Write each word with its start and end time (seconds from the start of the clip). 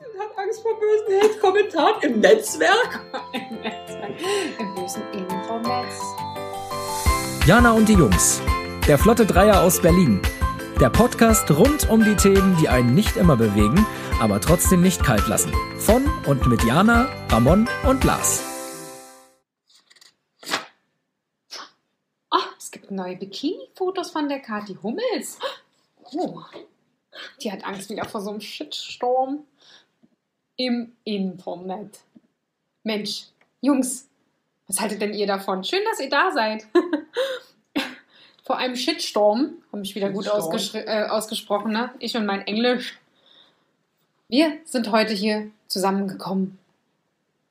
und 0.00 0.18
hat 0.18 0.38
Angst 0.38 0.62
vor 0.62 0.72
bösen 0.80 1.20
Hate-Kommentaren 1.20 2.02
im 2.02 2.20
Netzwerk. 2.20 3.00
Im 3.32 3.60
Netzwerk. 3.60 4.14
Im 4.58 4.74
bösen 4.74 5.02
Infonnetz. 5.12 6.00
Jana 7.46 7.72
und 7.72 7.88
die 7.88 7.94
Jungs. 7.94 8.40
Der 8.88 8.98
Flotte 8.98 9.26
Dreier 9.26 9.62
aus 9.62 9.80
Berlin. 9.82 10.22
Der 10.80 10.88
Podcast 10.88 11.50
rund 11.50 11.90
um 11.90 12.02
die 12.02 12.16
Themen, 12.16 12.56
die 12.56 12.68
einen 12.70 12.94
nicht 12.94 13.18
immer 13.18 13.36
bewegen, 13.36 13.86
aber 14.20 14.40
trotzdem 14.40 14.80
nicht 14.80 15.04
kalt 15.04 15.28
lassen. 15.28 15.52
Von 15.78 16.06
und 16.26 16.46
mit 16.46 16.64
Jana, 16.64 17.06
Ramon 17.28 17.68
und 17.86 18.02
Lars. 18.02 18.42
Oh, 22.30 22.38
es 22.56 22.70
gibt 22.70 22.90
neue 22.90 23.16
Bikini-Fotos 23.16 24.10
von 24.10 24.30
der 24.30 24.40
Kathi 24.40 24.78
Hummels. 24.82 25.38
Oh, 26.14 26.40
die 27.42 27.52
hat 27.52 27.64
Angst 27.64 27.90
wieder 27.90 28.06
vor 28.06 28.22
so 28.22 28.30
einem 28.30 28.40
Shitstorm 28.40 29.44
im 30.60 30.92
Internet. 31.04 32.00
Mensch, 32.82 33.28
Jungs, 33.62 34.06
was 34.68 34.78
haltet 34.78 35.00
denn 35.00 35.14
ihr 35.14 35.26
davon? 35.26 35.64
Schön, 35.64 35.80
dass 35.88 36.00
ihr 36.00 36.10
da 36.10 36.30
seid. 36.32 36.66
vor 38.44 38.58
einem 38.58 38.76
Shitstorm, 38.76 39.54
habe 39.72 39.82
ich 39.82 39.94
wieder 39.94 40.10
gut 40.10 40.26
äh, 40.26 41.04
ausgesprochen, 41.04 41.72
ne? 41.72 41.90
Ich 41.98 42.14
und 42.14 42.26
mein 42.26 42.46
Englisch. 42.46 42.98
Wir 44.28 44.58
sind 44.66 44.92
heute 44.92 45.14
hier 45.14 45.50
zusammengekommen, 45.66 46.58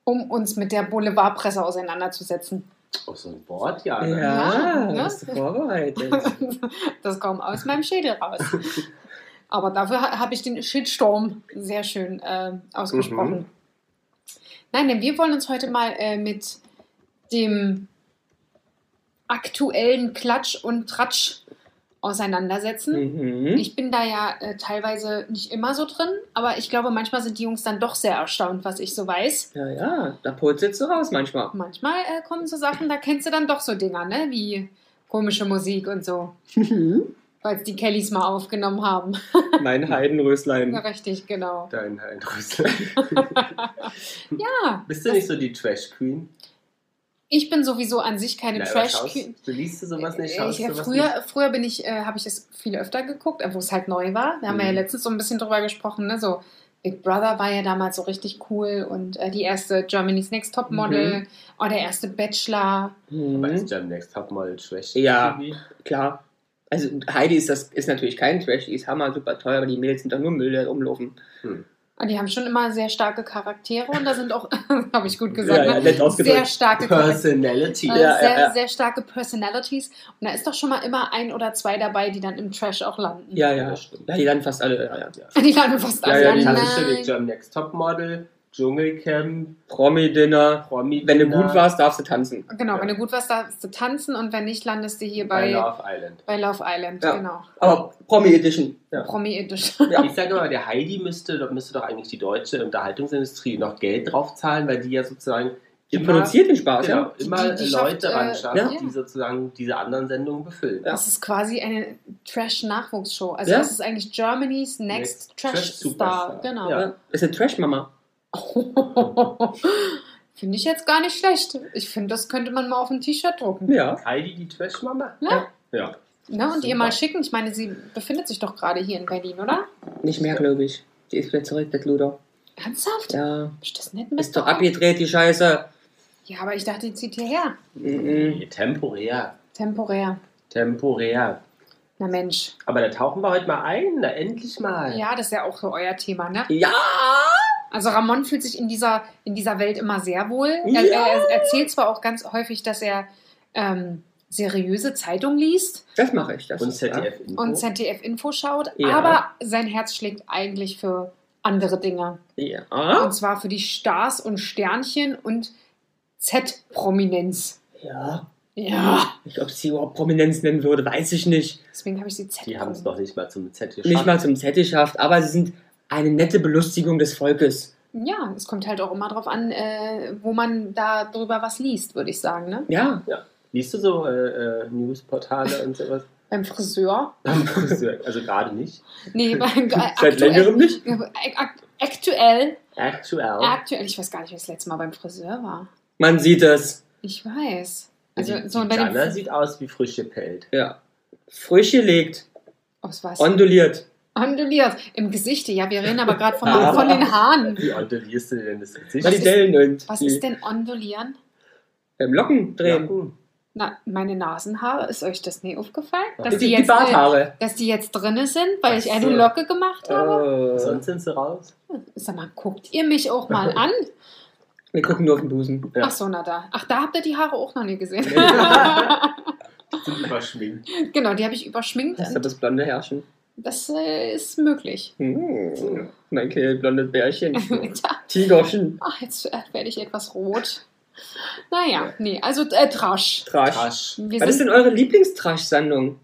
um 0.04 0.30
uns 0.30 0.56
mit 0.56 0.72
der 0.72 0.84
Boulevardpresse 0.84 1.66
auseinanderzusetzen. 1.66 2.70
Oh, 3.08 3.16
so 3.16 3.30
ein 3.30 3.44
Wort, 3.48 3.86
ja. 3.86 4.06
Ja, 4.06 4.16
ne? 4.16 4.22
Ja, 4.22 4.86
ne? 4.86 5.04
hast 5.04 5.24
du 5.24 5.34
vorbereitet. 5.36 6.14
Das 7.02 7.20
kommt 7.20 7.42
aus 7.42 7.66
meinem 7.66 7.82
Schädel 7.82 8.12
raus. 8.12 8.40
Aber 9.50 9.72
dafür 9.72 10.02
ha- 10.02 10.20
habe 10.20 10.34
ich 10.34 10.42
den 10.44 10.62
Shitstorm 10.62 11.42
sehr 11.56 11.84
schön 11.84 12.20
äh, 12.22 12.52
ausgesprochen. 12.74 13.32
Mhm. 13.40 13.46
Nein, 14.72 14.88
denn 14.88 15.02
wir 15.02 15.18
wollen 15.18 15.34
uns 15.34 15.50
heute 15.50 15.70
mal 15.72 15.94
äh, 15.98 16.18
mit 16.18 16.58
dem 17.32 17.88
aktuellen 19.28 20.14
Klatsch 20.14 20.64
und 20.64 20.88
Tratsch 20.90 21.42
auseinandersetzen. 22.02 22.94
mhm. 23.44 23.58
Ich 23.58 23.76
bin 23.76 23.92
da 23.92 24.04
ja 24.06 24.34
äh, 24.40 24.56
teilweise 24.58 25.26
nicht 25.30 25.52
immer 25.52 25.76
so 25.76 25.86
drin, 25.86 26.08
aber 26.34 26.58
ich 26.58 26.70
glaube, 26.70 26.92
manchmal 26.92 27.22
sind 27.22 27.38
die 27.40 27.44
Jungs 27.44 27.62
dann 27.64 27.80
doch 27.80 27.94
sehr 27.96 28.16
erstaunt, 28.16 28.64
was 28.64 28.80
ich 28.80 28.96
so 28.96 29.06
weiß. 29.06 29.52
Ja, 29.54 29.68
ja, 29.70 30.18
da 30.24 30.32
purzelst 30.32 30.80
du 30.80 30.86
raus 30.86 31.12
manchmal. 31.12 31.50
Manchmal 31.54 32.00
äh, 32.02 32.22
kommen 32.28 32.48
so 32.48 32.56
Sachen, 32.56 32.88
da 32.88 32.98
kennst 32.98 33.28
du 33.28 33.32
dann 33.32 33.48
doch 33.48 33.60
so 33.60 33.76
Dinger, 33.76 34.06
ne? 34.06 34.28
Wie 34.30 34.70
komische 35.10 35.44
Musik 35.46 35.88
und 35.88 36.06
so. 36.06 36.34
Weil 36.56 37.04
es 37.44 37.64
die 37.64 37.76
Kellys 37.76 38.12
mal 38.12 38.24
aufgenommen 38.28 38.84
haben. 38.86 39.14
mein 39.62 39.90
Heidenröslein. 39.90 40.74
Ja, 40.74 40.80
richtig, 40.82 41.26
genau. 41.28 41.68
Dein 41.72 42.02
Heinrüssel. 42.02 42.66
Ja, 44.32 44.84
Bist 44.88 45.06
du 45.06 45.12
nicht 45.12 45.28
so 45.28 45.36
die 45.36 45.52
Trash 45.54 45.90
Queen? 45.92 46.30
ich 47.32 47.50
bin 47.52 47.64
sowieso 47.64 48.00
an 48.00 48.18
sich 48.18 48.40
keine 48.40 48.58
Na, 48.60 48.66
aber 48.66 48.74
trash 48.74 48.92
schaust- 48.94 49.16
Du 49.46 49.52
liest 49.52 49.84
du 49.84 49.86
sowas 49.88 50.18
nicht? 50.18 50.34
Äh, 50.34 50.38
Schaust 50.38 50.60
ich, 50.60 50.66
du 50.66 50.74
sowas 50.74 50.86
früher, 50.88 51.24
früher 51.28 51.50
bin 51.50 51.64
ich, 51.64 51.86
äh, 51.86 52.02
habe 52.04 52.18
ich 52.18 52.26
es 52.26 52.48
viel 52.52 52.76
öfter 52.76 53.04
geguckt, 53.04 53.44
wo 53.54 53.60
es 53.60 53.72
halt 53.72 53.88
neu 53.88 54.14
war. 54.16 54.38
Da 54.42 54.48
haben 54.48 54.58
wir 54.58 54.66
ja 54.66 54.72
Mhm. 54.72 54.78
letztens 54.78 55.04
so 55.04 55.10
ein 55.12 55.18
bisschen 55.18 55.38
drüber 55.38 55.62
gesprochen, 55.62 56.08
ne? 56.08 56.20
So 56.20 56.42
Big 56.82 57.04
Brother 57.04 57.38
war 57.38 57.52
ja 57.52 57.62
damals 57.62 57.98
so 57.98 58.02
richtig 58.04 58.40
cool 58.50 58.88
und 58.90 59.18
äh, 59.18 59.30
die 59.30 59.42
erste 59.44 59.84
Germany's 59.84 60.32
Next 60.32 60.56
Top 60.56 60.72
Model, 60.72 61.28
oh, 61.60 61.66
der 61.66 61.80
erste 61.80 62.08
Bachelor. 62.08 62.96
nicht? 63.10 63.36
Aber 63.36 63.48
Mhm. 63.48 63.54
ist 63.54 63.70
Jam 63.70 63.88
Next 63.90 64.12
Topmodel 64.14 64.56
Trash? 64.56 64.96
Ja. 64.96 65.40
Klar. 65.86 66.24
Also 66.70 66.90
Heidi 67.12 67.36
ist 67.36 67.50
das 67.50 67.64
ist 67.64 67.88
natürlich 67.88 68.16
kein 68.18 68.40
Trash, 68.42 68.66
die 68.66 68.76
ist 68.76 68.88
hammer 68.88 69.12
super 69.14 69.40
teuer, 69.40 69.58
aber 69.58 69.66
die 69.66 69.78
Mädels 69.78 70.02
sind 70.02 70.14
doch 70.14 70.20
nur 70.20 70.32
Müll, 70.32 70.52
der 70.52 70.68
rumlaufen. 70.68 71.16
Und 72.02 72.08
die 72.08 72.18
haben 72.18 72.28
schon 72.30 72.46
immer 72.48 72.72
sehr 72.72 72.88
starke 72.88 73.24
Charaktere 73.24 73.88
und 73.92 74.06
da 74.06 74.14
sind 74.14 74.32
auch, 74.32 74.48
habe 74.94 75.08
ich 75.08 75.18
gut 75.20 75.34
gesagt, 75.34 75.58
Ja, 75.58 75.66
ja, 75.66 75.74
ne? 75.74 75.82
nett 75.84 76.00
ausgedrückt. 76.00 76.36
sehr 76.38 76.46
starke. 76.46 76.88
Personality. 76.88 77.88
Äh, 77.88 77.90
Ja, 77.90 78.18
sehr, 78.20 78.30
ja, 78.32 78.40
ja. 78.40 78.52
sehr 78.52 78.68
starke 78.70 79.02
Personalities. 79.02 79.90
Und 80.22 80.28
da 80.30 80.34
ist 80.34 80.48
doch 80.48 80.54
schon 80.54 80.70
mal 80.70 80.80
immer 80.86 81.12
ein 81.12 81.34
oder 81.34 81.54
zwei 81.54 81.78
dabei, 81.78 82.10
die 82.10 82.22
dann 82.22 82.38
im 82.38 82.52
Trash 82.52 82.84
auch 82.84 82.98
landen. 83.00 83.36
Ja, 83.36 83.52
ja. 83.54 83.72
Das 83.72 83.84
stimmt. 83.84 84.08
Ja, 84.08 84.16
die 84.16 84.24
landen 84.24 84.44
fast 84.44 84.62
alle. 84.62 84.86
Ja, 84.86 84.98
ja. 84.98 85.42
Die 85.42 85.52
landen 85.52 85.80
fast 85.80 86.06
Ja, 86.06 86.14
alle. 86.14 86.24
ja, 86.24 86.34
die 86.36 86.42
Klassische 86.42 87.12
nein. 87.14 87.26
Next 87.26 87.54
Topmodel, 87.54 88.28
Dschungelcamp, 88.52 89.50
Promi-Dinner. 89.68 90.66
Promi. 90.68 91.04
Wenn 91.06 91.20
du 91.20 91.26
gut 91.28 91.54
warst, 91.54 91.80
darfst 91.80 92.00
du 92.00 92.04
tanzen. 92.04 92.46
Genau, 92.58 92.76
Ja. 92.76 92.82
wenn 92.82 92.88
du 92.88 92.96
gut 92.96 93.12
warst, 93.12 93.30
darfst 93.30 93.64
du 93.64 93.68
tanzen 93.70 94.16
und 94.16 94.34
wenn 94.34 94.46
nicht, 94.46 94.66
landest 94.66 95.02
du 95.02 95.06
hier 95.06 95.28
bei 95.28 95.42
bei, 95.42 95.52
Love 95.52 95.84
Island. 95.88 96.24
bei 96.26 96.38
Love 96.38 96.64
Island. 96.66 97.04
Ja. 97.04 97.16
Genau. 97.18 97.42
Aber 97.60 97.94
Promi-Edition. 98.08 98.76
Ja. 98.92 99.04
Promi 99.04 99.38
Edition. 99.38 99.92
Ja. 99.92 100.04
Ich 100.04 100.12
sage 100.14 100.30
immer, 100.32 100.48
der 100.48 100.66
Heidi 100.66 100.98
müsste, 101.00 101.48
müsste 101.52 101.74
doch 101.74 101.84
eigentlich 101.84 102.08
die 102.10 102.18
deutsche 102.18 102.64
Unterhaltungsindustrie 102.66 103.58
noch 103.58 103.80
Geld 103.80 104.12
draufzahlen, 104.12 104.68
weil 104.68 104.80
die 104.80 104.90
ja 104.92 105.04
sozusagen 105.04 105.52
Die 105.92 105.98
immer, 105.98 106.14
produziert 106.14 106.48
den 106.50 106.56
Spaß, 106.56 106.86
genau, 106.88 107.02
ja? 107.02 107.12
immer 107.20 107.50
Die- 107.56 107.64
die 107.66 107.70
Leute 107.72 108.02
schafft, 108.02 108.04
äh, 108.04 108.08
ran 108.08 108.36
schafft, 108.36 108.58
ja. 108.58 108.70
die 108.82 108.90
sozusagen 108.90 109.54
diese 109.58 109.76
anderen 109.78 110.08
Sendungen 110.08 110.44
befüllen. 110.44 110.84
Ja. 110.84 110.92
Das 110.92 111.08
ist 111.08 111.22
quasi 111.22 111.62
eine 111.62 111.96
Trash-Nachwuchsshow. 112.26 113.32
Also 113.34 113.52
Ja. 113.52 113.60
das 113.60 113.72
ist 113.72 113.82
eigentlich 113.82 114.12
Germany's 114.12 114.80
Next, 114.80 115.30
Next 115.30 115.38
Trash-Star. 115.38 115.52
Trash-Superstar. 115.54 116.40
Genau. 116.44 116.70
Ja. 116.70 116.80
Ja. 116.82 116.94
Ist 117.12 117.24
eine 117.24 117.32
Trash-Mama. 117.32 117.92
finde 120.36 120.56
ich 120.58 120.64
jetzt 120.64 120.86
gar 120.86 121.02
nicht 121.02 121.18
schlecht. 121.18 121.58
Ich 121.74 121.90
finde, 121.90 122.10
das 122.10 122.30
könnte 122.30 122.52
man 122.52 122.70
mal 122.70 122.78
auf 122.78 122.90
ein 122.90 123.02
T-Shirt 123.02 123.40
drucken. 123.40 123.72
Ja. 123.72 123.98
Heidi 124.06 124.36
die 124.36 124.48
Trash-Mama? 124.48 125.16
Ja. 125.20 125.48
Ja. 125.72 125.96
Ne? 126.28 126.46
Und 126.46 126.64
ihr 126.64 126.76
Super. 126.76 126.76
mal 126.76 126.92
schicken. 126.92 127.22
Ich 127.22 127.32
meine, 127.32 127.54
sie 127.54 127.76
befindet 127.94 128.28
sich 128.28 128.40
doch 128.40 128.56
gerade 128.56 128.80
hier 128.82 129.00
in 129.00 129.06
Berlin, 129.06 129.40
oder? 129.40 129.66
Nicht 130.04 130.22
mehr, 130.22 130.36
glaube 130.36 130.64
ich. 130.64 130.84
Die 131.12 131.18
ist 131.18 131.34
wieder 131.34 131.44
zurück, 131.44 131.72
der 131.72 131.84
Luder. 131.86 132.20
Ernsthaft? 132.56 133.14
Ja. 133.14 133.52
Ist 133.62 133.78
das 133.78 133.94
nicht 133.94 134.12
mit 134.12 134.20
Ist 134.20 134.36
doch 134.36 134.46
abgedreht, 134.46 135.00
die 135.00 135.08
Scheiße. 135.08 135.66
Ja, 136.26 136.40
aber 136.42 136.56
ich 136.56 136.64
dachte, 136.64 136.88
die 136.88 136.94
zieht 136.94 137.16
hierher. 137.16 137.56
Mhm. 137.74 138.48
Temporär. 138.50 139.34
Temporär. 139.54 140.20
Temporär. 140.50 141.42
Na 141.98 142.08
Mensch. 142.08 142.54
Aber 142.66 142.82
da 142.82 142.90
tauchen 142.90 143.22
wir 143.22 143.30
heute 143.32 143.48
mal 143.48 143.64
ein, 143.64 144.00
na 144.00 144.10
endlich 144.10 144.60
mal. 144.60 144.98
Ja, 144.98 145.16
das 145.16 145.28
ist 145.28 145.32
ja 145.32 145.44
auch 145.44 145.58
so 145.58 145.74
euer 145.74 145.98
Thema, 145.98 146.30
ne? 146.30 146.46
Ja! 146.50 146.72
Also 147.72 147.90
Ramon 147.90 148.26
fühlt 148.26 148.44
sich 148.44 148.58
in 148.58 148.68
dieser, 148.68 149.04
in 149.24 149.36
dieser 149.36 149.60
Welt 149.60 149.78
immer 149.78 150.00
sehr 150.00 150.30
wohl. 150.30 150.54
Ja. 150.66 150.82
Er, 150.82 151.06
er 151.08 151.30
erzählt 151.32 151.70
zwar 151.72 151.90
auch 151.90 152.02
ganz 152.02 152.24
häufig, 152.32 152.64
dass 152.64 152.82
er 152.82 153.08
ähm, 153.54 154.04
seriöse 154.30 154.94
Zeitung 154.94 155.38
liest 155.38 155.86
Das 155.96 156.14
mache 156.14 156.36
ich. 156.36 156.48
Das 156.48 156.62
Und 156.62 156.70
ist- 156.70 156.78
ZDF 156.78 157.20
Info. 157.28 157.42
und 157.42 157.56
ZDF-Info 157.56 158.32
schaut, 158.32 158.72
Ja. 158.78 158.98
aber 158.98 159.26
sein 159.44 159.66
Herz 159.68 159.96
schlägt 159.96 160.24
eigentlich 160.28 160.78
für 160.80 161.12
andere 161.42 161.80
Dinge. 161.80 162.20
Ja. 162.36 162.62
ja. 162.72 163.04
Und 163.04 163.12
zwar 163.14 163.40
für 163.42 163.48
die 163.48 163.60
Stars 163.60 164.20
und 164.22 164.38
Sternchen 164.38 165.16
und 165.16 165.52
Z-Prominenz. 166.18 167.60
Ja. 167.82 168.28
Ja. 168.56 169.14
Ich, 169.24 169.42
ob 169.42 169.50
sie 169.50 169.70
überhaupt 169.70 169.96
Prominenz 169.96 170.44
nennen 170.44 170.64
würde, 170.64 170.84
weiß 170.84 171.14
ich 171.14 171.26
nicht. 171.26 171.62
Deswegen 171.72 171.98
habe 172.00 172.10
ich 172.10 172.16
sie 172.16 172.28
Z. 172.28 172.46
die 172.46 172.60
haben 172.60 172.72
es 172.72 172.84
noch 172.84 172.98
nicht 173.00 173.16
mal 173.16 173.30
zum 173.30 173.54
Z 173.54 173.70
geschafft. 173.70 173.86
Nicht 173.86 174.06
mal 174.06 174.20
zum 174.20 174.36
Z 174.36 174.54
geschafft, 174.56 175.00
aber 175.00 175.22
sie 175.22 175.30
sind 175.30 175.54
eine 175.90 176.10
nette 176.12 176.40
Belustigung 176.40 177.00
des 177.00 177.18
Volkes. 177.18 177.76
Ja, 177.94 178.34
es 178.38 178.46
kommt 178.46 178.68
halt 178.68 178.80
auch 178.82 178.92
immer 178.92 179.10
drauf 179.10 179.28
an, 179.28 179.52
äh, 179.52 180.14
wo 180.22 180.32
man 180.34 180.74
da 180.76 181.06
drüber 181.06 181.42
was 181.42 181.60
liest, 181.60 181.96
würde 181.96 182.12
ich 182.12 182.20
sagen. 182.22 182.50
Ne? 182.50 182.64
Ja. 182.68 183.02
Liest 183.52 183.74
du 183.74 183.80
so 183.80 184.06
äh, 184.06 184.12
äh, 184.12 184.70
Newsportale 184.70 185.64
und 185.66 185.76
sowas? 185.76 186.04
Beim 186.30 186.46
Friseur. 186.46 187.16
also 188.06 188.22
gerade 188.22 188.56
nicht. 188.56 188.84
Nee, 189.14 189.36
beim, 189.36 189.68
äh, 189.68 189.90
Seit 190.00 190.20
längerem 190.20 190.58
nicht? 190.58 190.84
Ak- 191.36 191.56
Aktuell, 191.82 192.58
Actual. 192.76 193.40
aktuell, 193.42 193.86
ich 193.86 193.98
weiß 193.98 194.12
gar 194.12 194.22
nicht, 194.22 194.32
wer 194.32 194.38
das 194.38 194.48
letzte 194.48 194.70
Mal 194.70 194.76
beim 194.76 194.94
Friseur 194.94 195.42
war. 195.42 195.68
Man 195.98 196.20
sieht 196.20 196.44
es. 196.44 196.84
Ich 197.02 197.26
weiß. 197.26 197.90
Also 198.16 198.38
die, 198.38 198.50
so 198.50 198.64
die 198.64 198.68
bei 198.78 199.10
sieht 199.12 199.32
aus 199.32 199.60
wie 199.62 199.68
frisch 199.68 199.96
gepellt. 199.96 200.46
Ja. 200.52 200.80
Frisch 201.30 201.72
gelegt. 201.72 202.28
aus 202.82 203.04
was? 203.04 203.20
Onduliert. 203.20 203.86
Onduliert. 204.22 204.76
Im 204.94 205.12
Gesicht, 205.12 205.48
ja, 205.50 205.70
wir 205.70 205.82
reden 205.84 206.00
aber 206.00 206.16
gerade 206.16 206.38
von, 206.38 206.48
Ah. 206.50 206.74
von 206.74 206.88
den 206.88 207.12
Haaren. 207.12 207.58
Wie 207.58 207.72
ondulierst 207.74 208.32
du 208.32 208.36
denn 208.44 208.60
das 208.60 208.74
Gesicht? 208.74 209.06
Was 209.06 209.16
die 209.20 209.24
ist- 209.28 209.90
Was 209.90 210.00
die 210.00 210.06
ist 210.08 210.24
denn 210.24 210.38
ondulieren? 210.44 211.16
ähm, 212.00 212.14
Locken 212.14 212.56
drehen. 212.56 212.84
Locken. 212.88 213.14
Na, 213.56 213.78
meine 213.86 214.16
Nasenhaare, 214.16 214.88
ist 214.90 215.04
euch 215.04 215.22
das 215.22 215.44
nie 215.44 215.58
aufgefallen? 215.58 216.04
Ja. 216.20 216.24
Dass 216.26 216.34
Die, 216.36 216.40
die, 216.40 216.46
die 216.46 216.52
jetzt, 216.52 216.70
äh, 216.70 216.74
Barthaare. 216.74 217.34
dass 217.40 217.56
die 217.56 217.68
jetzt 217.68 217.92
drinne 217.92 218.28
sind, 218.28 218.48
weil 218.62 218.74
Ach 218.74 218.78
ich 218.86 218.92
eine 218.92 219.06
so. 219.06 219.12
Locke 219.12 219.46
gemacht 219.46 219.90
habe? 219.90 220.54
Äh, 220.56 220.60
Sonst 220.60 220.86
sind 220.86 221.02
sie 221.02 221.14
raus. 221.14 221.54
Sag 221.96 222.16
mal, 222.16 222.30
guckt 222.36 222.70
ihr 222.72 222.86
mich 222.88 223.10
auch 223.12 223.28
mal 223.30 223.52
an? 223.52 223.72
wir 224.72 224.82
gucken 224.82 225.06
nur 225.06 225.16
auf 225.16 225.22
den 225.22 225.30
Busen. 225.30 225.72
Ja. 225.76 225.84
Ach 225.86 225.92
so, 225.92 226.08
na 226.08 226.22
da. 226.24 226.46
Ach, 226.52 226.66
da 226.66 226.84
habt 226.84 226.96
ihr 226.96 227.02
die 227.02 227.18
Haare 227.18 227.36
auch 227.36 227.54
noch 227.56 227.64
nie 227.64 227.78
gesehen. 227.78 228.06
Die 229.72 229.92
sind 229.92 230.06
überschminkt. 230.06 230.68
genau, 230.94 231.14
die 231.14 231.24
habe 231.24 231.34
ich 231.36 231.46
überschminkt. 231.46 232.00
Das 232.00 232.10
ist 232.10 232.26
das 232.26 232.36
blonde 232.36 232.66
Herrchen. 232.66 233.04
Das 233.44 233.70
äh, 233.70 234.14
ist 234.14 234.38
möglich. 234.38 234.94
Hm. 234.98 235.90
Mein 236.10 236.30
kleines 236.30 236.60
blondes 236.60 236.92
Bärchen. 236.92 237.34
Tigerchen. 238.08 238.80
ach, 238.82 239.02
jetzt 239.02 239.26
äh, 239.26 239.38
werde 239.52 239.70
ich 239.70 239.80
etwas 239.80 240.16
rot. 240.16 240.66
Naja, 241.52 241.94
nee, 241.98 242.20
also 242.22 242.42
äh, 242.44 242.70
Trash. 242.70 243.24
Trash. 243.26 243.56
Trash. 243.56 243.96
Was 243.98 244.30
ist 244.30 244.38
sind, 244.38 244.48
denn 244.48 244.50
eure 244.50 244.70
Lieblingstrash-Sendung? 244.70 246.00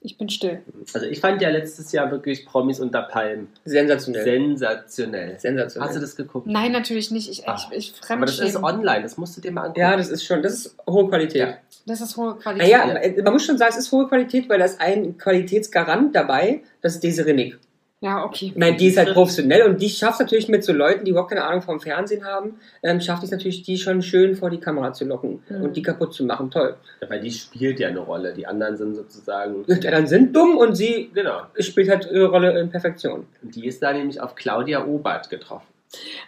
Ich 0.00 0.18
bin 0.18 0.28
still. 0.28 0.62
Also 0.92 1.06
ich 1.06 1.20
fand 1.20 1.42
ja 1.42 1.48
letztes 1.48 1.90
Jahr 1.90 2.10
wirklich 2.10 2.46
Promis 2.46 2.78
unter 2.80 3.02
Palmen 3.02 3.48
Sensationell. 3.64 4.24
sensationell. 4.24 5.38
Sensationell. 5.38 5.88
Hast 5.88 5.96
du 5.96 6.00
das 6.00 6.14
geguckt? 6.14 6.46
Nein, 6.46 6.70
natürlich 6.72 7.10
nicht. 7.10 7.28
Ich, 7.30 7.48
Ah. 7.48 7.56
ich, 7.72 7.92
ich 7.92 8.10
Aber 8.10 8.26
das 8.26 8.38
ist 8.38 8.56
online, 8.56 9.02
das 9.02 9.16
musst 9.16 9.36
du 9.36 9.40
dir 9.40 9.50
mal 9.50 9.62
angucken. 9.62 9.80
ja, 9.80 9.96
das 9.96 10.08
ist 10.10 10.24
schon, 10.24 10.42
das 10.42 10.52
ist 10.54 10.76
hohe 10.88 11.08
Qualität. 11.08 11.36
Ja. 11.40 11.54
Das 11.86 12.00
ist 12.00 12.16
hohe 12.16 12.36
Qualität. 12.36 12.70
Naja, 12.70 12.92
äh, 12.98 13.22
man 13.22 13.32
muss 13.32 13.44
schon 13.44 13.58
sagen, 13.58 13.70
es 13.72 13.78
ist 13.78 13.90
hohe 13.92 14.06
Qualität, 14.06 14.48
weil 14.48 14.58
da 14.58 14.66
ist 14.66 14.80
ein 14.80 15.16
Qualitätsgarant 15.18 16.14
dabei, 16.14 16.60
das 16.82 16.94
ist 16.96 17.02
diese 17.02 17.24
Renick. 17.26 17.58
Ja, 18.00 18.24
okay. 18.24 18.46
Ich 18.54 18.56
meine, 18.56 18.76
die 18.76 18.88
ist 18.88 18.98
halt 18.98 19.14
professionell 19.14 19.62
und 19.62 19.80
die 19.80 19.88
schafft 19.88 20.20
natürlich 20.20 20.48
mit 20.48 20.62
so 20.62 20.72
Leuten, 20.74 21.04
die 21.06 21.12
überhaupt 21.12 21.30
keine 21.30 21.44
Ahnung 21.44 21.62
vom 21.62 21.80
Fernsehen 21.80 22.24
haben, 22.26 22.60
ähm, 22.82 23.00
schafft 23.00 23.22
es 23.22 23.30
natürlich, 23.30 23.62
die 23.62 23.78
schon 23.78 24.02
schön 24.02 24.36
vor 24.36 24.50
die 24.50 24.60
Kamera 24.60 24.92
zu 24.92 25.06
locken 25.06 25.42
Mhm. 25.48 25.62
und 25.62 25.76
die 25.76 25.82
kaputt 25.82 26.12
zu 26.12 26.24
machen. 26.24 26.50
Toll. 26.50 26.76
Ja, 27.00 27.08
weil 27.08 27.20
die 27.20 27.30
spielt 27.30 27.80
ja 27.80 27.88
eine 27.88 28.00
Rolle. 28.00 28.34
Die 28.34 28.46
anderen 28.46 28.76
sind 28.76 28.94
sozusagen. 28.94 29.64
Die 29.66 29.72
anderen 29.72 30.06
sind 30.06 30.36
dumm 30.36 30.58
und 30.58 30.74
sie 30.74 31.10
Genau. 31.14 31.40
spielt 31.58 31.88
halt 31.88 32.06
ihre 32.12 32.26
Rolle 32.28 32.58
in 32.60 32.68
Perfektion. 32.68 33.26
Und 33.42 33.56
die 33.56 33.66
ist 33.66 33.82
da 33.82 33.92
nämlich 33.94 34.20
auf 34.20 34.34
Claudia 34.34 34.84
Obert 34.84 35.30
getroffen. 35.30 35.66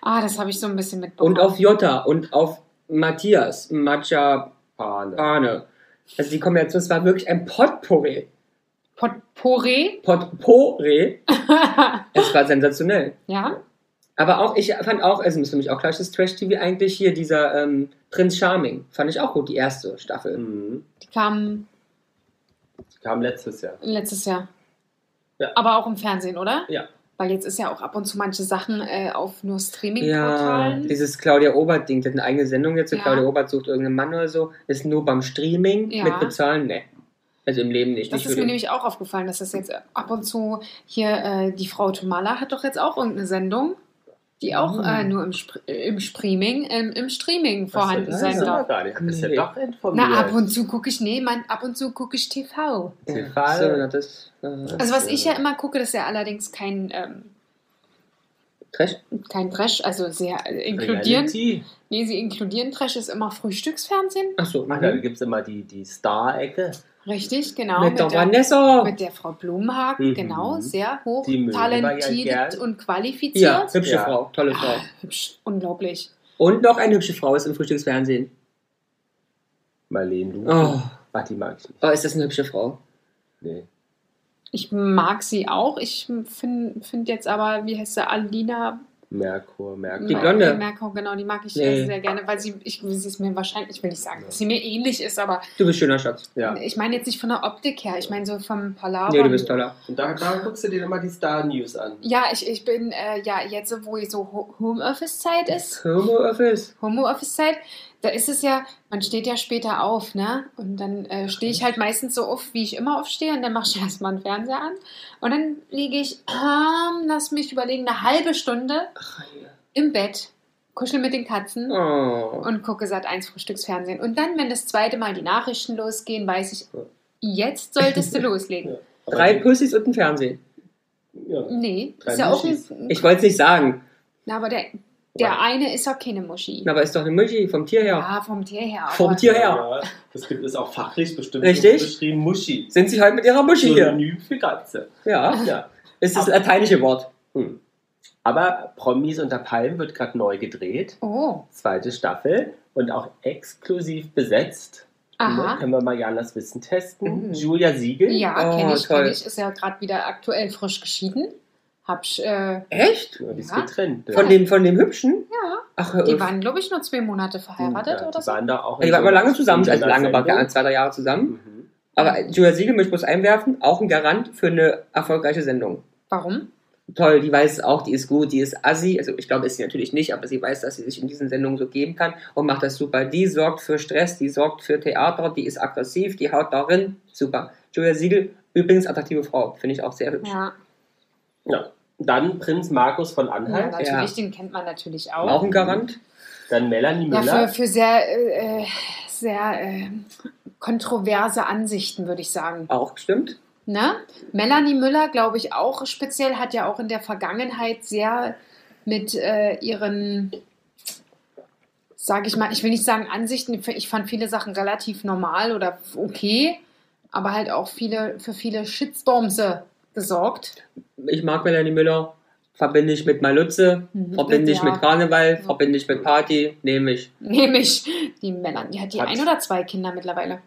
Ah, 0.00 0.22
das 0.22 0.38
habe 0.38 0.48
ich 0.48 0.58
so 0.58 0.66
ein 0.68 0.76
bisschen 0.76 1.00
mitbekommen. 1.00 1.34
Und 1.36 1.38
auf 1.40 1.58
Jota 1.58 1.98
und 1.98 2.32
auf 2.32 2.62
Matthias, 2.88 3.70
Macha 3.70 4.52
Fahne. 4.78 5.16
Pane. 5.16 5.64
Also 6.16 6.30
die 6.30 6.40
Kombination, 6.40 6.80
es 6.80 6.88
war 6.88 7.04
wirklich 7.04 7.28
ein 7.28 7.44
Potpourri. 7.44 8.28
Potpourri. 8.98 10.00
Potpourri. 10.02 11.20
Es 12.12 12.34
war 12.34 12.46
sensationell. 12.46 13.14
ja. 13.26 13.60
Aber 14.20 14.40
auch, 14.40 14.56
ich 14.56 14.74
fand 14.82 15.00
auch, 15.00 15.20
also 15.20 15.40
ist 15.40 15.50
für 15.50 15.56
mich 15.56 15.70
auch 15.70 15.80
das 15.80 16.10
Trash-TV 16.10 16.60
eigentlich 16.60 16.96
hier, 16.96 17.14
dieser 17.14 17.62
ähm, 17.62 17.88
Prinz 18.10 18.36
Charming, 18.36 18.84
fand 18.90 19.08
ich 19.10 19.20
auch 19.20 19.32
gut, 19.32 19.48
die 19.48 19.54
erste 19.54 19.96
Staffel. 19.96 20.36
Mhm. 20.38 20.84
Die 21.04 21.06
kam 21.06 21.68
Kam 23.00 23.22
letztes 23.22 23.60
Jahr. 23.62 23.74
letztes 23.80 24.24
Jahr. 24.24 24.48
Ja. 25.38 25.50
Aber 25.54 25.76
auch 25.78 25.86
im 25.86 25.96
Fernsehen, 25.96 26.36
oder? 26.36 26.64
Ja. 26.68 26.88
Weil 27.16 27.30
jetzt 27.30 27.46
ist 27.46 27.60
ja 27.60 27.72
auch 27.72 27.80
ab 27.80 27.94
und 27.94 28.06
zu 28.06 28.18
manche 28.18 28.42
Sachen 28.42 28.80
äh, 28.80 29.12
auf 29.14 29.44
nur 29.44 29.58
Ja, 29.58 29.60
Streaming-Portalen. 29.60 30.88
dieses 30.88 31.16
Claudia 31.16 31.54
Obert-Ding, 31.54 32.00
die 32.00 32.08
hat 32.08 32.14
eine 32.14 32.24
eigene 32.24 32.46
Sendung 32.48 32.76
jetzt, 32.76 32.92
Ja. 32.92 32.98
Claudia 32.98 33.22
Obert 33.24 33.48
sucht 33.50 33.68
irgendeinen 33.68 33.94
Mann 33.94 34.08
oder 34.08 34.26
so, 34.26 34.50
ist 34.66 34.84
nur 34.84 35.04
beim 35.04 35.22
Streaming 35.22 35.92
Ja. 35.92 36.02
mit 36.02 36.18
Bezahlen, 36.18 36.66
ne. 36.66 36.82
Also 37.48 37.62
im 37.62 37.70
Leben 37.70 37.94
nicht. 37.94 38.12
Das 38.12 38.20
Ich 38.20 38.26
ist 38.26 38.32
mir 38.32 38.36
würde- 38.42 38.46
nämlich 38.48 38.68
auch 38.68 38.84
aufgefallen, 38.84 39.26
dass 39.26 39.38
das 39.38 39.52
jetzt 39.52 39.72
ab 39.94 40.10
und 40.10 40.22
zu 40.24 40.60
hier, 40.84 41.08
äh, 41.10 41.52
die 41.52 41.66
Frau 41.66 41.90
Tomala 41.92 42.40
hat 42.42 42.52
doch 42.52 42.62
jetzt 42.62 42.78
auch 42.78 42.98
irgendeine 42.98 43.26
Sendung, 43.26 43.74
die 44.42 44.54
auch 44.54 44.76
Mhm. 44.76 44.84
äh, 44.84 45.04
nur 45.04 45.24
im, 45.24 45.32
Spr 45.32 45.58
im 45.66 45.98
Streaming, 45.98 46.66
ähm, 46.68 46.92
im 46.92 47.08
Streaming 47.08 47.68
vorhanden 47.68 48.10
das 48.10 48.20
sein 48.20 48.34
ist 48.36 48.42
darf. 48.44 48.68
gar 48.68 48.84
nicht. 48.84 48.98
Bist 49.00 49.22
ja 49.22 49.28
Nee. 49.28 49.36
doch 49.36 49.56
informiert. 49.56 50.08
Na, 50.10 50.20
ab 50.20 50.32
und 50.34 50.48
zu 50.48 50.66
gucke 50.66 50.90
ich, 50.90 51.00
nee, 51.00 51.22
man, 51.22 51.42
ab 51.48 51.62
und 51.64 51.78
zu 51.78 51.90
gucke 51.92 52.16
ich 52.16 52.28
TV. 52.28 52.92
TV. 53.06 53.46
So, 53.58 53.64
na, 53.78 53.86
das, 53.86 54.30
äh, 54.42 54.46
Also 54.78 54.92
was 54.94 55.06
ich 55.06 55.24
ja 55.24 55.32
immer 55.32 55.54
gucke, 55.54 55.78
das 55.78 55.88
ist 55.88 55.94
ja 55.94 56.04
allerdings 56.04 56.52
kein, 56.52 56.90
ähm, 56.92 57.22
Trash? 58.72 58.96
kein 59.30 59.50
Trash, 59.50 59.80
also 59.82 60.10
sehr 60.10 60.36
äh, 60.46 60.68
inkludieren. 60.68 61.24
Reality. 61.26 61.64
Nee, 61.88 62.04
sie 62.04 62.18
inkludieren 62.18 62.70
Trash 62.70 62.96
ist 62.96 63.08
immer 63.08 63.30
Frühstücksfernsehen. 63.30 64.34
Achso, 64.36 64.66
Ach, 64.68 64.80
da 64.80 64.94
gibt 64.98 65.16
es 65.16 65.22
immer 65.22 65.40
die, 65.40 65.62
die 65.62 65.84
Star-Ecke. 65.86 66.72
Richtig, 67.08 67.54
genau. 67.54 67.80
mit 67.84 67.98
der 67.98 68.08
der, 68.08 68.20
Vanessa. 68.20 68.84
mit 68.84 69.00
der 69.00 69.10
Frau 69.10 69.32
Blumenhagen, 69.32 70.10
Mhm. 70.10 70.14
genau, 70.14 70.60
sehr 70.60 71.00
hoch 71.04 71.26
ja 71.26 71.50
talentiert 71.50 72.50
gern. 72.52 72.60
und 72.60 72.78
Ja, 72.78 72.84
qualifiziert. 72.84 73.74
hübsche 73.74 73.92
Ja. 73.94 74.04
Frau, 74.04 74.30
tolle 74.32 74.54
Frau. 74.54 74.74
Hübsch, 75.00 75.38
unglaublich. 75.44 76.10
Und 76.36 76.62
noch 76.62 76.76
eine 76.76 76.94
hübsche 76.94 77.14
Frau 77.14 77.34
ist 77.34 77.46
im 77.46 77.54
Frühstücksfernsehen. 77.54 78.30
Marlene 79.88 80.32
Luke. 80.34 80.50
Oh, 80.52 80.82
Ach, 81.12 81.24
die 81.24 81.34
mag 81.34 81.56
ich 81.58 81.68
nicht. 81.68 81.82
oh, 81.82 81.88
ist 81.88 82.04
das 82.04 82.14
eine 82.14 82.24
hübsche 82.24 82.44
Frau? 82.44 82.78
Nee. 83.40 83.64
Ich 84.50 84.70
mag 84.72 85.22
sie 85.22 85.48
auch. 85.48 85.78
Ich 85.78 86.06
finde 86.26 86.80
find 86.82 87.08
jetzt 87.08 87.26
aber, 87.26 87.64
wie 87.66 87.78
heißt 87.78 87.94
sie, 87.94 88.06
Alina 88.06 88.80
Merkur, 89.10 89.74
Merkur. 89.76 90.06
Die 90.06 90.14
Blonde. 90.14 90.54
Merkel, 90.54 90.90
genau, 90.94 91.14
die 91.16 91.24
mag 91.24 91.40
ich 91.46 91.56
Nee. 91.56 91.86
sehr 91.86 92.00
gerne, 92.00 92.22
weil 92.26 92.38
sie, 92.38 92.54
ich, 92.64 92.80
sie 92.86 93.08
ist 93.08 93.18
mir 93.20 93.34
wahrscheinlich, 93.34 93.76
ich 93.76 93.82
will 93.82 93.88
nicht 93.90 94.02
sagen, 94.02 94.22
dass 94.26 94.36
sie 94.36 94.44
mir 94.44 94.62
ähnlich 94.62 95.02
ist, 95.02 95.18
aber 95.18 95.40
Du 95.56 95.64
bist 95.64 95.78
schöner 95.78 95.98
Schatz. 95.98 96.30
Ja. 96.34 96.54
ich 96.56 96.76
meine 96.76 96.96
jetzt 96.96 97.06
nicht 97.06 97.18
von 97.18 97.30
der 97.30 97.42
Optik 97.42 97.82
her, 97.84 97.94
ich 97.98 98.10
meine 98.10 98.26
so 98.26 98.38
vom 98.38 98.74
Palaver. 98.74 99.10
Nee, 99.16 99.22
du 99.22 99.30
bist 99.30 99.48
toller. 99.48 99.74
Und 99.88 99.98
da, 99.98 100.12
da 100.12 100.36
guckst 100.44 100.62
du 100.64 100.68
dir 100.68 100.84
immer 100.84 100.98
die 100.98 101.08
Star-News 101.08 101.76
an. 101.76 101.92
Ja, 102.02 102.24
ich, 102.32 102.46
ich 102.46 102.64
bin 102.66 102.92
äh, 102.92 103.20
ja 103.22 103.40
jetzt, 103.48 103.70
so, 103.70 103.76
wo 103.86 103.98
so 104.04 104.18
Ho- 104.30 104.54
Homeoffice-Zeit 104.60 105.48
ist, 105.48 105.84
Homeoffice. 105.84 106.74
Homeoffice-Zeit, 106.82 107.56
da 108.00 108.10
ist 108.10 108.28
es 108.28 108.42
ja, 108.42 108.64
man 108.90 109.02
steht 109.02 109.26
ja 109.26 109.36
später 109.36 109.82
auf, 109.82 110.14
ne? 110.14 110.44
Und 110.56 110.76
dann 110.76 111.04
äh, 111.06 111.28
stehe 111.28 111.50
ich 111.50 111.64
halt 111.64 111.76
meistens 111.78 112.14
so 112.14 112.24
auf, 112.24 112.52
wie 112.52 112.62
ich 112.62 112.76
immer 112.76 113.00
aufstehe, 113.00 113.32
und 113.32 113.42
dann 113.42 113.52
mache 113.52 113.66
ich 113.74 113.80
erstmal 113.80 114.12
einen 114.12 114.22
Fernseher 114.22 114.60
an. 114.60 114.72
Und 115.20 115.30
dann 115.32 115.56
liege 115.70 115.96
ich, 115.96 116.20
ähm, 116.28 117.06
lass 117.06 117.32
mich 117.32 117.50
überlegen, 117.52 117.86
eine 117.88 118.02
halbe 118.02 118.34
Stunde 118.34 118.82
im 119.74 119.92
Bett, 119.92 120.28
kuschel 120.74 121.00
mit 121.00 121.12
den 121.12 121.26
Katzen 121.26 121.72
Oh. 121.72 122.42
und 122.46 122.62
gucke 122.62 122.86
seit 122.86 123.04
eins 123.06 123.28
Frühstücksfernsehen. 123.28 124.00
Und 124.00 124.16
dann, 124.16 124.38
wenn 124.38 124.48
das 124.48 124.66
zweite 124.66 124.96
Mal 124.96 125.14
die 125.14 125.22
Nachrichten 125.22 125.76
losgehen, 125.76 126.24
weiß 126.26 126.52
ich, 126.52 126.66
jetzt 127.20 127.74
solltest 127.74 128.14
du 128.14 128.20
loslegen. 128.20 128.76
Drei 129.06 129.34
Pussys 129.34 129.74
und 129.74 129.88
ein 129.88 129.94
Fernsehen. 129.94 130.38
Ja. 131.26 131.42
Nee, 131.50 131.94
Drei 131.98 132.12
ist 132.12 132.18
ja 132.20 132.30
auch 132.32 132.44
ein, 132.44 132.90
Ich 132.90 133.02
wollte 133.02 133.16
es 133.18 133.22
nicht 133.24 133.36
sagen, 133.36 133.82
Na, 134.24 134.36
aber 134.36 134.50
der, 134.50 134.66
der 135.18 135.40
eine 135.40 135.74
ist 135.74 135.88
auch 135.88 135.98
keine 135.98 136.20
Muschi. 136.22 136.64
aber 136.66 136.82
ist 136.82 136.94
doch 136.96 137.00
eine 137.02 137.10
Muschi 137.10 137.46
vom 137.48 137.66
Tier 137.66 137.82
her. 137.82 137.96
Ja, 137.98 138.20
vom 138.24 138.44
Tier 138.44 138.62
her. 138.62 138.88
Vom 138.90 139.16
Tier 139.16 139.32
her. 139.34 139.40
Ja, 139.40 139.80
das 140.12 140.28
gibt 140.28 140.44
es 140.44 140.54
auch 140.56 140.72
fachlich 140.72 141.14
bestimmt 141.16 141.44
Richtig. 141.44 141.80
beschrieben. 141.82 142.18
Muschi. 142.18 142.66
Sind 142.70 142.90
sie 142.90 143.00
heute 143.00 143.14
mit 143.14 143.24
ihrer 143.24 143.42
Muschi 143.42 143.68
hier? 143.68 143.86
Synonym 143.86 144.18
für 144.18 144.38
Katze. 144.38 144.88
Ja, 145.04 145.34
Ja. 145.44 145.68
ist 146.00 146.16
das 146.16 146.26
lateinische 146.28 146.80
Wort. 146.80 147.08
Hm. 147.34 147.60
Aber 148.24 148.72
Promis 148.76 149.18
unter 149.18 149.38
Palmen 149.38 149.78
wird 149.78 149.94
gerade 149.94 150.18
neu 150.18 150.38
gedreht. 150.38 150.96
Oh, 151.00 151.44
Zweite 151.50 151.92
Staffel 151.92 152.52
und 152.74 152.90
auch 152.90 153.08
exklusiv 153.22 154.10
besetzt. 154.12 154.84
Ne? 155.20 155.26
aha. 155.26 155.56
Können 155.56 155.72
wir 155.72 155.82
mal 155.82 155.98
Janas 155.98 156.36
Wissen 156.36 156.60
testen. 156.60 157.28
Mhm. 157.28 157.32
Julia 157.34 157.72
Siegel. 157.74 158.12
Ja, 158.12 158.34
Oh, 158.52 158.56
kenne 158.56 158.74
ich, 158.74 158.86
kenn 158.86 159.06
ich. 159.06 159.26
Ist 159.26 159.36
ja 159.38 159.50
gerade 159.50 159.80
wieder 159.80 160.06
aktuell 160.06 160.48
frisch 160.50 160.80
geschieden. 160.80 161.28
Hab 161.88 162.04
ich, 162.04 162.22
äh, 162.24 162.60
Echt? 162.68 163.18
Ja, 163.18 163.32
die 163.32 163.40
ist 163.40 163.50
Ja. 163.50 163.60
getrennt. 163.62 164.12
Von 164.12 164.28
dem, 164.28 164.46
von 164.46 164.62
dem 164.62 164.76
Hübschen? 164.76 165.24
ja, 165.30 165.58
Ach, 165.76 165.94
hör 165.94 166.04
die 166.04 166.14
auf. 166.14 166.20
waren, 166.20 166.40
glaube 166.40 166.58
ich, 166.58 166.70
nur 166.70 166.82
zwei 166.82 167.00
Monate 167.00 167.40
verheiratet 167.40 168.02
oder 168.02 168.10
die 168.18 168.22
so. 168.22 168.30
waren 168.30 168.46
da 168.46 168.60
auch 168.62 168.78
die 168.78 168.92
waren 168.92 169.00
so 169.02 169.08
aber 169.08 169.12
lange 169.12 169.32
zusammen, 169.34 169.64
in 169.64 169.70
also 169.70 169.80
so 169.80 169.90
einer 169.90 169.94
lange, 170.02 170.12
war 170.12 170.24
Sendung. 170.24 170.48
zwei, 170.50 170.62
drei 170.62 170.72
Jahre 170.72 170.90
zusammen. 170.92 171.30
Mhm. 171.44 171.70
Aber 171.94 172.20
Julia 172.28 172.52
Siegel 172.52 172.74
möchte 172.74 172.88
ich 172.88 172.90
bloß 172.92 173.04
einwerfen, 173.04 173.56
auch 173.60 173.80
ein 173.80 173.88
Garant 173.88 174.28
für 174.36 174.48
eine 174.48 174.82
erfolgreiche 174.92 175.42
Sendung. 175.42 175.82
Warum? 176.10 176.52
Toll, 176.94 177.20
die 177.20 177.32
weiß 177.32 177.52
es 177.54 177.60
auch, 177.60 177.82
die 177.82 177.92
ist 177.92 178.06
gut, 178.06 178.32
die 178.32 178.40
ist 178.40 178.64
assi. 178.64 178.98
Also 178.98 179.12
ich 179.18 179.26
glaube, 179.28 179.46
ist 179.46 179.56
sie 179.56 179.62
natürlich 179.62 179.92
nicht, 179.92 180.14
aber 180.14 180.26
sie 180.26 180.40
weiß, 180.40 180.60
dass 180.62 180.76
sie 180.76 180.82
sich 180.84 181.02
in 181.02 181.08
diesen 181.08 181.28
Sendungen 181.28 181.58
so 181.58 181.66
geben 181.68 181.96
kann 181.96 182.14
und 182.34 182.46
macht 182.46 182.62
das 182.62 182.76
super. 182.76 183.04
Die 183.04 183.26
sorgt 183.26 183.60
für 183.60 183.78
Stress, 183.78 184.16
die 184.18 184.28
sorgt 184.28 184.62
für 184.62 184.78
Theater, 184.80 185.32
die 185.34 185.44
ist 185.46 185.58
aggressiv, 185.60 186.16
die 186.16 186.30
haut 186.32 186.52
darin. 186.52 186.96
Super. 187.12 187.52
Julia 187.72 187.94
Siegel, 187.94 188.30
übrigens 188.54 188.86
attraktive 188.86 189.22
Frau, 189.24 189.52
finde 189.54 189.74
ich 189.74 189.82
auch 189.82 189.92
sehr 189.92 190.12
hübsch. 190.12 190.30
Ja, 190.30 190.52
Ja. 191.44 191.70
Dann 191.98 192.38
Prinz 192.38 192.70
Markus 192.70 193.12
von 193.12 193.26
ja 193.26 193.32
Anhalt. 193.32 193.72
natürlich, 193.72 194.14
den 194.14 194.30
kennt 194.30 194.52
man 194.52 194.64
natürlich 194.64 195.12
auch. 195.12 195.28
Auch 195.28 195.42
ein 195.42 195.50
Garant. 195.50 195.98
Dann 196.48 196.68
Melanie 196.68 197.10
Ja, 197.10 197.20
Müller. 197.20 197.48
für, 197.48 197.54
für 197.54 197.66
sehr, 197.66 198.60
äh, 198.60 198.64
sehr 199.08 199.60
äh, 199.62 199.90
kontroverse 200.60 201.46
Ansichten, 201.46 202.06
würde 202.06 202.22
ich 202.22 202.30
sagen. 202.30 202.66
Auch 202.68 202.96
stimmt. 202.96 203.38
Ne? 203.66 203.96
Melanie 204.32 204.74
Müller, 204.74 205.08
glaube 205.08 205.36
ich, 205.36 205.52
auch 205.52 205.84
speziell, 205.86 206.36
hat 206.36 206.54
ja 206.54 206.72
auch 206.72 206.78
in 206.80 206.88
der 206.88 207.00
Vergangenheit 207.00 207.84
sehr 207.84 208.34
mit 208.86 209.14
äh, 209.14 209.58
ihren, 209.58 210.32
sage 211.96 212.28
ich 212.28 212.36
mal, 212.36 212.50
ich 212.50 212.62
will 212.62 212.70
nicht 212.70 212.84
sagen 212.84 213.08
Ansichten, 213.12 213.60
ich 213.66 213.88
fand 213.88 214.08
viele 214.08 214.28
Sachen 214.28 214.54
relativ 214.54 215.04
normal 215.04 215.54
oder 215.54 215.78
okay, 215.96 216.58
aber 217.10 217.32
halt 217.32 217.50
auch 217.50 217.68
viele 217.68 218.18
für 218.18 218.32
viele 218.32 218.64
Shitstorms 218.64 219.42
gesorgt. 219.98 220.54
Ich 221.06 221.22
mag 221.22 221.44
Melanie 221.44 221.70
Müller, 221.70 222.14
verbinde 222.54 222.92
ich 222.92 223.04
mit 223.06 223.22
Malutze, 223.22 223.88
Mhm. 223.92 224.14
verbinde 224.14 224.52
ich 224.52 224.58
Ja. 224.58 224.64
mit 224.64 224.80
Karneval, 224.80 225.30
Ja. 225.40 225.44
verbinde 225.44 225.76
ich 225.76 225.86
mit 225.88 226.02
Party, 226.02 226.56
nehme 226.62 226.92
ich. 226.92 227.10
Nämlich 227.20 227.84
die 228.22 228.32
Melanie, 228.32 228.70
die 228.72 228.80
hat 228.80 228.92
die 228.94 229.00
Hat- 229.00 229.08
ein 229.08 229.20
oder 229.20 229.38
zwei 229.38 229.62
Kinder 229.64 229.92
mittlerweile. 229.92 230.40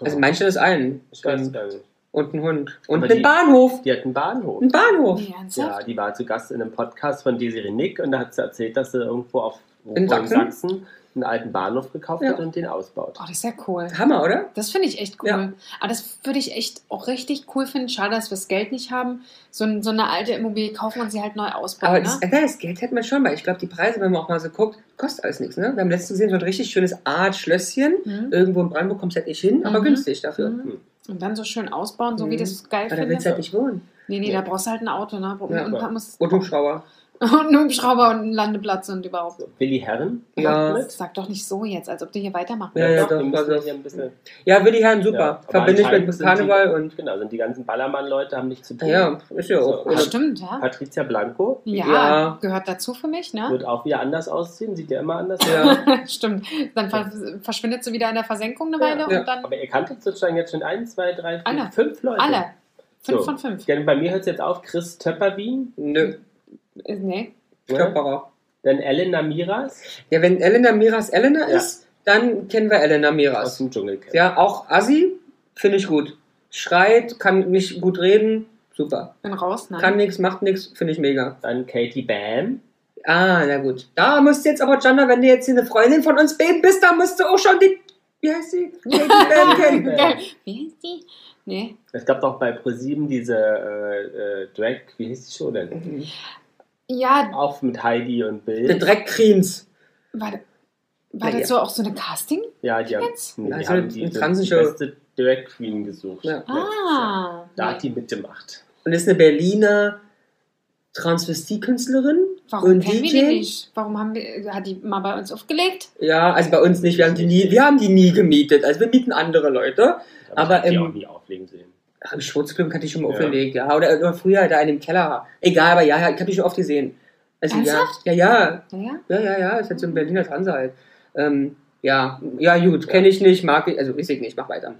Also 0.00 0.18
manche 0.18 0.44
ist 0.44 0.56
ein. 0.56 1.00
ich 1.10 1.24
weiß 1.24 1.50
gar 1.52 1.64
nicht. 1.66 1.78
Und 2.12 2.32
ein 2.32 2.42
Hund. 2.42 2.78
Und 2.86 2.98
Aber 2.98 3.06
einen 3.06 3.16
die- 3.16 3.22
Bahnhof. 3.22 3.82
Die 3.82 3.90
hat 3.90 4.04
einen 4.04 4.14
Bahnhof. 4.14 4.62
Ein 4.62 4.68
Bahnhof. 4.68 5.18
Nee, 5.20 5.34
Ja, 5.56 5.82
die 5.82 5.96
war 5.96 6.14
zu 6.14 6.24
Gast 6.24 6.52
in 6.52 6.62
einem 6.62 6.70
Podcast 6.70 7.24
von 7.24 7.38
Desiree 7.38 7.70
Nick 7.72 7.98
und 7.98 8.12
da 8.12 8.20
hat 8.20 8.34
sie 8.34 8.42
erzählt, 8.42 8.76
dass 8.76 8.92
sie 8.92 8.98
irgendwo 9.02 9.40
auf 9.40 9.58
In 9.84 10.06
irgendwo 10.06 10.26
Sachsen? 10.26 10.86
Einen 11.14 11.24
alten 11.24 11.52
Bahnhof 11.52 11.92
gekauft 11.92 12.22
Ja. 12.22 12.30
hat 12.30 12.40
und 12.40 12.56
den 12.56 12.66
ausbaut. 12.66 13.16
Oh, 13.20 13.22
das 13.26 13.36
ist 13.38 13.44
ja 13.44 13.52
cool. 13.68 13.86
Hammer, 13.98 14.22
oder? 14.22 14.46
Das 14.54 14.70
finde 14.70 14.88
ich 14.88 15.00
echt 15.00 15.22
cool. 15.22 15.28
Ja. 15.28 15.52
Aber 15.80 15.88
das 15.88 16.18
würde 16.24 16.38
ich 16.38 16.56
echt 16.56 16.82
auch 16.88 17.06
richtig 17.06 17.46
cool 17.54 17.66
finden. 17.66 17.88
Schade, 17.88 18.10
dass 18.16 18.30
wir 18.30 18.36
das 18.36 18.48
Geld 18.48 18.72
nicht 18.72 18.90
haben. 18.90 19.20
So, 19.50 19.80
so 19.80 19.90
eine 19.90 20.10
alte 20.10 20.32
Immobilie 20.32 20.72
kaufen 20.72 21.00
und 21.02 21.12
sie 21.12 21.22
halt 21.22 21.36
neu 21.36 21.48
ausbauen. 21.48 21.88
Aber 21.90 21.98
ne? 22.00 22.04
das, 22.04 22.18
ja, 22.20 22.40
das 22.40 22.58
Geld 22.58 22.80
hätten 22.80 22.96
wir 22.96 23.04
schon, 23.04 23.22
weil 23.24 23.34
ich 23.34 23.44
glaube, 23.44 23.60
die 23.60 23.66
Preise, 23.66 24.00
wenn 24.00 24.10
man 24.10 24.22
auch 24.22 24.28
mal 24.28 24.40
so 24.40 24.48
guckt, 24.50 24.76
kostet 24.96 25.24
alles 25.24 25.38
nichts. 25.40 25.56
Ne? 25.56 25.72
Wir 25.74 25.80
haben 25.82 25.90
letztens 25.90 26.10
gesehen, 26.18 26.30
so 26.30 26.36
ein 26.36 26.42
richtig 26.42 26.70
schönes 26.70 26.94
Art 27.06 27.36
Schlösschen. 27.36 27.94
Mhm. 28.04 28.28
Irgendwo 28.32 28.62
in 28.62 28.70
Brandenburg 28.70 29.00
kommst 29.00 29.16
du 29.16 29.20
halt 29.20 29.28
nicht 29.28 29.40
hin, 29.40 29.64
aber 29.64 29.80
Mhm. 29.80 29.84
günstig 29.84 30.20
dafür. 30.22 30.50
Mhm. 30.50 30.80
Und 31.06 31.20
dann 31.22 31.36
so 31.36 31.44
schön 31.44 31.68
ausbauen, 31.68 32.16
so 32.18 32.26
wie 32.28 32.34
Mhm. 32.34 32.38
du 32.38 32.42
es 32.44 32.68
geil 32.68 32.86
Aber 32.90 32.96
da 33.00 33.08
willst 33.08 33.24
du 33.26 33.30
halt 33.30 33.38
nicht 33.38 33.52
wohnen. 33.54 33.82
Nee, 34.08 34.20
nee, 34.20 34.32
Ja. 34.32 34.42
da 34.42 34.48
brauchst 34.48 34.66
du 34.66 34.70
halt 34.70 34.80
ein 34.82 34.88
Auto, 34.88 35.18
ne? 35.18 35.36
Und, 35.38 35.54
Ja. 35.54 35.64
und, 35.64 35.74
Und 36.18 36.32
Hubschrauber. 36.32 36.82
Und 37.20 37.32
einen 37.32 37.64
Hubschrauber 37.64 38.10
und 38.10 38.18
einen 38.18 38.32
Landeplatz 38.32 38.88
und 38.88 39.06
überhaupt. 39.06 39.40
So, 39.40 39.48
Willi 39.58 39.78
Herren? 39.78 40.24
Ja. 40.36 40.78
Sag 40.88 41.14
doch 41.14 41.28
nicht 41.28 41.46
so 41.46 41.64
jetzt, 41.64 41.88
als 41.88 42.02
ob 42.02 42.12
du 42.12 42.18
hier 42.18 42.34
weitermachen 42.34 42.72
Ja, 42.74 42.88
ja, 42.88 43.02
doch, 43.06 43.20
doch, 43.22 43.38
also- 43.38 43.62
hier 43.62 43.74
ein 43.74 43.82
bisschen. 43.82 44.10
Ja, 44.44 44.64
Willi 44.64 44.80
Herrn, 44.80 45.02
super. 45.02 45.18
Ja, 45.18 45.40
Verbinde 45.48 45.82
ich 45.82 45.90
mit 45.90 46.18
Karneval 46.18 46.74
und. 46.74 46.96
Genau, 46.96 47.16
sind 47.18 47.30
die 47.32 47.36
ganzen 47.36 47.64
Ballermann-Leute 47.64 48.36
haben 48.36 48.48
nichts 48.48 48.68
zu 48.68 48.76
tun. 48.76 48.88
Ja, 48.88 49.18
ist 49.30 49.48
ja 49.48 49.60
auch. 49.60 49.88
So. 49.88 49.96
Stimmt, 49.98 50.40
ja. 50.40 50.58
Patricia 50.60 51.02
Blanco 51.04 51.62
ja. 51.64 51.86
Ja. 51.86 52.38
gehört 52.40 52.68
dazu 52.68 52.94
für 52.94 53.08
mich, 53.08 53.32
ne? 53.32 53.48
wird 53.50 53.64
auch 53.64 53.84
wieder 53.84 54.00
anders 54.00 54.28
aussehen, 54.28 54.74
sieht 54.76 54.90
ja 54.90 55.00
immer 55.00 55.16
anders 55.16 55.40
aus. 55.40 55.48
ja. 55.48 55.98
stimmt. 56.06 56.46
Dann 56.74 56.90
ver 56.90 57.10
verschwindet 57.42 57.84
sie 57.84 57.92
wieder 57.92 58.08
in 58.08 58.14
der 58.16 58.24
Versenkung 58.24 58.68
eine 58.74 58.80
Weile 58.82 59.06
ja. 59.10 59.20
und 59.20 59.28
dann 59.28 59.44
Aber 59.44 59.56
ihr 59.56 59.68
kanntet 59.68 60.02
sozusagen 60.02 60.36
jetzt 60.36 60.50
schon 60.50 60.62
ein, 60.62 60.86
zwei, 60.86 61.12
drei, 61.12 61.38
vier, 61.38 61.46
Alle. 61.46 61.70
fünf 61.72 62.02
Leute. 62.02 62.20
alle. 62.20 62.44
Fünf 63.02 63.18
So. 63.18 63.24
von 63.24 63.38
fünf. 63.38 63.66
Ja, 63.66 63.78
bei 63.80 63.96
mir 63.96 64.10
hört 64.12 64.20
es 64.20 64.26
jetzt 64.26 64.40
auf, 64.40 64.62
Chris 64.62 64.96
Töpperwien, 64.98 65.72
Nö, 65.76 66.14
Nee. 66.74 67.32
ne? 67.68 67.76
Körperer. 67.76 68.30
dann 68.62 68.78
Elena 68.78 69.22
Miras 69.22 69.82
Ja, 70.10 70.20
wenn 70.22 70.40
Elena 70.40 70.72
Miras 70.72 71.08
Elena 71.10 71.48
Ja. 71.48 71.56
ist, 71.56 71.86
dann 72.04 72.48
kennen 72.48 72.70
wir 72.70 72.78
Elena 72.80 73.08
aus 73.08 73.14
Miras. 73.14 73.58
dem 73.58 73.70
Dschungelcamp. 73.70 74.14
Ja, 74.14 74.36
auch 74.36 74.68
Assi, 74.68 75.12
finde 75.54 75.76
ich 75.78 75.86
gut. 75.86 76.16
Schreit, 76.50 77.18
kann 77.18 77.50
nicht 77.50 77.80
gut 77.80 77.98
reden, 77.98 78.46
super. 78.74 79.14
Bin 79.22 79.32
raus, 79.32 79.70
nein. 79.70 79.80
Kann 79.80 79.96
nichts, 79.96 80.18
macht 80.18 80.42
nichts, 80.42 80.72
finde 80.76 80.92
ich 80.92 80.98
mega. 80.98 81.36
Dann 81.42 81.66
Katie 81.66 82.02
Bam. 82.02 82.60
Ah, 83.04 83.44
na 83.46 83.58
gut. 83.58 83.86
Da 83.94 84.20
musst 84.20 84.44
du 84.44 84.48
jetzt 84.50 84.62
aber, 84.62 84.78
Jana, 84.80 85.08
wenn 85.08 85.20
du 85.20 85.26
jetzt 85.26 85.46
hier 85.46 85.56
eine 85.56 85.66
Freundin 85.66 86.02
von 86.02 86.18
uns 86.18 86.38
beiden 86.38 86.62
bist, 86.62 86.82
da 86.82 86.92
musst 86.92 87.18
du 87.20 87.24
auch 87.24 87.38
schon 87.38 87.58
die, 87.60 87.78
wie 88.20 88.32
heißt 88.32 88.50
sie? 88.52 88.72
Katie 88.82 89.08
Bam 89.08 89.56
kennen. 89.58 89.86
Wie 90.44 90.64
heißt 90.66 90.82
die? 90.82 91.04
Nee. 91.46 91.76
Es 91.92 92.06
gab 92.06 92.20
doch 92.22 92.38
bei 92.38 92.52
ProSieben 92.52 93.06
diese 93.06 93.36
äh, 93.36 94.44
äh, 94.44 94.48
Drag, 94.56 94.80
wie 94.96 95.08
hieß 95.08 95.26
die 95.28 95.34
Show 95.36 95.50
denn? 95.50 96.02
Ja, 96.88 97.30
Auch 97.34 97.62
mit 97.62 97.82
Heidi 97.82 98.24
und 98.24 98.44
Bill. 98.44 98.68
The 98.68 98.78
Drag 98.78 99.04
Queens. 99.06 99.66
war, 100.12 100.32
war 101.12 101.30
Ja, 101.30 101.40
das 101.40 101.48
so 101.48 101.58
auch 101.58 101.70
so 101.70 101.82
eine 101.82 101.94
Casting? 101.94 102.42
Ja, 102.62 102.82
die 102.82 102.96
haben, 102.96 103.06
nee, 103.36 103.46
die, 103.46 103.52
Also 103.54 103.70
haben 103.70 103.88
die, 103.88 104.10
die, 104.10 104.48
beste 104.50 104.96
Drag 105.16 105.44
Queen 105.46 105.84
gesucht. 105.84 106.24
Ja. 106.24 106.42
Ah. 106.46 107.48
Da 107.56 107.70
hat 107.70 107.82
die 107.82 107.90
mitgemacht. 107.90 108.64
Und 108.84 108.92
ist 108.92 109.08
eine 109.08 109.16
Berliner 109.16 110.00
Transvestiet-Künstlerin. 110.92 112.18
Warum 112.50 112.70
und 112.70 112.80
kennen 112.80 113.02
wir 113.02 113.10
DJ? 113.10 113.18
die 113.18 113.26
nicht? 113.38 113.70
Warum 113.74 113.98
haben 113.98 114.14
wir, 114.14 114.52
hat 114.52 114.66
die 114.66 114.76
mal 114.76 115.00
bei 115.00 115.18
uns 115.18 115.32
aufgelegt? 115.32 115.88
Ja, 116.00 116.32
also 116.32 116.50
bei 116.50 116.60
uns 116.60 116.80
nicht. 116.82 116.98
Wir 116.98 117.06
haben 117.06 117.14
die 117.14 117.26
nie, 117.26 117.50
wir 117.50 117.64
haben 117.64 117.78
die 117.78 117.88
nie 117.88 118.12
gemietet. 118.12 118.64
Also 118.64 118.80
wir 118.80 118.88
mieten 118.88 119.12
andere 119.12 119.50
Leute. 119.50 119.96
Aber, 120.36 120.56
Aber, 120.56 120.64
ich 120.64 120.70
die 120.72 120.78
auch 120.78 120.92
nie 120.92 121.06
auflegen 121.06 121.46
sehen. 121.48 121.63
Ach, 122.06 122.12
im 122.12 122.20
Schwurzclub 122.20 122.72
hatte 122.72 122.84
ich 122.84 122.92
schon 122.92 123.02
mal 123.02 123.08
Ja. 123.08 123.14
aufgelegt, 123.14 123.54
ja. 123.54 123.74
Oder, 123.74 123.96
oder 123.98 124.12
früher 124.12 124.46
da 124.46 124.60
in 124.60 124.68
dem 124.68 124.80
Keller. 124.80 125.26
Egal, 125.40 125.72
aber 125.72 125.82
ja, 125.82 125.98
ja 125.98 126.10
ich 126.10 126.14
habe 126.16 126.26
die 126.26 126.34
schon 126.34 126.44
oft 126.44 126.56
gesehen. 126.56 126.96
Also, 127.40 127.56
Ernsthaft? 127.56 128.00
Ja, 128.04 128.12
ja, 128.12 128.26
ja, 128.42 128.62
Naja. 128.72 129.00
ja, 129.08 129.20
ja, 129.20 129.38
ja, 129.38 129.48
ist 129.58 129.70
halt 129.70 129.80
so 129.80 129.86
ein 129.86 129.94
Berliner 129.94 130.24
Transe 130.24 130.52
halt. 130.52 130.72
Ähm, 131.16 131.56
ja, 131.82 132.20
ja, 132.38 132.58
gut, 132.58 132.88
kenne 132.88 133.08
ich 133.08 133.20
nicht, 133.20 133.42
mag 133.44 133.68
ich, 133.68 133.78
also 133.78 133.96
weiß 133.96 134.08
ich 134.10 134.20
nicht, 134.20 134.36
mach 134.36 134.48
weiter. 134.48 134.74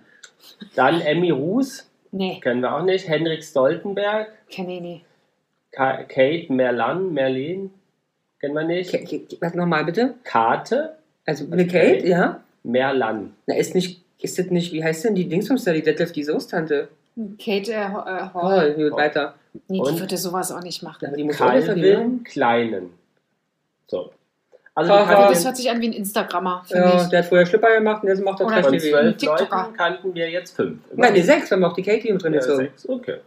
Dann 0.75 1.01
Emmy 1.01 1.31
Ruß, 1.31 1.91
Nee, 2.13 2.39
kennen 2.41 2.61
wir 2.61 2.73
auch 2.77 2.85
nicht. 2.85 3.09
Henrik 3.09 3.43
Stoltenberg. 3.43 4.29
kenne 4.51 4.75
ich 4.77 4.81
nicht. 4.81 5.05
Ka 5.73 6.05
Kate 6.05 6.53
Merlan, 6.53 7.13
Merlin, 7.13 7.71
kennen 8.39 8.55
wir 8.55 8.63
nicht. 8.65 8.91
Ke- 8.93 9.03
Ke- 9.05 9.37
Was 9.41 9.55
nochmal 9.55 9.85
bitte? 9.85 10.15
Kate 10.23 10.97
Also 11.27 11.47
eine 11.51 11.67
Kate, 11.67 12.07
ja? 12.07 12.41
Merlan. 12.63 13.35
Na, 13.47 13.57
ist 13.57 13.75
nicht, 13.75 14.05
ist 14.21 14.39
das 14.39 14.47
nicht, 14.47 14.73
wie 14.73 14.85
heißt 14.85 15.05
denn 15.05 15.15
die 15.17 15.29
Dingsbums 15.29 15.65
da, 15.65 15.73
die 15.73 15.83
Detlef, 15.83 16.13
die 16.13 16.23
Soßtante? 16.23 16.89
Kate 17.39 17.73
äh, 17.73 17.77
äh, 17.77 17.89
Hall. 18.35 18.75
Oh, 18.77 18.83
gut, 18.83 18.93
weiter. 18.99 19.35
Nee, 19.69 19.81
die 19.85 19.91
Und? 19.91 20.01
würde 20.01 20.17
sowas 20.17 20.51
auch 20.51 20.61
nicht 20.63 20.83
Ja, 20.83 20.89
machen. 20.89 21.15
die 21.17 21.25
muss. 21.25 21.37
Calvin 21.37 22.25
Kleinen. 22.25 22.91
So. 23.87 24.11
Also 24.77 24.91
wir 24.93 25.05
kannten 25.05 25.33
Das 25.33 25.45
hört 25.45 25.57
sich 25.57 25.71
an 25.71 25.81
wie 25.81 25.87
ein 25.89 25.93
Instagrammer 25.93 26.65
für 26.67 26.77
Ja, 26.77 26.95
mich. 26.97 27.07
der 27.07 27.21
hat 27.21 27.27
vorher 27.27 27.47
Schlipper 27.47 27.73
gemacht 27.77 28.03
und 28.03 28.09
jetzt 28.09 28.25
macht 28.25 28.41
er 28.41 28.49
Trash 28.49 28.65
von 28.65 28.73
TV. 28.73 28.89
zwölf 28.99 29.17
TikToker. 29.17 29.57
Leuten 29.63 29.77
kannten 29.77 30.15
wir 30.15 30.29
jetzt 30.31 30.57
fünf. 30.57 30.81
Nein, 30.97 31.15
die 31.15 31.23
sechs, 31.23 31.49
wir 31.51 31.57
haben 31.57 31.65
auch 31.65 31.75
die 31.75 31.83
Katie 31.85 32.13
mit 32.13 32.21
drin 32.23 32.33
Ja, 32.35 32.41
gezogen. 32.41 32.59
sechs. 32.59 32.89
Okay. 32.89 33.19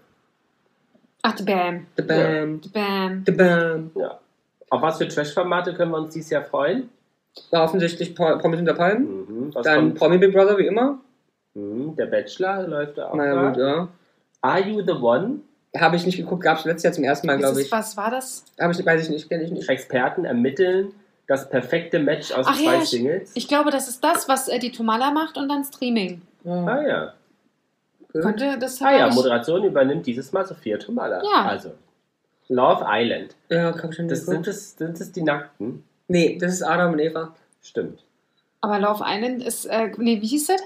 Ach, 1.21 1.37
the 1.37 1.43
Bam. 1.43 1.87
The 1.95 2.01
Bam, 2.03 2.61
The 2.63 2.69
Bam. 2.69 3.23
The 3.25 3.31
Bam. 3.31 3.91
Ja. 3.95 4.19
Auf 4.69 4.81
was 4.81 4.97
für 4.97 5.07
Trash-Formate 5.07 5.73
können 5.73 5.91
wir 5.91 5.97
uns 5.99 6.13
dieses 6.13 6.29
Jahr 6.29 6.43
freuen? 6.43 6.89
War 7.51 7.63
offensichtlich 7.63 8.13
Pro- 8.13 8.37
Promis 8.39 8.59
unter 8.59 8.73
Palmen. 8.73 9.05
Mhm. 9.47 9.51
Dann 9.63 9.75
kommt? 9.75 9.95
Promi 9.95 10.17
Big 10.17 10.33
Brother 10.33 10.57
wie 10.57 10.67
immer. 10.67 10.99
Mhm. 11.57 11.95
Der 11.95 12.05
Bachelor 12.05 12.67
läuft 12.67 12.97
da 12.97 13.09
auch. 13.09 13.15
Naja, 13.15 13.33
da. 13.35 13.47
gut, 13.49 13.57
ja. 13.57 13.87
Are 14.41 14.61
You 14.61 14.83
the 14.85 14.91
One? 14.93 15.39
Habe 15.75 15.95
ich 15.95 16.05
nicht 16.05 16.17
geguckt, 16.17 16.43
gab 16.43 16.59
es 16.59 16.65
letztes 16.65 16.83
Jahr 16.83 16.93
zum 16.93 17.03
ersten 17.03 17.27
Mal, 17.27 17.35
Was, 17.35 17.41
glaube 17.41 17.61
ich. 17.61 17.71
was 17.71 17.97
war 17.97 18.11
das? 18.11 18.45
Habe 18.59 18.73
ich, 18.73 18.85
weiß 18.85 19.03
ich 19.03 19.09
nicht, 19.09 19.27
kenne 19.27 19.43
ich 19.43 19.51
nicht. 19.51 19.67
Experten 19.67 20.25
ermitteln 20.25 20.93
das 21.27 21.49
perfekte 21.49 21.99
Match 21.99 22.31
aus 22.31 22.45
Ach 22.47 22.55
zwei 22.57 22.75
ja, 22.75 22.85
Singles. 22.85 23.31
Ich 23.33 23.47
glaube, 23.47 23.69
das 23.69 23.89
ist 23.89 24.03
das, 24.03 24.29
was 24.29 24.47
äh, 24.47 24.59
die 24.59 24.71
Tomala 24.71 25.11
macht 25.11 25.37
und 25.37 25.49
dann 25.49 25.63
Streaming. 25.65 26.21
Ah, 26.45 26.65
ah 26.65 26.87
ja. 26.87 27.13
gut. 28.13 28.21
Könnte 28.21 28.57
das 28.59 28.81
Ah 28.81 28.91
ja, 28.95 29.07
ich- 29.09 29.15
Moderation 29.15 29.63
übernimmt 29.63 30.05
dieses 30.05 30.31
Mal 30.31 30.45
Sophia 30.45 30.77
Tomala. 30.77 31.21
Ja. 31.23 31.45
Also. 31.47 31.71
Love 32.49 32.85
Island. 32.87 33.35
Ja, 33.49 33.73
komm 33.73 33.91
schon. 33.91 34.07
Das 34.07 34.25
sind, 34.25 34.47
es, 34.47 34.77
sind 34.77 34.99
es 35.01 35.11
die 35.11 35.21
Nackten? 35.23 35.83
nee, 36.07 36.37
das 36.39 36.53
ist 36.53 36.63
Adam 36.63 36.93
und 36.93 36.99
Eva. 36.99 37.35
Stimmt. 37.61 38.03
Aber 38.61 38.79
Love 38.79 39.03
Island 39.05 39.43
ist, 39.43 39.65
äh, 39.65 39.91
nee, 39.97 40.21
wie 40.21 40.27
hieß 40.27 40.47
das? 40.47 40.61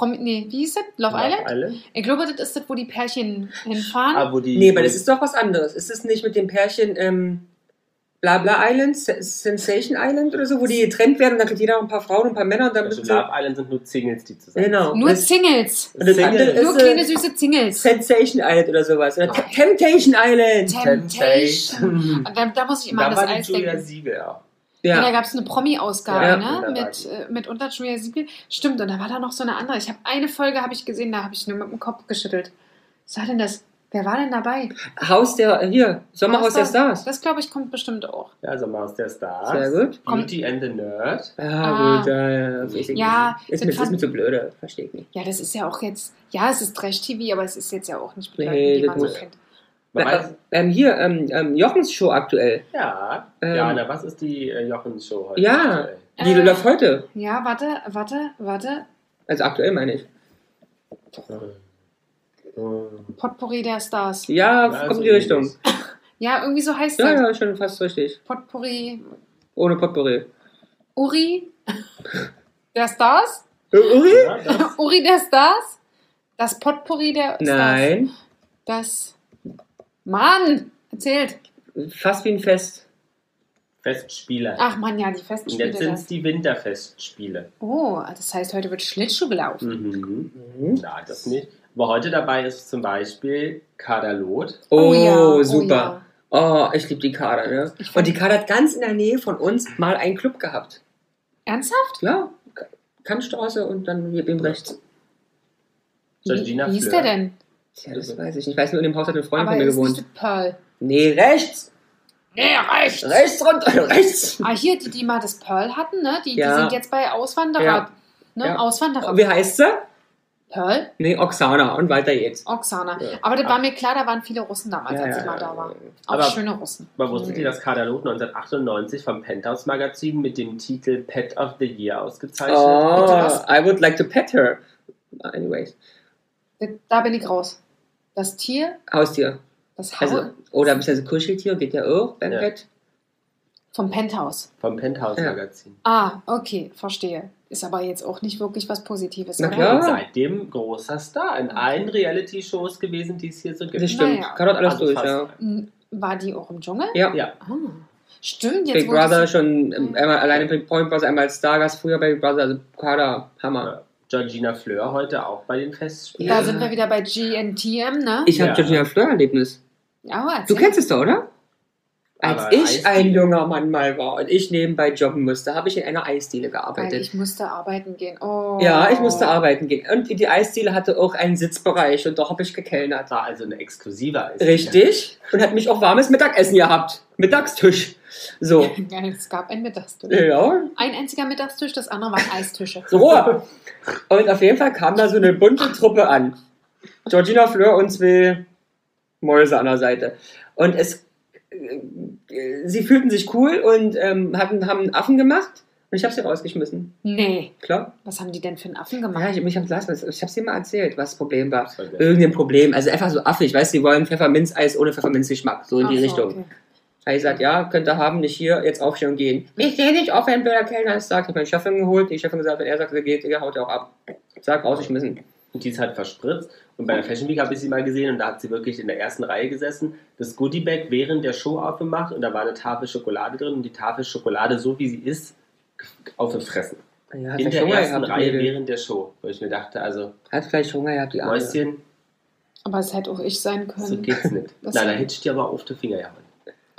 Prom 0.00 0.12
nee, 0.18 0.46
wie 0.48 0.58
hieß 0.58 0.74
das? 0.74 0.84
Love, 0.96 1.16
Island? 1.16 1.74
Ich 1.92 2.02
glaube, 2.02 2.22
das 2.26 2.40
ist 2.48 2.56
das, 2.56 2.62
wo 2.68 2.74
die 2.74 2.86
Pärchen 2.86 3.50
hinfahren. 3.64 4.16
Ah, 4.16 4.32
wo 4.32 4.40
die, 4.40 4.56
Nee, 4.58 4.70
aber 4.70 4.82
das 4.82 4.94
ist 4.94 5.06
doch 5.06 5.20
was 5.20 5.34
anderes. 5.34 5.74
Ist 5.74 5.90
es 5.90 6.04
nicht 6.04 6.24
mit 6.24 6.34
dem 6.36 6.46
Pärchen 6.46 6.94
ähm, 6.96 7.40
Blabla 8.22 8.68
Island, 8.70 8.98
Se- 8.98 9.22
Sensation 9.22 9.96
Island 9.98 10.34
oder 10.34 10.44
so, 10.44 10.60
wo 10.60 10.66
die 10.66 10.80
getrennt 10.80 11.18
werden 11.18 11.32
und 11.34 11.38
dann 11.38 11.46
kriegt 11.48 11.60
jeder 11.60 11.74
noch 11.76 11.82
ein 11.82 11.88
paar 11.88 12.02
Frauen 12.02 12.22
und 12.24 12.28
ein 12.30 12.34
paar 12.34 12.44
Männer 12.44 12.66
und 12.68 12.76
dann 12.76 12.84
also 12.84 13.00
müssen. 13.00 13.14
Love 13.14 13.28
Island 13.34 13.56
sind 13.56 13.70
nur 13.70 13.80
Singles, 13.82 14.24
die 14.24 14.38
zusammen 14.38 14.64
Genau. 14.66 14.94
Nur 14.94 15.08
das, 15.10 15.26
Singles. 15.26 15.90
und 15.94 16.06
das 16.06 16.16
Single. 16.16 16.24
andere 16.40 16.62
Nur 16.62 16.72
ist 16.72 16.78
kleine 16.82 17.00
äh, 17.00 17.04
süße 17.04 17.30
Singles. 17.36 17.82
Sensation 17.82 18.42
Island 18.44 18.68
oder 18.68 18.84
sowas. 18.84 19.16
Oder 19.16 19.30
Oh. 19.30 19.32
Te- 19.34 19.44
Temptation 19.54 20.14
Island. 20.22 20.70
Temptation. 20.82 22.24
Und 22.26 22.36
da, 22.36 22.46
da 22.46 22.64
muss 22.66 22.84
ich 22.84 22.92
immer 22.92 23.06
an 23.06 23.10
Da 23.14 23.16
das 23.16 23.24
war 23.26 23.34
die 23.34 23.40
Eis 23.40 23.48
Julia 23.48 23.70
denken. 23.72 23.86
Siegel 23.86 24.20
auch. 24.20 24.40
Ja, 24.82 24.96
da 25.00 25.06
Ja. 25.08 25.10
gab 25.12 25.24
es 25.24 25.32
eine 25.34 25.42
Promi-Ausgabe, 25.42 26.24
Ja, 26.24 26.36
da 26.36 26.60
ne? 26.62 26.70
Mit, 26.72 27.06
äh, 27.06 27.30
mit 27.30 27.48
unter 27.48 27.68
Julia 27.68 27.98
Siegel. 27.98 28.26
Stimmt, 28.48 28.80
und 28.80 28.88
da 28.88 28.98
war 28.98 29.08
da 29.08 29.18
noch 29.18 29.32
so 29.32 29.42
eine 29.42 29.56
andere. 29.56 29.76
Ich 29.78 29.88
habe 29.88 29.98
eine 30.04 30.28
Folge 30.28 30.60
habe 30.62 30.72
ich 30.72 30.84
gesehen, 30.84 31.12
da 31.12 31.22
habe 31.24 31.34
ich 31.34 31.46
nur 31.46 31.58
mit 31.58 31.70
dem 31.70 31.78
Kopf 31.78 32.06
geschüttelt. 32.06 32.50
Was 33.06 33.18
war 33.18 33.26
denn 33.26 33.38
das? 33.38 33.64
Wer 33.92 34.04
war 34.04 34.18
denn 34.18 34.30
dabei? 34.30 34.68
Haus 35.08 35.34
der, 35.34 35.66
hier, 35.68 36.02
Sommerhaus 36.12 36.54
der 36.54 36.64
Stars. 36.64 37.04
Das 37.04 37.20
glaube 37.20 37.40
ich 37.40 37.50
kommt 37.50 37.72
bestimmt 37.72 38.08
auch. 38.08 38.30
Ja, 38.40 38.54
Maus 38.68 38.94
der 38.94 39.08
Stars. 39.08 39.50
Sehr 39.50 39.70
gut. 39.86 40.04
Beauty 40.04 40.46
and 40.46 40.62
the 40.62 40.68
Nerd. 40.68 41.34
Ja, 41.36 41.44
Ah. 41.44 41.96
gut, 41.98 42.06
ja, 42.06 42.30
ja. 42.30 42.62
weiß 42.62 42.74
ich 42.74 42.96
Ja. 42.96 43.36
Ist 43.48 43.64
das 43.66 43.76
mir, 43.76 43.82
ist 43.82 43.90
mir 43.90 43.98
so 43.98 44.08
blöde, 44.08 44.52
verstehe 44.60 44.84
ich 44.84 44.94
nicht. 44.94 45.08
Ja, 45.12 45.24
das 45.24 45.40
ist 45.40 45.52
ja 45.56 45.66
auch 45.68 45.82
jetzt, 45.82 46.14
ja, 46.30 46.50
es 46.50 46.62
ist 46.62 46.76
Trash-TV, 46.76 47.32
aber 47.32 47.42
es 47.42 47.56
ist 47.56 47.72
jetzt 47.72 47.88
ja 47.88 47.98
auch 47.98 48.14
nicht 48.14 48.38
mit 48.38 48.48
Nee, 48.48 48.80
das 48.80 48.96
man 48.96 49.00
so 49.08 49.12
kennt. 49.12 49.32
Man 49.92 50.04
Na, 50.04 50.12
weiß, 50.12 50.34
ähm, 50.52 50.70
hier, 50.70 50.96
ähm, 50.98 51.26
ähm, 51.32 51.56
Jochens 51.56 51.92
Show 51.92 52.10
aktuell. 52.10 52.62
ja. 52.72 53.26
Ähm, 53.42 53.54
ja, 53.56 53.72
na, 53.72 53.88
was 53.88 54.04
ist 54.04 54.20
die 54.20 54.48
äh, 54.50 54.66
Jochens-Show 54.68 55.30
heute? 55.30 55.40
Ja. 55.40 55.54
aktuell? 55.80 55.96
Die 56.24 56.32
Äh. 56.32 56.42
läuft 56.44 56.64
heute. 56.64 57.08
Ja, 57.14 57.44
warte, 57.44 57.66
warte, 57.88 58.30
warte. 58.38 58.86
Also 59.26 59.44
aktuell 59.44 59.72
meine 59.72 59.94
ich. 59.94 60.06
Hm. 62.54 63.06
Potpourri 63.16 63.62
der 63.62 63.80
Stars. 63.80 64.26
Ja, 64.28 64.70
Ja, 64.72 64.86
kommt 64.86 64.98
in 64.98 65.02
die 65.04 65.10
Richtung. 65.10 65.38
ähnlich. 65.38 65.58
Ja, 66.22 66.42
irgendwie 66.42 66.60
so 66.60 66.76
heißt 66.76 66.98
Ja, 66.98 67.12
das. 67.14 67.20
ja, 67.22 67.34
schon 67.34 67.56
fast 67.56 67.80
richtig. 67.80 68.20
Potpourri 68.26 69.02
Ohne 69.54 69.76
Potpourri. 69.76 70.26
Uri 70.94 71.48
der 72.76 72.88
Stars? 72.88 73.46
Äh, 73.72 73.78
Uri? 73.78 74.12
Ja, 74.26 74.36
das, 74.38 74.74
Uri 74.78 75.02
der 75.02 75.18
Stars? 75.18 75.80
Das 76.36 76.58
Potpourri 76.60 77.14
der 77.14 77.36
Stars? 77.36 77.40
Nein. 77.48 78.10
Das. 78.66 79.16
Mann! 80.04 80.70
Erzählt. 80.92 81.38
Fast 81.90 82.24
wie 82.24 82.30
ein 82.32 82.40
Fest. 82.40 82.86
Festspiele. 83.82 84.56
Ach 84.58 84.76
Mann, 84.76 84.98
ja, 84.98 85.10
die 85.10 85.18
Und 85.20 85.24
Festspiele. 85.26 85.66
jetzt 85.66 85.78
sind 85.78 85.94
es 85.94 86.06
die 86.06 86.22
Winterfestspiele. 86.22 87.50
Oh, 87.60 88.02
das 88.08 88.34
heißt, 88.34 88.52
heute 88.52 88.70
wird 88.70 88.82
Schlittschuh 88.82 89.28
gelaufen. 89.28 89.90
Mhm. 89.90 90.32
Mhm. 90.70 90.76
Ja, 90.76 91.00
das 91.06 91.26
nicht. 91.26 91.48
Aber 91.74 91.88
heute 91.88 92.10
dabei 92.10 92.44
ist 92.44 92.68
zum 92.68 92.82
Beispiel 92.82 93.62
Kaderlot. 93.78 94.58
Oh, 94.70 94.92
ja, 94.92 95.42
super. 95.44 96.02
Oh, 96.28 96.68
ich 96.74 96.88
liebe 96.90 97.00
die 97.00 97.12
Kader, 97.12 97.48
ne? 97.48 97.72
Und 97.94 98.06
die 98.06 98.12
Kader 98.12 98.34
hat 98.40 98.46
ganz 98.48 98.74
in 98.74 98.80
der 98.80 98.92
Nähe 98.92 99.18
von 99.18 99.36
uns 99.36 99.78
mal 99.78 99.96
einen 99.96 100.16
Club 100.16 100.38
gehabt. 100.38 100.82
Ja. 101.46 101.54
Ernsthaft? 101.54 102.02
Ja, 102.02 102.28
K- 102.54 102.66
Kantstraße 103.04 103.66
und 103.66 103.84
dann 103.88 104.10
hier 104.12 104.24
bin 104.24 104.40
rechts. 104.40 104.78
Georgina 106.24 106.68
Wie 106.68 106.72
hieß 106.74 106.90
der 106.90 107.02
denn? 107.02 107.32
Tja, 107.82 107.94
das 107.94 108.16
weiß 108.16 108.36
ich 108.36 108.46
nicht. 108.46 108.48
Ich 108.48 108.56
weiß 108.56 108.72
nur, 108.72 108.82
in 108.82 108.90
dem 108.90 108.96
Haus 108.96 109.08
hat 109.08 109.14
eine 109.14 109.22
Freundin 109.24 109.48
Aber 109.48 109.56
von 109.56 109.58
mir 109.58 109.66
nicht 109.66 109.74
gewohnt. 109.76 109.98
das 109.98 110.04
Pearl. 110.20 110.56
Nee, 110.80 111.12
rechts! 111.12 111.72
Nee, 112.34 112.56
rechts. 112.82 113.04
Rechts 113.04 113.44
runter, 113.44 113.88
rechts! 113.88 114.40
Ah, 114.42 114.54
hier, 114.56 114.78
die, 114.78 114.90
die 114.90 115.04
mal 115.04 115.18
das 115.20 115.38
Pearl 115.40 115.76
hatten, 115.76 116.02
ne? 116.02 116.18
Die, 116.24 116.36
Ja. 116.36 116.54
die 116.54 116.60
sind 116.62 116.72
jetzt 116.72 116.90
bei 116.90 117.10
Auswanderer. 117.10 117.64
Ja. 117.64 117.90
Ne? 118.34 118.46
Ja. 118.46 118.56
Auswanderer. 118.56 119.16
Wie 119.16 119.26
heißt 119.26 119.56
sie? 119.56 119.64
Pearl? 120.48 120.90
Nee, 120.98 121.16
Oksana 121.16 121.74
und 121.76 121.88
weiter 121.88 122.12
geht's. 122.14 122.44
Oksana. 122.46 123.00
Ja. 123.00 123.18
Aber 123.22 123.36
das 123.36 123.46
war 123.46 123.58
mir 123.60 123.72
klar, 123.72 123.94
da 123.94 124.04
waren 124.06 124.22
viele 124.22 124.40
Russen 124.40 124.70
damals, 124.70 124.98
Ja, 124.98 125.06
als 125.06 125.16
ja, 125.16 125.20
ich 125.22 125.26
mal 125.26 125.40
ja, 125.40 125.46
da 125.48 125.56
war. 125.56 125.70
Auch 126.06 126.14
Aber- 126.14 126.22
schöne 126.24 126.52
Russen. 126.56 126.88
Man 126.96 127.08
wusstet 127.10 127.38
ihr, 127.38 127.44
dass 127.44 127.60
Katalog 127.60 128.00
1998 128.04 129.04
vom 129.04 129.22
Penthouse 129.22 129.66
Magazin 129.66 130.20
mit 130.20 130.38
dem 130.38 130.58
Titel 130.58 131.02
Pet 131.04 131.36
of 131.36 131.54
the 131.60 131.66
Year 131.66 132.02
ausgezeichnet 132.02 132.56
Bitte 132.56 133.44
Oh? 133.48 133.52
I 133.52 133.64
would 133.64 133.80
like 133.80 133.96
to 133.96 134.04
pet 134.04 134.32
her. 134.32 134.58
Anyways, 135.22 135.76
Da 136.88 137.00
bin 137.00 137.14
ich 137.14 137.28
raus. 137.28 137.62
Das 138.20 138.36
Tier, 138.36 138.76
Haustier. 138.92 139.38
das 139.78 139.98
Haus 139.98 140.10
Also, 140.10 140.30
oder 140.50 140.74
beziehungsweise 140.74 141.04
Kuscheltier 141.08 141.54
geht 141.54 141.72
ja 141.72 141.84
auch 141.86 142.16
beim 142.16 142.32
Ja. 142.32 142.40
Vom 143.72 143.90
Penthouse. 143.90 144.52
vom 144.60 144.76
Penthouse 144.76 145.16
Ja. 145.18 145.30
Magazin. 145.30 145.74
Ah, 145.84 146.20
okay, 146.26 146.70
verstehe. 146.74 147.30
Ist 147.48 147.64
aber 147.64 147.80
jetzt 147.80 148.02
auch 148.02 148.20
nicht 148.20 148.38
wirklich 148.38 148.68
was 148.68 148.84
Positives, 148.84 149.38
Na 149.38 149.48
klar. 149.48 149.76
Und 149.76 149.82
seitdem 149.84 150.50
großer 150.50 150.98
Star 150.98 151.38
in 151.38 151.48
allen 151.50 151.88
Reality-Shows 151.88 152.78
gewesen, 152.78 153.16
die 153.16 153.28
es 153.28 153.40
hier 153.40 153.54
so 153.56 153.66
gibt. 153.66 153.82
Das 153.82 153.90
stimmt. 153.90 154.20
Naja. 154.20 154.34
Kann 154.34 154.46
dort 154.48 154.58
alles 154.58 154.72
Also 154.74 154.84
durch, 154.86 155.02
ja. 155.02 155.28
War 155.92 156.16
die 156.16 156.34
auch 156.34 156.50
im 156.50 156.60
Dschungel? 156.60 156.86
Ja. 156.94 157.14
Ja, 157.14 157.32
Ah, 157.40 157.46
stimmt, 158.20 158.68
jetzt 158.68 158.74
Big 158.74 158.88
Brother 158.88 159.26
schon 159.26 159.72
ähm, 159.72 159.94
einmal 159.96 160.18
alleine 160.18 160.44
Big 160.46 160.66
Point 160.68 160.90
war 160.90 161.00
sie 161.00 161.06
einmal 161.06 161.24
als 161.24 161.38
Stargast, 161.38 161.80
früher 161.80 161.98
bei 161.98 162.12
Big 162.12 162.20
Brother, 162.20 162.42
also 162.42 162.58
Kader, 162.76 163.30
Hammer. 163.42 163.82
Georgina 164.10 164.54
Fleur 164.54 164.92
heute 164.92 165.24
auch 165.24 165.44
bei 165.44 165.58
den 165.60 165.72
Festspielen. 165.72 166.28
Da 166.28 166.42
sind 166.42 166.60
wir 166.60 166.70
wieder 166.70 166.88
bei 166.88 167.00
GNTM, 167.00 167.98
ne? 168.04 168.24
Ich 168.26 168.40
habe 168.40 168.50
Ja. 168.50 168.54
Georgina 168.56 168.84
Fleur-Erlebnis. 168.84 169.62
Ja, 170.02 170.44
Du 170.48 170.54
kennst 170.56 170.78
es 170.78 170.88
doch, 170.88 171.00
oder? 171.00 171.28
Als 172.22 172.38
Aber 172.42 172.52
ich 172.52 172.60
Eisdiele. 172.60 172.88
ein 172.88 173.12
junger 173.14 173.46
Mann 173.46 173.70
mal 173.70 173.96
war 173.96 174.16
und 174.16 174.28
ich 174.28 174.50
nebenbei 174.50 174.92
jobben 174.92 175.22
musste, 175.24 175.54
habe 175.54 175.68
ich 175.68 175.78
in 175.78 175.84
einer 175.84 176.04
Eisdiele 176.06 176.48
Weil 176.48 176.50
gearbeitet. 176.52 177.00
ich 177.00 177.14
musste 177.14 177.46
arbeiten 177.48 177.96
gehen. 177.96 178.18
Oh. 178.20 178.58
Ja, 178.60 178.90
ich 178.90 178.98
musste 179.00 179.26
arbeiten 179.26 179.68
gehen. 179.68 179.86
Und 179.90 180.10
die 180.10 180.28
Eisdiele 180.28 180.74
hatte 180.74 180.98
auch 180.98 181.14
einen 181.14 181.36
Sitzbereich 181.36 182.06
und 182.06 182.18
da 182.18 182.28
habe 182.28 182.42
ich 182.42 182.52
gekellnert. 182.52 183.10
War 183.10 183.22
also 183.22 183.44
eine 183.44 183.58
exklusive 183.58 184.22
Eisdiele. 184.22 184.50
Richtig. 184.50 185.18
Und 185.32 185.40
hat 185.40 185.54
mich 185.54 185.70
auch 185.70 185.80
warmes 185.80 186.10
Mittagessen 186.10 186.56
gehabt. 186.56 187.00
Mittagstisch. 187.16 187.94
So. 188.40 188.62
Ja, 188.90 189.00
es 189.06 189.28
gab 189.28 189.50
einen 189.50 189.62
Mittagstisch. 189.62 190.10
Ja, 190.18 190.62
Ein 190.76 190.94
einziger 190.94 191.26
Mittagstisch, 191.26 191.72
das 191.72 191.88
andere 191.88 192.12
waren 192.12 192.24
Eistische. 192.32 192.82
so. 192.88 193.10
Und 194.08 194.28
auf 194.28 194.42
jeden 194.42 194.56
Fall 194.58 194.72
kam 194.72 194.96
da 194.96 195.08
so 195.08 195.16
eine 195.16 195.32
bunte 195.32 195.72
Truppe 195.72 196.08
an. 196.08 196.36
Georgina 197.08 197.46
Fleur 197.46 197.76
und 197.76 197.90
zwei 197.90 198.44
Mäuse 199.20 199.58
an 199.58 199.66
der 199.66 199.78
Seite. 199.78 200.16
Und 200.54 200.74
es, 200.74 201.04
äh, 201.50 202.66
sie 202.68 202.82
fühlten 202.82 203.10
sich 203.10 203.32
cool 203.34 203.58
und 203.58 203.96
ähm, 203.98 204.36
hatten, 204.36 204.66
haben 204.66 204.80
einen 204.80 204.94
Affen 204.94 205.16
gemacht. 205.18 205.64
Und 205.90 205.96
ich 205.96 206.04
habe 206.04 206.14
sie 206.14 206.20
rausgeschmissen. 206.20 206.94
Nee. 207.02 207.50
Klar. 207.60 207.94
Was 208.04 208.20
haben 208.20 208.30
die 208.30 208.40
denn 208.40 208.56
für 208.56 208.66
einen 208.66 208.76
Affen 208.76 209.00
Ja, 209.00 209.08
gemacht? 209.08 209.30
ich, 209.36 209.44
ich 209.44 209.56
habe 209.56 209.66
ich 210.08 210.22
hab's 210.22 210.34
dir 210.34 210.44
mal 210.44 210.56
erzählt, 210.58 210.96
was 210.96 211.10
das 211.10 211.18
Problem 211.18 211.50
war. 211.50 211.68
Irgendein 211.98 212.30
Problem. 212.30 212.72
Also 212.74 212.90
einfach 212.90 213.10
so 213.10 213.24
affig. 213.24 213.52
Weißt 213.52 213.74
du, 213.74 213.78
sie 213.78 213.82
wollen 213.82 214.06
Pfefferminzeis 214.06 214.78
ohne 214.78 214.92
Pfefferminzgeschmack. 214.92 215.64
So 215.64 215.80
in 215.80 215.88
die 215.88 215.96
Ach 215.96 215.98
so, 215.98 216.04
Richtung. 216.04 216.30
okay. 216.30 216.44
Habe 217.06 217.16
ich 217.16 217.22
gesagt, 217.22 217.40
ja, 217.40 217.64
könnt 217.64 217.88
ihr 217.88 217.96
haben, 217.96 218.20
nicht 218.20 218.36
hier, 218.36 218.62
jetzt 218.64 218.82
aufstehen 218.82 219.10
und 219.10 219.16
gehen. 219.16 219.48
Ich 219.56 219.76
gehe 219.76 219.92
nicht 219.92 220.12
auf, 220.12 220.26
wenn 220.26 220.44
der 220.44 220.64
Kellner 220.64 220.96
es 220.96 221.08
sagt. 221.08 221.24
Ich 221.24 221.28
habe 221.28 221.38
meine 221.38 221.46
Chefin 221.46 221.78
geholt, 221.78 222.10
die 222.10 222.18
Chefin 222.18 222.38
gesagt, 222.38 222.58
wenn 222.60 222.66
er 222.66 222.76
sagt, 222.78 222.92
er 222.92 223.02
geht, 223.02 223.24
ihr 223.24 223.40
haut 223.40 223.56
er 223.56 223.64
auch 223.64 223.68
ab. 223.70 223.94
Sag, 224.40 224.64
rausgeschmissen. 224.64 225.20
Und 225.52 225.64
die 225.64 225.70
ist 225.70 225.78
halt 225.78 225.94
verspritzt. 225.94 226.50
Und 226.76 226.86
bei 226.86 226.94
der 226.94 227.02
Fashion 227.04 227.28
Week 227.28 227.40
habe 227.40 227.52
ich 227.52 227.60
sie 227.60 227.68
mal 227.68 227.82
gesehen 227.82 228.10
und 228.12 228.18
da 228.18 228.28
hat 228.28 228.40
sie 228.40 228.50
wirklich 228.50 228.78
in 228.78 228.86
der 228.86 229.00
ersten 229.00 229.24
Reihe 229.24 229.48
gesessen, 229.48 229.94
das 230.16 230.36
Goodiebag 230.36 230.86
während 230.90 231.24
der 231.24 231.32
Show 231.32 231.58
aufgemacht 231.58 232.14
und 232.14 232.20
da 232.22 232.32
war 232.32 232.42
eine 232.42 232.54
Tafel 232.54 232.86
Schokolade 232.86 233.36
drin 233.36 233.54
und 233.54 233.62
die 233.62 233.72
Tafel 233.72 234.04
Schokolade, 234.04 234.58
so 234.58 234.78
wie 234.78 234.88
sie 234.88 234.98
ist, 234.98 235.34
aufgefressen. 236.16 236.78
Ja, 237.12 237.32
hat 237.32 237.40
In 237.40 237.46
vielleicht 237.50 237.54
der 237.54 237.62
Hunger 237.64 237.80
ersten 237.80 238.04
Reihe 238.04 238.26
Mädel. 238.26 238.40
während 238.42 238.68
der 238.68 238.76
Show. 238.76 239.12
Wo 239.20 239.28
ich 239.28 239.40
mir 239.40 239.48
dachte, 239.48 239.82
also, 239.82 240.12
Hat 240.30 240.44
vielleicht 240.44 240.72
Hunger 240.72 240.94
gehabt, 240.94 241.12
die 241.14 241.20
Arme. 241.22 241.32
Mäuschen, 241.32 241.78
Aber 242.64 242.78
es 242.78 242.94
hätte 242.94 243.10
auch 243.10 243.18
ich 243.20 243.40
sein 243.40 243.66
können. 243.66 243.86
so 243.86 243.96
geht's 243.96 244.30
nicht. 244.30 244.54
Nein, 244.62 244.72
da 244.72 244.94
du 244.94 245.04
dir 245.04 245.32
aber 245.32 245.50
auf 245.50 245.64
die 245.64 245.74
Finger 245.74 245.96
gehauen. 245.98 246.29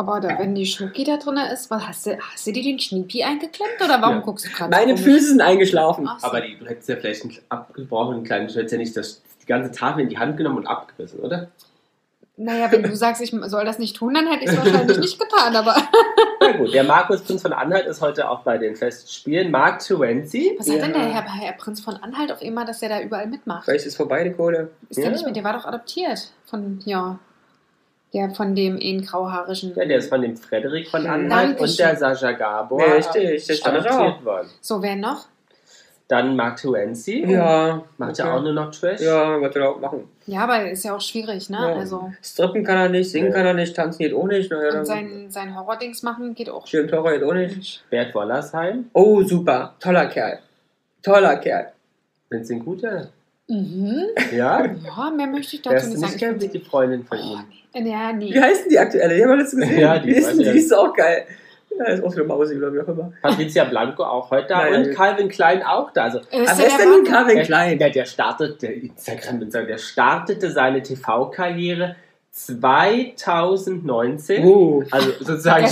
Aber 0.02 0.20
da, 0.20 0.40
wenn 0.40 0.56
die 0.56 0.66
Schnucki 0.66 1.04
da 1.04 1.18
drin 1.18 1.38
ist, 1.54 1.70
was, 1.70 1.88
hast, 1.88 2.06
du, 2.08 2.18
hast 2.20 2.48
du 2.48 2.52
dir 2.52 2.64
den 2.64 2.80
Schniepi 2.80 3.24
eingeklemmt 3.24 3.76
oder 3.84 4.02
warum 4.02 4.16
Ja. 4.16 4.22
guckst 4.22 4.46
du 4.48 4.50
gerade 4.50 4.72
Meine 4.72 4.98
so 4.98 5.04
Füße 5.04 5.28
sind 5.28 5.42
eingeschlafen. 5.42 6.10
So. 6.20 6.28
Aber 6.28 6.42
die, 6.42 6.58
du 6.58 6.66
hättest 6.66 6.90
ja 6.90 6.96
vielleicht 6.96 7.24
einen 7.24 7.38
abgebrochenen 7.50 8.24
kleinen, 8.24 8.48
du 8.48 8.54
hättest 8.56 8.72
ja 8.72 8.78
nicht 8.80 8.98
das, 8.98 9.22
die 9.42 9.46
ganze 9.46 9.72
Tafel 9.72 10.02
in 10.02 10.10
die 10.10 10.18
Hand 10.18 10.38
genommen 10.38 10.58
und 10.58 10.68
abgerissen, 10.68 11.20
oder? 11.20 11.50
Naja, 12.38 12.72
wenn 12.72 12.82
du 12.82 12.96
sagst, 12.96 13.22
ich 13.22 13.30
soll 13.46 13.66
das 13.66 13.78
nicht 13.78 13.96
tun, 13.98 14.16
dann 14.16 14.26
hätte 14.26 14.46
ich 14.46 14.50
es 14.52 14.58
wahrscheinlich 14.58 14.98
nicht 14.98 15.20
getan. 15.20 15.56
Aber 15.56 15.76
Na 16.40 16.52
gut, 16.58 16.74
der 16.74 16.84
Markus 16.84 17.22
Prinz 17.22 17.44
von 17.44 17.54
Anhalt 17.54 17.86
ist 17.86 18.02
heute 18.02 18.28
auch 18.30 18.40
bei 18.42 18.58
den 18.58 18.76
Festspielen. 18.76 19.52
Mark 19.52 19.80
Terenzi. 19.80 20.56
was 20.58 20.68
hat 20.68 20.78
denn 20.82 20.92
Ja. 20.96 20.98
der 21.02 21.14
Herr, 21.14 21.24
Herr 21.40 21.52
Prinz 21.54 21.82
von 21.82 21.98
Anhalt 21.98 22.32
auf 22.32 22.42
immer, 22.42 22.66
dass 22.66 22.82
er 22.82 22.90
da 22.90 23.00
überall 23.02 23.28
mitmacht? 23.28 23.66
Vielleicht 23.66 23.86
ist 23.86 23.98
vorbei, 23.98 24.24
die 24.24 24.32
Kohle. 24.32 24.72
Ist 24.90 24.98
der 24.98 25.06
Ja. 25.06 25.12
nicht 25.12 25.26
mit? 25.26 25.36
Der 25.36 25.44
war 25.44 25.54
doch 25.54 25.66
adoptiert 25.66 26.32
von, 26.46 26.80
ja, 26.86 27.20
der 28.14 28.30
von 28.32 28.56
dem 28.56 28.78
einen 28.82 29.06
grauhaarigen. 29.06 29.74
Ja, 29.76 29.86
der 29.86 29.98
ist 29.98 30.10
von 30.10 30.22
dem 30.22 30.36
Frederik 30.36 30.88
von 30.90 31.06
Anhalt 31.08 31.60
und 31.60 31.80
der 31.80 31.96
Sascha 31.96 32.32
Gabor 32.34 32.86
Ja, 32.86 32.94
richtig, 32.96 33.46
der 33.46 33.56
Sascha. 33.56 33.70
adoptiert 33.70 34.26
worden. 34.26 34.50
So, 34.60 34.82
wer 34.82 34.96
noch? 34.96 35.28
Dann 36.08 36.36
Mark 36.36 36.58
Terenzi. 36.58 37.24
Ja. 37.26 37.84
Macht 37.98 38.20
okay. 38.20 38.28
ja 38.28 38.36
auch 38.36 38.42
nur 38.42 38.52
noch 38.52 38.70
Trash. 38.70 39.00
Ja, 39.00 39.40
was 39.40 39.56
will 39.56 39.62
er 39.62 39.70
auch 39.70 39.80
machen. 39.80 40.10
Ja, 40.26 40.42
aber 40.44 40.70
ist 40.70 40.84
ja 40.84 40.94
auch 40.94 41.00
schwierig, 41.00 41.50
ne? 41.50 41.56
Ja. 41.58 41.76
Also, 41.76 42.12
Strippen 42.22 42.66
kann 42.66 42.76
er 42.78 42.90
nicht, 42.90 43.10
singen 43.10 43.28
Ja. 43.28 43.34
kann 43.34 43.46
er 43.46 43.54
nicht, 43.54 43.74
tanzen 43.74 44.00
geht 44.00 44.14
auch 44.14 44.28
nicht. 44.28 44.52
Naja, 44.52 44.68
und 44.68 44.76
dann 44.76 44.86
sein, 44.86 45.28
sein 45.30 45.56
Horror-Dings 45.56 46.04
machen 46.04 46.36
geht 46.36 46.50
auch. 46.50 46.68
Schön 46.68 46.90
Torre 46.90 47.14
geht 47.14 47.24
auch 47.24 47.34
nicht. 47.34 47.86
Bert 47.90 48.14
Wollersheim. 48.14 48.90
Oh, 48.92 49.24
super. 49.24 49.76
Toller 49.80 50.08
Kerl. 50.08 50.40
Toller 51.02 51.38
Kerl. 51.38 51.72
Findest 52.28 52.52
du 52.52 52.56
ihn 52.56 52.66
gut, 52.66 52.82
ja? 52.82 53.08
Mhm. 53.52 54.06
Ja? 54.34 54.66
Ja, 54.66 55.12
mehr 55.16 55.28
möchte 55.28 55.58
ich 55.58 55.62
dazu 55.62 55.76
Wärst 55.76 55.90
nicht 55.90 56.00
sagen. 56.00 56.12
nicht 56.14 56.20
gern 56.20 56.42
wie 56.42 56.48
die 56.48 56.60
Freundin 56.64 57.04
von 57.04 57.18
ihm? 57.18 57.44
Oh, 57.74 57.80
ja, 57.80 58.14
nee. 58.14 58.34
Wie 58.34 58.42
heißt 58.42 58.64
denn 58.64 58.70
die 58.70 58.80
aktuelle? 58.80 59.16
Die 59.16 59.24
haben 59.24 59.30
wir 59.30 59.36
letztens 59.38 59.64
gesehen. 59.64 59.80
Ja, 59.82 60.00
die 60.00 60.14
die, 60.14 60.20
ich 60.20 60.28
die 60.38 60.44
ist 60.44 60.74
auch 60.74 60.94
geil. 60.94 61.26
Ja, 61.78 61.86
ist 61.86 62.04
auch 62.04 62.12
so 62.12 62.20
eine 62.20 62.28
Mausi 62.28 62.56
oder 62.56 62.74
wie 62.74 62.80
auch 62.80 62.88
immer. 62.88 63.12
Patricia 63.22 63.66
Blanco 63.66 64.04
auch 64.04 64.32
heute 64.32 64.48
da 64.48 64.70
Nein, 64.70 64.88
und. 64.88 64.96
Calvin 64.96 65.28
Klein 65.28 65.64
auch 65.64 65.92
da. 65.92 66.04
Also, 66.04 66.20
Ist 66.20 66.28
Aber 66.32 66.44
ja 66.44 66.58
wer 66.58 66.68
ist 66.68 66.78
der 66.78 66.86
denn. 66.86 67.04
Calvin 67.04 67.36
der, 67.36 67.46
Klein? 67.46 67.80
der, 67.80 67.90
der 67.90 68.06
startet, 68.06 68.62
der 68.62 68.74
Instagram, 68.74 69.50
der 69.50 69.78
startete 69.78 70.52
seine 70.52 70.82
TV-Karriere 70.82 71.98
2019. 72.32 74.46
Oh. 74.46 74.84
Also 74.90 75.12
sozusagen 75.20 75.66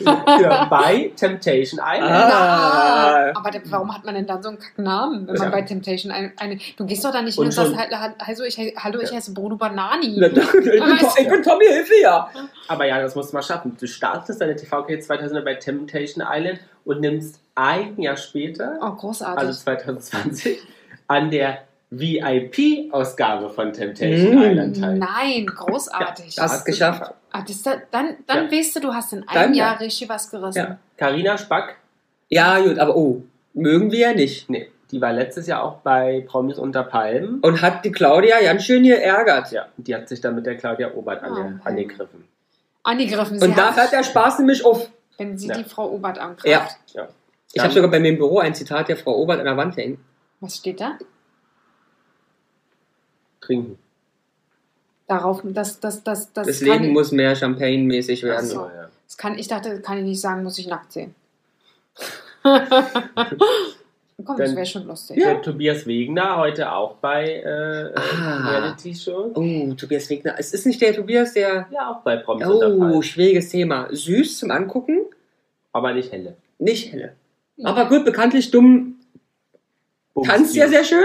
ja, 0.00 0.64
bei 0.64 1.12
Temptation 1.14 1.78
Island. 1.84 2.10
Ah. 2.10 2.97
Aber 3.36 3.50
der, 3.50 3.62
warum 3.66 3.94
hat 3.94 4.04
man 4.04 4.14
denn 4.14 4.26
dann 4.26 4.42
so 4.42 4.48
einen 4.50 4.58
Kacknamen, 4.58 5.26
wenn 5.26 5.34
man 5.34 5.44
Ja. 5.44 5.50
bei 5.50 5.62
Temptation 5.62 6.12
eine, 6.12 6.32
eine. 6.38 6.58
Du 6.76 6.86
gehst 6.86 7.04
doch 7.04 7.12
da 7.12 7.22
nicht 7.22 7.34
hin 7.34 7.42
Und 7.44 7.58
und 7.58 7.76
sagst, 7.76 7.92
also 8.18 8.44
ich, 8.44 8.56
hallo, 8.58 9.00
ich 9.00 9.10
Ja. 9.10 9.16
heiße 9.16 9.32
Bruno 9.34 9.56
Banani. 9.56 10.16
Na 10.18 10.28
doch, 10.28 10.54
ich, 10.54 10.64
bin, 10.64 10.82
ich 11.18 11.28
bin 11.28 11.42
Tommy 11.42 11.64
Hilfe, 11.66 11.94
ja. 12.02 12.30
Aber 12.68 12.86
ja, 12.86 13.00
das 13.00 13.14
musst 13.14 13.32
du 13.32 13.36
mal 13.36 13.42
schaffen. 13.42 13.76
Du 13.78 13.86
startest 13.86 14.40
deine 14.40 14.56
TV-Karriere 14.56 15.00
2000 15.00 15.44
bei 15.44 15.54
Temptation 15.54 16.24
Island 16.28 16.60
und 16.84 17.00
nimmst 17.00 17.40
ein 17.54 18.00
Jahr 18.00 18.16
später, 18.16 18.78
Oh, 18.80 18.92
großartig. 18.92 19.38
also 19.38 19.52
2020, 19.60 20.58
an 21.06 21.30
der 21.30 21.58
VIP-Ausgabe 21.90 23.48
von 23.50 23.72
Temptation 23.72 24.36
Mm. 24.36 24.42
Island 24.42 24.80
teil. 24.80 24.98
Nein, 24.98 25.46
großartig. 25.46 26.34
Das 26.36 26.56
ist 26.58 26.64
geschafft. 26.64 27.12
ah, 27.32 27.42
das, 27.46 27.62
da- 27.62 27.76
dann 27.90 28.16
dann 28.26 28.50
Ja. 28.50 28.58
weißt 28.58 28.76
du, 28.76 28.80
du 28.80 28.94
hast 28.94 29.12
in 29.12 29.20
Dann 29.26 29.36
einem 29.36 29.54
ja. 29.54 29.66
Jahr 29.72 29.80
richtig 29.80 30.08
was 30.08 30.30
gerissen. 30.30 30.58
Ja. 30.58 30.78
Carina 30.96 31.38
Spack, 31.38 31.76
Ja, 32.28 32.58
gut, 32.60 32.78
aber 32.78 32.96
oh, 32.96 33.22
mögen 33.54 33.90
wir 33.90 33.98
ja 33.98 34.12
nicht. 34.14 34.48
nee, 34.50 34.70
die 34.90 35.00
war 35.00 35.12
letztes 35.12 35.46
Jahr 35.46 35.62
auch 35.62 35.78
bei 35.78 36.24
Promis 36.26 36.58
unter 36.58 36.82
Palmen. 36.84 37.40
Und 37.40 37.62
hat 37.62 37.84
die 37.84 37.92
Claudia 37.92 38.40
ganz 38.42 38.64
schön 38.64 38.82
geärgert. 38.84 39.50
Ja, 39.52 39.66
die 39.76 39.94
hat 39.94 40.08
sich 40.08 40.20
dann 40.20 40.34
mit 40.34 40.46
der 40.46 40.56
Claudia 40.56 40.92
Obert 40.94 41.22
Oh, 41.22 41.26
ange 41.26 41.60
angegriffen. 41.64 42.24
Angegriffen. 42.82 43.38
Sie 43.38 43.46
Und 43.46 43.56
da 43.58 43.68
hat- 43.70 43.76
hört 43.76 43.92
der 43.92 44.02
Spaß 44.04 44.38
nämlich 44.40 44.64
auf. 44.64 44.90
Wenn 45.18 45.36
sie 45.36 45.48
Ja. 45.48 45.56
die 45.58 45.64
Frau 45.64 45.90
Obert 45.90 46.18
angreift. 46.18 46.76
Ja. 46.94 47.02
Ja. 47.02 47.08
Ich 47.52 47.62
habe 47.62 47.72
sogar 47.72 47.90
bei 47.90 47.98
mir 48.00 48.10
im 48.10 48.18
Büro 48.18 48.38
ein 48.38 48.54
Zitat 48.54 48.88
der 48.88 48.96
Frau 48.96 49.16
Obert 49.16 49.40
an 49.40 49.46
der 49.46 49.56
Wand 49.56 49.76
hängen. 49.76 49.98
Was 50.40 50.56
steht 50.56 50.80
da? 50.80 50.96
Trinken. 53.40 53.78
Darauf, 55.06 55.40
das, 55.44 55.80
das, 55.80 56.04
das, 56.04 56.32
das, 56.32 56.46
Das 56.46 56.60
kann, 56.60 56.82
Leben 56.82 56.92
muss 56.92 57.12
mehr 57.12 57.34
Champagne-mäßig 57.34 58.22
werden. 58.22 58.46
so. 58.46 58.66
ja. 58.66 58.88
das 59.06 59.16
kann, 59.16 59.38
ich 59.38 59.48
dachte, 59.48 59.80
kann 59.80 59.98
ich 59.98 60.04
nicht 60.04 60.20
sagen, 60.20 60.42
muss 60.42 60.58
ich 60.58 60.66
nackt 60.68 60.92
sehen. 60.92 61.14
Komm, 64.24 64.36
das 64.36 64.48
Dann- 64.48 64.56
wäre 64.56 64.66
schon 64.66 64.86
lustig. 64.86 65.16
Ja. 65.16 65.34
Der 65.34 65.42
Tobias 65.42 65.86
Wegener 65.86 66.36
heute 66.38 66.72
auch 66.72 66.96
bei 66.96 67.34
äh, 67.36 67.92
Ah. 67.96 68.48
Reality-Show. 68.50 69.32
Oh, 69.34 69.74
Tobias 69.74 70.10
Wegner. 70.10 70.34
Es 70.38 70.52
ist 70.52 70.66
nicht 70.66 70.80
der 70.82 70.92
Tobias, 70.94 71.34
der. 71.34 71.68
Ja, 71.70 71.90
auch 71.92 72.00
bei 72.02 72.16
Promis 72.16 72.46
Oh, 72.48 73.00
schwieriges 73.02 73.50
Thema. 73.50 73.86
Süß 73.92 74.38
zum 74.38 74.50
Angucken, 74.50 75.06
Aber 75.72 75.92
nicht 75.94 76.10
helle. 76.12 76.36
nicht 76.58 76.92
helle. 76.92 77.14
Aber 77.62 77.86
gut, 77.88 78.04
bekanntlich 78.04 78.50
dumm. 78.50 78.96
Tanzt 80.24 80.56
ja 80.56 80.66
sehr 80.66 80.82
schön. 80.84 81.04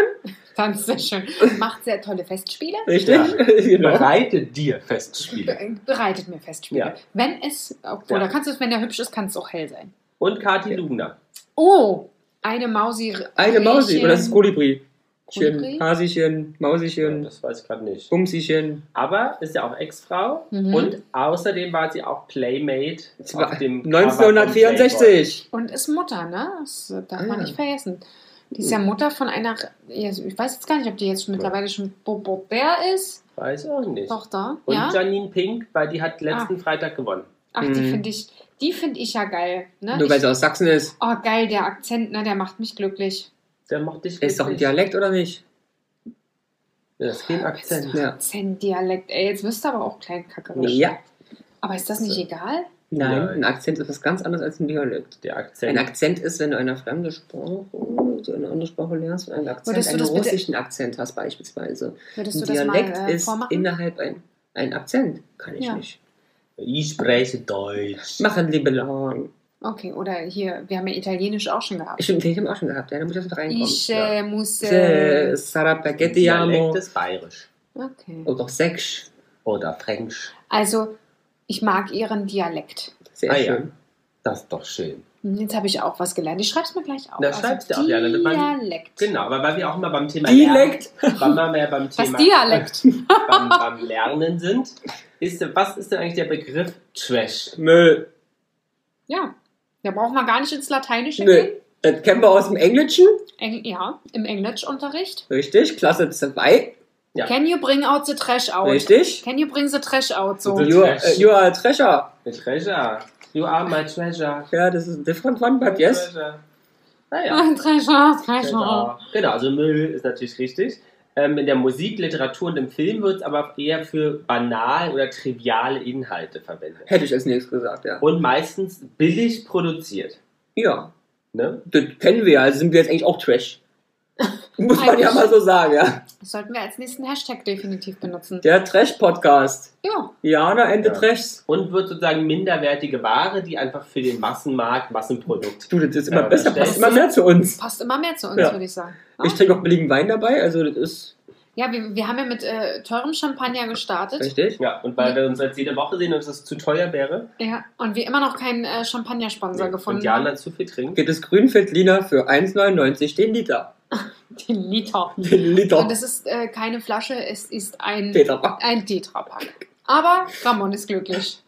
Tanzt 0.56 0.86
sehr 0.88 0.98
schön. 0.98 1.24
Macht 1.60 1.84
sehr 1.84 2.02
tolle 2.02 2.26
Festspiele. 2.26 2.78
Richtig. 2.88 3.16
Ja. 3.16 3.26
genau. 3.46 3.92
Bereite 3.92 4.42
dir 4.42 4.80
Festspiele. 4.82 5.54
Be- 5.56 5.76
Bereitet 5.86 6.28
mir 6.30 6.40
Festspiele. 6.40 6.80
Ja. 6.80 6.96
Wenn 7.14 7.42
es, 7.44 7.78
obwohl, 7.84 8.18
Ja. 8.18 8.24
da 8.26 8.28
kannst 8.32 8.48
du 8.48 8.52
es, 8.54 8.60
wenn 8.60 8.72
der 8.72 8.82
hübsch 8.82 9.00
ist, 9.00 9.12
kann 9.12 9.26
es 9.26 9.38
auch 9.38 9.52
hell 9.54 9.70
sein. 9.70 9.94
Und 10.24 10.40
Kati 10.40 10.74
Lugner. 10.76 11.18
Oh, 11.56 12.06
eine 12.42 12.68
Mausi. 12.68 13.14
Eine 13.36 13.60
Mausi 13.60 14.00
oder 14.00 14.10
das 14.10 14.22
ist 14.22 14.32
Kolibri. 14.32 14.82
Kolibri? 15.26 15.78
Hasischen, 15.82 16.56
Mausichen, 16.60 17.24
Das 17.24 17.42
weiß 17.44 17.62
ich 17.62 17.68
gerade 17.68 17.84
nicht. 17.84 18.10
Bumsichen. 18.10 18.84
Aber 18.94 19.38
ist 19.42 19.54
ja 19.56 19.64
auch 19.70 19.76
Ex-Frau 19.78 20.46
Mhm. 20.52 20.74
und 20.74 21.02
außerdem 21.12 21.74
war 21.74 21.92
sie 21.92 22.04
auch 22.04 22.28
Playmate 22.28 23.04
Das 23.18 23.36
war 23.36 23.52
auf 23.52 23.58
dem 23.58 23.84
Cover 23.84 24.10
von 24.12 24.38
1964. 24.38 25.48
Und 25.52 25.72
ist 25.72 25.88
Mutter, 25.90 26.26
ne? 26.30 26.48
Das 26.62 26.94
darf 27.10 27.22
Ah, 27.22 27.26
man 27.26 27.40
nicht 27.42 27.56
vergessen. 27.56 28.00
Die 28.52 28.62
ist 28.62 28.72
ja 28.72 28.80
Mutter 28.80 29.10
von 29.12 29.28
einer, 29.28 29.56
ich 29.90 30.38
weiß 30.38 30.54
jetzt 30.56 30.68
gar 30.68 30.78
nicht, 30.78 30.88
ob 30.88 30.96
die 30.98 31.08
jetzt 31.08 31.28
mittlerweile 31.28 31.68
schon 31.68 31.92
Bobert 32.06 32.78
ist. 32.96 33.24
Playboy. 33.36 33.52
Weiß 33.54 33.68
auch 33.68 33.88
nicht. 33.88 34.08
Tochter, 34.10 34.58
Und 34.66 34.76
ja? 34.76 34.90
Janine 34.94 35.28
Pink, 35.30 35.68
weil 35.74 35.90
die 35.90 36.02
hat 36.02 36.22
letzten 36.22 36.60
Freitag 36.60 36.96
gewonnen. 36.96 37.24
Ach, 37.54 37.62
die 37.64 37.68
Mhm. 37.70 37.90
finde 37.92 38.10
ich, 38.10 38.28
die 38.62 38.74
finde 38.74 39.00
ich 39.00 39.14
ja 39.14 39.26
geil. 39.26 39.68
Ne? 39.82 39.98
Nur 39.98 40.10
weil 40.10 40.20
sie 40.20 40.30
aus 40.30 40.40
Sachsen 40.40 40.68
ist. 40.68 40.96
oh, 41.02 41.16
geil, 41.24 41.48
der 41.48 41.66
Akzent, 41.66 42.12
ne? 42.12 42.24
Der 42.24 42.36
macht 42.36 42.60
mich 42.60 42.76
glücklich. 42.76 43.32
Der 43.70 43.80
mochte 43.80 44.08
ich 44.10 44.22
Ist 44.22 44.40
doch 44.40 44.48
ein. 44.48 44.58
Dialekt, 44.58 44.96
oder 44.96 45.10
nicht? 45.10 45.44
Ja, 47.00 47.08
Das 47.08 47.18
ist 47.22 47.28
kein 47.28 47.44
Akzent. 47.44 47.94
Ja. 47.94 48.10
Akzent-Dialekt, 48.10 49.10
ey, 49.10 49.28
jetzt 49.28 49.44
wirst 49.44 49.64
du 49.66 49.70
aber 49.70 49.84
auch 49.86 50.00
kleinkackerisch. 50.00 50.72
Ja. 50.74 50.98
Aber 51.62 51.76
ist 51.76 51.90
das 51.90 52.00
nicht 52.02 52.18
egal? 52.18 52.66
Nein, 52.92 53.10
Nein. 53.26 53.30
ein 53.30 53.44
Akzent 53.46 53.80
ist 53.80 53.90
was 53.90 54.02
ganz 54.02 54.22
anderes 54.22 54.44
als 54.44 54.60
ein 54.60 54.68
Dialekt. 54.68 55.24
Der 55.24 55.36
Ein 55.38 55.46
Akzent. 55.46 55.80
Akzent 55.80 56.20
ist, 56.20 56.40
wenn 56.40 56.52
du 56.52 56.58
eine 56.58 56.78
fremde 56.78 57.12
Sprache, 57.12 57.66
so 58.22 58.34
eine 58.34 58.48
andere 58.50 58.68
Sprache 58.68 58.96
lernst 58.96 59.30
und 59.30 59.34
einen 59.34 59.48
Akzent, 59.48 59.76
Würdest 59.76 59.92
du 59.92 59.98
einen 59.98 60.06
russischen 60.08 60.54
Akzent 60.56 60.98
hast 61.00 61.14
beispielsweise. 61.16 61.96
Würdest 62.16 62.36
Ein 62.38 62.42
du 62.42 62.46
das 62.54 62.64
Dialekt 62.64 62.98
mal 63.00 63.10
äh, 63.10 63.16
ist 63.16 63.30
innerhalb 63.50 63.98
ein, 64.00 64.22
ein 64.54 64.74
Akzent. 64.74 65.22
Kann 65.40 65.56
ich 65.56 65.66
Ja. 65.66 65.76
nicht. 65.76 66.00
Ich 66.58 66.90
spreche 66.92 67.40
Deutsch. 67.40 68.20
Machen 68.20 68.50
liebe 68.50 68.70
Lang. 68.70 69.30
Okay, 69.62 69.94
oder 69.94 70.14
hier, 70.14 70.64
wir 70.68 70.78
haben 70.78 70.88
ja 70.88 70.96
Italienisch 70.96 71.48
auch 71.48 71.62
schon 71.62 71.78
gehabt. 71.78 72.02
Habe 72.02 72.28
ich 72.28 72.48
auch 72.48 72.56
schon 72.58 72.68
gehabt, 72.68 72.92
ja, 72.92 73.00
da 73.00 73.06
muss 73.06 73.16
ich 73.16 73.24
jetzt 73.24 73.38
reinkommen. 73.38 73.64
Ich 73.64 73.88
ja. 73.88 74.14
äh, 74.16 74.24
muss. 74.24 74.62
Äh, 74.62 75.36
Sarah. 75.36 75.76
Dialekt 75.76 76.76
ist 76.76 76.94
bayerisch. 76.94 77.48
okay. 77.74 78.24
Oder 78.26 78.50
Sächsch. 78.50 79.06
Oder 79.46 79.74
fränkisch. 79.74 80.34
Also, 80.50 80.96
ich 81.48 81.62
mag 81.62 81.92
ihren 81.92 82.28
Dialekt. 82.28 82.94
Sehr 83.14 83.32
Ah, 83.32 83.38
ja. 83.38 83.56
schön. 83.56 83.72
Das 84.24 84.42
ist 84.42 84.50
doch 84.52 84.66
schön. 84.66 85.04
Hm, 85.24 85.36
Jetzt 85.38 85.56
habe 85.56 85.68
ich 85.68 85.82
auch 85.82 86.00
was 86.00 86.14
gelernt. 86.16 86.40
Ich 86.42 86.50
schreibe 86.50 86.66
es 86.68 86.76
mir 86.76 86.84
gleich 86.84 87.06
auf. 87.12 87.20
Also 87.20 87.26
Also 87.28 87.42
Na, 87.42 87.48
schreib's 87.48 87.68
dir 87.68 87.78
auf, 87.80 87.88
Jana. 87.88 88.10
Das 88.10 88.24
war- 88.24 88.58
Dialekt. 88.58 89.00
Genau, 89.00 89.22
aber 89.22 89.42
weil 89.42 89.58
wir 89.58 89.70
auch 89.70 89.78
immer 89.78 89.90
beim 89.90 90.08
Thema 90.08 90.30
Dialekt. 90.30 90.90
Lernen, 91.02 91.20
weil 91.20 91.36
wir 91.36 91.52
mehr 91.52 91.68
beim 91.68 91.86
Das 91.88 91.96
Thema 91.96 92.18
Dialekt. 92.18 92.82
beim, 93.30 93.50
beim 93.50 93.86
Lernen 93.86 94.40
sind, 94.40 94.70
ist, 95.20 95.56
was 95.56 95.78
ist 95.78 95.92
denn 95.92 96.00
eigentlich 96.00 96.16
der 96.16 96.26
Begriff 96.26 96.74
Trash? 96.94 97.52
Müll. 97.58 98.10
Ja. 99.08 99.34
Da 99.84 99.92
brauchen 99.92 100.14
wir 100.14 100.24
gar 100.26 100.40
nicht 100.42 100.52
ins 100.54 100.70
Lateinische 100.70 101.24
Nö. 101.26 101.34
gehen. 101.42 101.50
Das 101.82 102.02
kennen 102.04 102.22
wir 102.22 102.30
aus 102.30 102.48
dem 102.48 102.56
Englischen. 102.56 103.06
Eng 103.40 103.64
ja, 103.66 104.00
im 104.14 104.24
Englischunterricht. 104.26 105.26
Richtig. 105.30 105.76
Klasse 105.78 106.10
2. 106.10 106.74
Ja. 107.16 107.26
Can 107.28 107.46
you 107.46 107.60
bring 107.60 107.84
out 107.84 108.06
the 108.06 108.16
trash 108.16 108.50
out? 108.50 108.68
Richtig. 108.70 109.22
Can 109.24 109.38
you 109.38 109.48
bring 109.48 109.68
the 109.68 109.80
trash 109.80 110.12
out? 110.12 110.42
So. 110.42 110.56
The- 110.58 110.64
You 110.64 110.84
are, 110.84 110.96
Trash. 110.98 111.18
äh, 111.18 111.22
you 111.22 111.30
are 111.32 111.46
a 111.48 111.52
treasure. 111.52 112.06
The 112.24 112.32
Treasure. 112.32 113.00
You 113.34 113.46
are 113.46 113.68
my 113.68 113.84
treasure. 113.86 114.46
Ja, 114.52 114.70
das 114.70 114.88
ist 114.88 114.98
ein 115.00 115.04
different 115.04 115.42
one, 115.42 115.60
but 115.60 115.80
yes. 115.80 116.12
Treasure. 116.12 116.40
Naja. 117.12 117.36
Ah, 117.36 117.54
Treasure, 117.56 118.16
Treasure. 118.26 118.52
Treasure. 118.52 118.98
Genau, 119.14 119.30
also 119.32 119.52
Müll 119.52 119.92
ist 119.96 120.04
natürlich 120.06 120.38
richtig. 120.40 120.80
Ähm, 121.16 121.38
in 121.38 121.46
der 121.46 121.56
Musik, 121.56 122.00
Literatur 122.00 122.50
und 122.50 122.58
im 122.58 122.70
Film 122.70 123.04
wird 123.04 123.18
es 123.18 123.22
aber 123.22 123.54
eher 123.58 123.86
für 123.86 124.20
banal 124.26 124.92
oder 124.92 125.10
triviale 125.12 125.84
Inhalte 125.84 126.42
verwendet. 126.42 126.82
Hätte 126.86 127.06
ich 127.06 127.14
als 127.14 127.26
nächstes 127.26 127.52
gesagt, 127.52 127.86
ja. 127.86 128.00
Und 128.00 128.20
meistens 128.22 128.82
billig 128.98 129.46
produziert. 129.46 130.18
Ja, 130.56 130.92
Ne? 131.36 131.64
das 131.66 131.84
kennen 132.00 132.26
wir 132.26 132.34
ja. 132.34 132.42
Also 132.44 132.60
sind 132.60 132.72
wir 132.74 132.80
jetzt 132.80 132.90
eigentlich 132.92 133.06
auch 133.06 133.18
Trash. 133.18 133.60
Muss 134.58 134.80
man 134.86 135.00
ja 135.00 135.12
mal 135.12 135.28
so 135.28 135.40
sagen, 135.40 135.74
ja. 135.74 136.02
Das 136.20 136.32
sollten 136.32 136.54
wir 136.54 136.62
als 136.62 136.78
nächsten 136.78 137.04
Hashtag 137.04 137.44
definitiv 137.44 137.98
benutzen. 138.00 138.40
Der 138.42 138.64
Trash-Podcast. 138.64 139.74
Ja. 139.84 140.12
Jana 140.22 140.66
and 140.66 140.84
the 140.86 140.92
Ja. 140.92 140.98
Trashs. 140.98 141.44
Und 141.48 141.72
wird 141.72 141.88
sozusagen 141.90 142.26
minderwertige 142.28 143.02
Ware, 143.02 143.42
die 143.42 143.58
einfach 143.58 143.84
für 143.86 144.02
den 144.02 144.20
Massenmarkt, 144.20 144.92
Massenprodukt. 144.92 145.72
Du, 145.72 145.80
das 145.80 145.96
ist 145.96 146.08
immer 146.10 146.22
Ja, 146.22 146.28
besser, 146.28 146.52
das 146.52 146.60
passt 146.70 146.78
immer 146.78 146.92
mehr 146.92 147.10
zu 147.10 147.24
uns. 147.26 147.58
Passt 147.58 147.82
immer 147.82 147.98
mehr 148.00 148.16
zu 148.16 148.28
uns, 148.30 148.38
Ja. 148.40 148.52
würde 148.52 148.66
ich 148.66 148.74
sagen. 148.74 148.94
Ich 149.24 149.34
trinke 149.34 149.56
auch 149.56 149.62
billigen 149.62 149.90
Wein 149.90 150.08
dabei, 150.08 150.42
also 150.42 150.64
das 150.64 150.76
ist 150.78 151.16
Ja, 151.56 151.72
wir, 151.72 151.96
wir 151.96 152.08
haben 152.08 152.18
ja 152.18 152.26
mit 152.26 152.44
äh, 152.44 152.82
teurem 152.82 153.14
Champagner 153.14 153.68
gestartet. 153.68 154.22
richtig. 154.22 154.60
Ja, 154.60 154.82
und 154.82 154.98
weil 154.98 155.16
wir 155.16 155.28
uns 155.28 155.40
jetzt 155.40 155.58
jede 155.58 155.76
Woche 155.76 155.98
sehen 155.98 156.12
und 156.12 156.20
es 156.20 156.44
zu 156.44 156.56
teuer 156.56 156.92
wäre 156.92 157.30
Ja, 157.38 157.64
und 157.78 157.96
wir 157.96 158.08
immer 158.08 158.20
noch 158.20 158.36
keinen 158.36 158.66
äh, 158.66 158.84
Champagner-Sponsor 158.84 159.70
gefunden 159.70 160.00
und 160.00 160.06
Jana 160.06 160.30
haben. 160.30 160.38
zu 160.38 160.50
viel 160.52 160.66
trinkt, 160.66 160.96
Geht 160.96 161.10
es 161.10 161.22
Grünfeldliner 161.22 162.04
für 162.04 162.28
1,99 162.28 163.16
den 163.16 163.34
Liter. 163.34 163.76
Den 164.50 164.72
Liter. 164.72 165.14
Den 165.16 165.56
Liter. 165.56 165.78
Und 165.78 165.92
es 165.92 166.02
ist 166.02 166.26
äh, 166.26 166.48
keine 166.48 166.82
Flasche, 166.82 167.14
es 167.14 167.46
ist 167.46 167.80
ein, 167.80 168.12
Tetrapack. 168.14 168.64
ein 168.64 168.84
Tetrapack. 168.84 169.68
Aber 169.86 170.26
Ramon 170.44 170.74
ist 170.74 170.88
glücklich. 170.88 171.40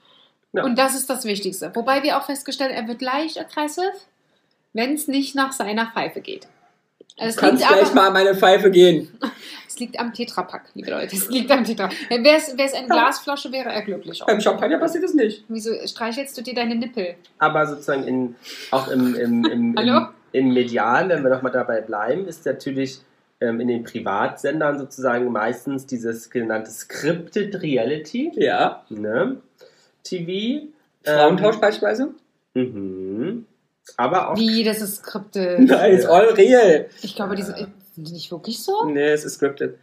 Ja. 0.54 0.64
Und 0.64 0.78
das 0.78 0.94
ist 0.94 1.10
das 1.10 1.26
Wichtigste. 1.26 1.72
Wobei 1.74 2.04
wir 2.04 2.18
auch 2.18 2.26
festgestellt 2.26 2.72
haben, 2.72 2.84
er 2.84 2.88
wird 2.88 3.02
leicht 3.02 3.40
aggressiv, 3.40 3.92
wenn 4.74 4.94
es 4.94 5.08
nicht 5.08 5.34
nach 5.34 5.52
seiner 5.52 5.88
Pfeife 5.88 6.22
geht. 6.22 6.48
Also 7.18 7.30
es, 7.30 7.38
Kannst 7.38 7.62
liegt 7.64 7.74
gleich 7.74 7.86
aber, 7.88 7.96
mal 7.96 8.08
an 8.08 8.14
meine 8.14 8.36
Pfeife 8.36 8.70
gehen. 8.72 9.10
es 9.68 9.80
liegt 9.80 9.98
am 10.00 10.14
Tetrapack, 10.14 10.64
liebe 10.74 10.92
Leute. 10.92 11.16
Es 11.16 11.30
liegt 11.30 11.50
am 11.50 11.64
Tetrapack. 11.64 11.96
Wäre 12.10 12.38
es 12.38 12.74
eine 12.74 12.88
Glasflasche, 12.88 13.52
wäre 13.52 13.70
er 13.70 13.82
glücklich. 13.84 14.22
Auch. 14.22 14.28
Beim 14.28 14.42
Champagner 14.42 14.80
passiert 14.80 15.06
das 15.06 15.14
nicht. 15.14 15.46
Wieso 15.48 15.72
streichelst 15.88 16.38
du 16.38 16.42
dir 16.42 16.54
deine 16.54 16.76
Nippel? 16.76 17.16
aber 17.40 17.66
sozusagen 17.68 18.04
in, 18.04 18.36
auch 18.72 18.90
im, 18.90 19.16
im, 19.16 19.46
im, 19.46 19.78
im, 19.78 20.08
im 20.34 20.54
Medial, 20.54 21.08
wenn 21.10 21.24
wir 21.24 21.30
nochmal 21.30 21.52
dabei 21.54 21.80
bleiben, 21.82 22.28
ist 22.28 22.46
natürlich 22.46 23.00
ähm, 23.40 23.62
in 23.62 23.68
den 23.70 23.84
Privatsendern 23.84 24.78
sozusagen 24.80 25.32
meistens 25.32 25.86
dieses 25.86 26.30
genannte 26.30 26.72
Scripted 26.72 27.62
Reality, 27.62 28.32
Ja. 28.36 28.84
ne? 28.90 29.38
TV. 30.04 30.68
Frauentausch 31.04 31.58
beispielsweise? 31.58 32.14
Mhm. 32.56 33.46
Aber 33.98 34.32
auch 34.32 34.38
Wie, 34.38 34.64
das 34.64 34.82
ist 34.82 34.98
Skripte. 34.98 35.58
Nein, 35.60 35.94
ist 35.94 36.06
all 36.06 36.30
real. 36.30 36.88
Ich 37.02 37.16
glaube, 37.16 37.36
die 37.36 37.44
sind, 37.44 37.58
sind 37.94 38.08
die 38.08 38.14
nicht 38.14 38.32
wirklich 38.32 38.62
so? 38.62 38.86
Nee, 38.86 39.10
es 39.12 39.24
ist 39.26 39.36
scripted. 39.36 39.78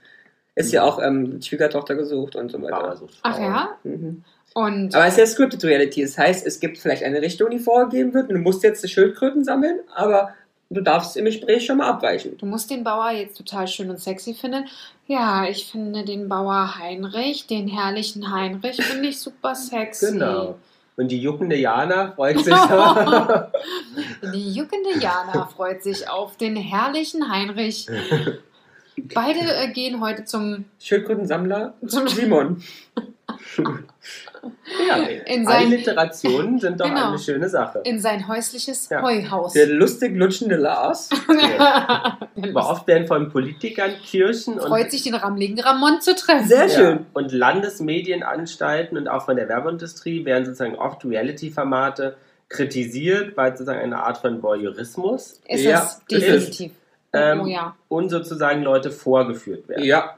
Ist 0.55 0.73
ja 0.73 0.83
auch 0.83 1.03
ähm, 1.03 1.41
Schwiegertochter 1.41 1.95
gesucht 1.95 2.37
und 2.37 2.51
so 2.51 2.61
weiter. 2.61 3.01
Ach 3.23 3.39
ja? 3.39 3.71
Mhm. 3.85 4.23
Und 4.55 4.95
Aber 4.95 5.07
es 5.07 5.15
ist 5.15 5.19
ja 5.19 5.27
Scripted 5.27 5.65
Reality. 5.65 6.03
Das 6.03 6.19
heißt, 6.19 6.47
es 6.47 6.61
gibt 6.61 6.77
vielleicht 6.77 7.03
eine 7.05 7.23
Richtung, 7.23 7.49
die 7.49 7.59
vorgegeben 7.59 8.13
wird. 8.13 8.29
und 8.29 8.35
Du 8.35 8.41
musst 8.43 8.63
jetzt 8.63 8.85
die 8.85 8.89
Schildkröten 8.89 9.45
sammeln, 9.45 9.81
aber 9.95 10.35
du 10.69 10.83
darfst 10.83 11.17
im 11.17 11.25
Gespräch 11.25 11.65
schon 11.65 11.79
mal 11.79 11.89
abweichen. 11.89 12.37
du 12.37 12.45
musst 12.45 12.71
den 12.71 12.85
Bauer 12.85 13.11
jetzt 13.13 13.39
total 13.39 13.67
schön 13.67 13.89
und 13.89 13.99
sexy 13.99 14.35
finden. 14.35 14.67
Ja, 15.07 15.47
ich 15.49 15.71
finde 15.71 16.05
den 16.05 16.29
Bauer 16.29 16.79
Heinrich, 16.79 17.47
den 17.47 17.67
herrlichen 17.69 18.31
Heinrich, 18.31 18.77
finde 18.83 19.09
ich 19.09 19.19
super 19.21 19.55
sexy. 19.55 20.13
Genau. 20.13 20.57
Und 20.97 21.09
die 21.09 21.21
juckende 21.21 21.57
Jana 21.57 22.13
freut 22.13 22.39
sich. 22.39 22.55
Die 24.35 24.53
juckende 24.53 24.99
Jana 24.99 25.47
freut 25.47 25.83
sich 25.83 26.09
auf 26.09 26.37
den 26.37 26.57
herrlichen 26.57 27.31
Heinrich. 27.31 27.89
Beide 29.15 29.41
äh, 29.41 29.69
gehen 29.73 30.01
heute 30.01 30.25
zum, 30.25 30.65
Schildkrötensammler 30.81 31.75
zum 31.87 32.09
Simon. 32.09 32.63
ja, 34.89 34.97
In 35.27 35.45
sein- 35.47 35.67
Alliterationen 35.67 36.59
sind 36.59 36.81
doch 36.81 36.87
Genau. 36.89 37.09
eine 37.11 37.19
schöne 37.19 37.49
Sache. 37.49 37.81
in 37.85 38.01
sein 38.01 38.27
häusliches 38.29 38.89
Ja. 38.91 39.03
Heuhaus. 39.03 39.53
Der 39.55 39.67
lustig 39.69 40.15
lutschende 40.17 40.57
Lars. 40.57 41.09
Aber 41.59 42.71
oft 42.71 42.87
werden 42.87 43.07
von 43.07 43.31
Politikern, 43.31 43.93
Kirchen 44.05 44.55
und, 44.59 44.69
freut 44.69 44.91
sich, 44.91 45.03
den 45.05 45.15
rammeligen 45.15 45.61
Ramon 45.61 46.01
zu 46.01 46.15
treffen. 46.15 46.47
Sehr 46.49 46.67
ja, 46.67 46.75
schön. 46.75 47.07
und 47.15 47.33
Landesmedienanstalten 47.33 48.97
und 48.99 49.09
auch 49.09 49.25
von 49.25 49.37
der 49.37 49.49
Werbeindustrie 49.49 50.25
werden 50.25 50.45
sozusagen 50.45 50.75
oft 50.77 51.05
Reality-Formate 51.05 52.17
kritisiert, 52.49 53.37
weil 53.37 53.53
sozusagen 53.53 53.81
eine 53.81 54.03
Art 54.03 54.19
von 54.19 54.43
Voyeurismus 54.43 55.41
Ist 55.47 55.65
Ja, 55.65 55.79
es 55.79 55.93
ist 55.93 56.03
es. 56.03 56.07
definitiv. 56.51 56.73
Ähm, 57.13 57.41
oh 57.43 57.47
ja. 57.47 57.77
und 57.89 58.09
sozusagen 58.09 58.63
Leute 58.63 58.91
vorgeführt 58.91 59.69
werden. 59.69 59.85
Ja. 59.85 60.17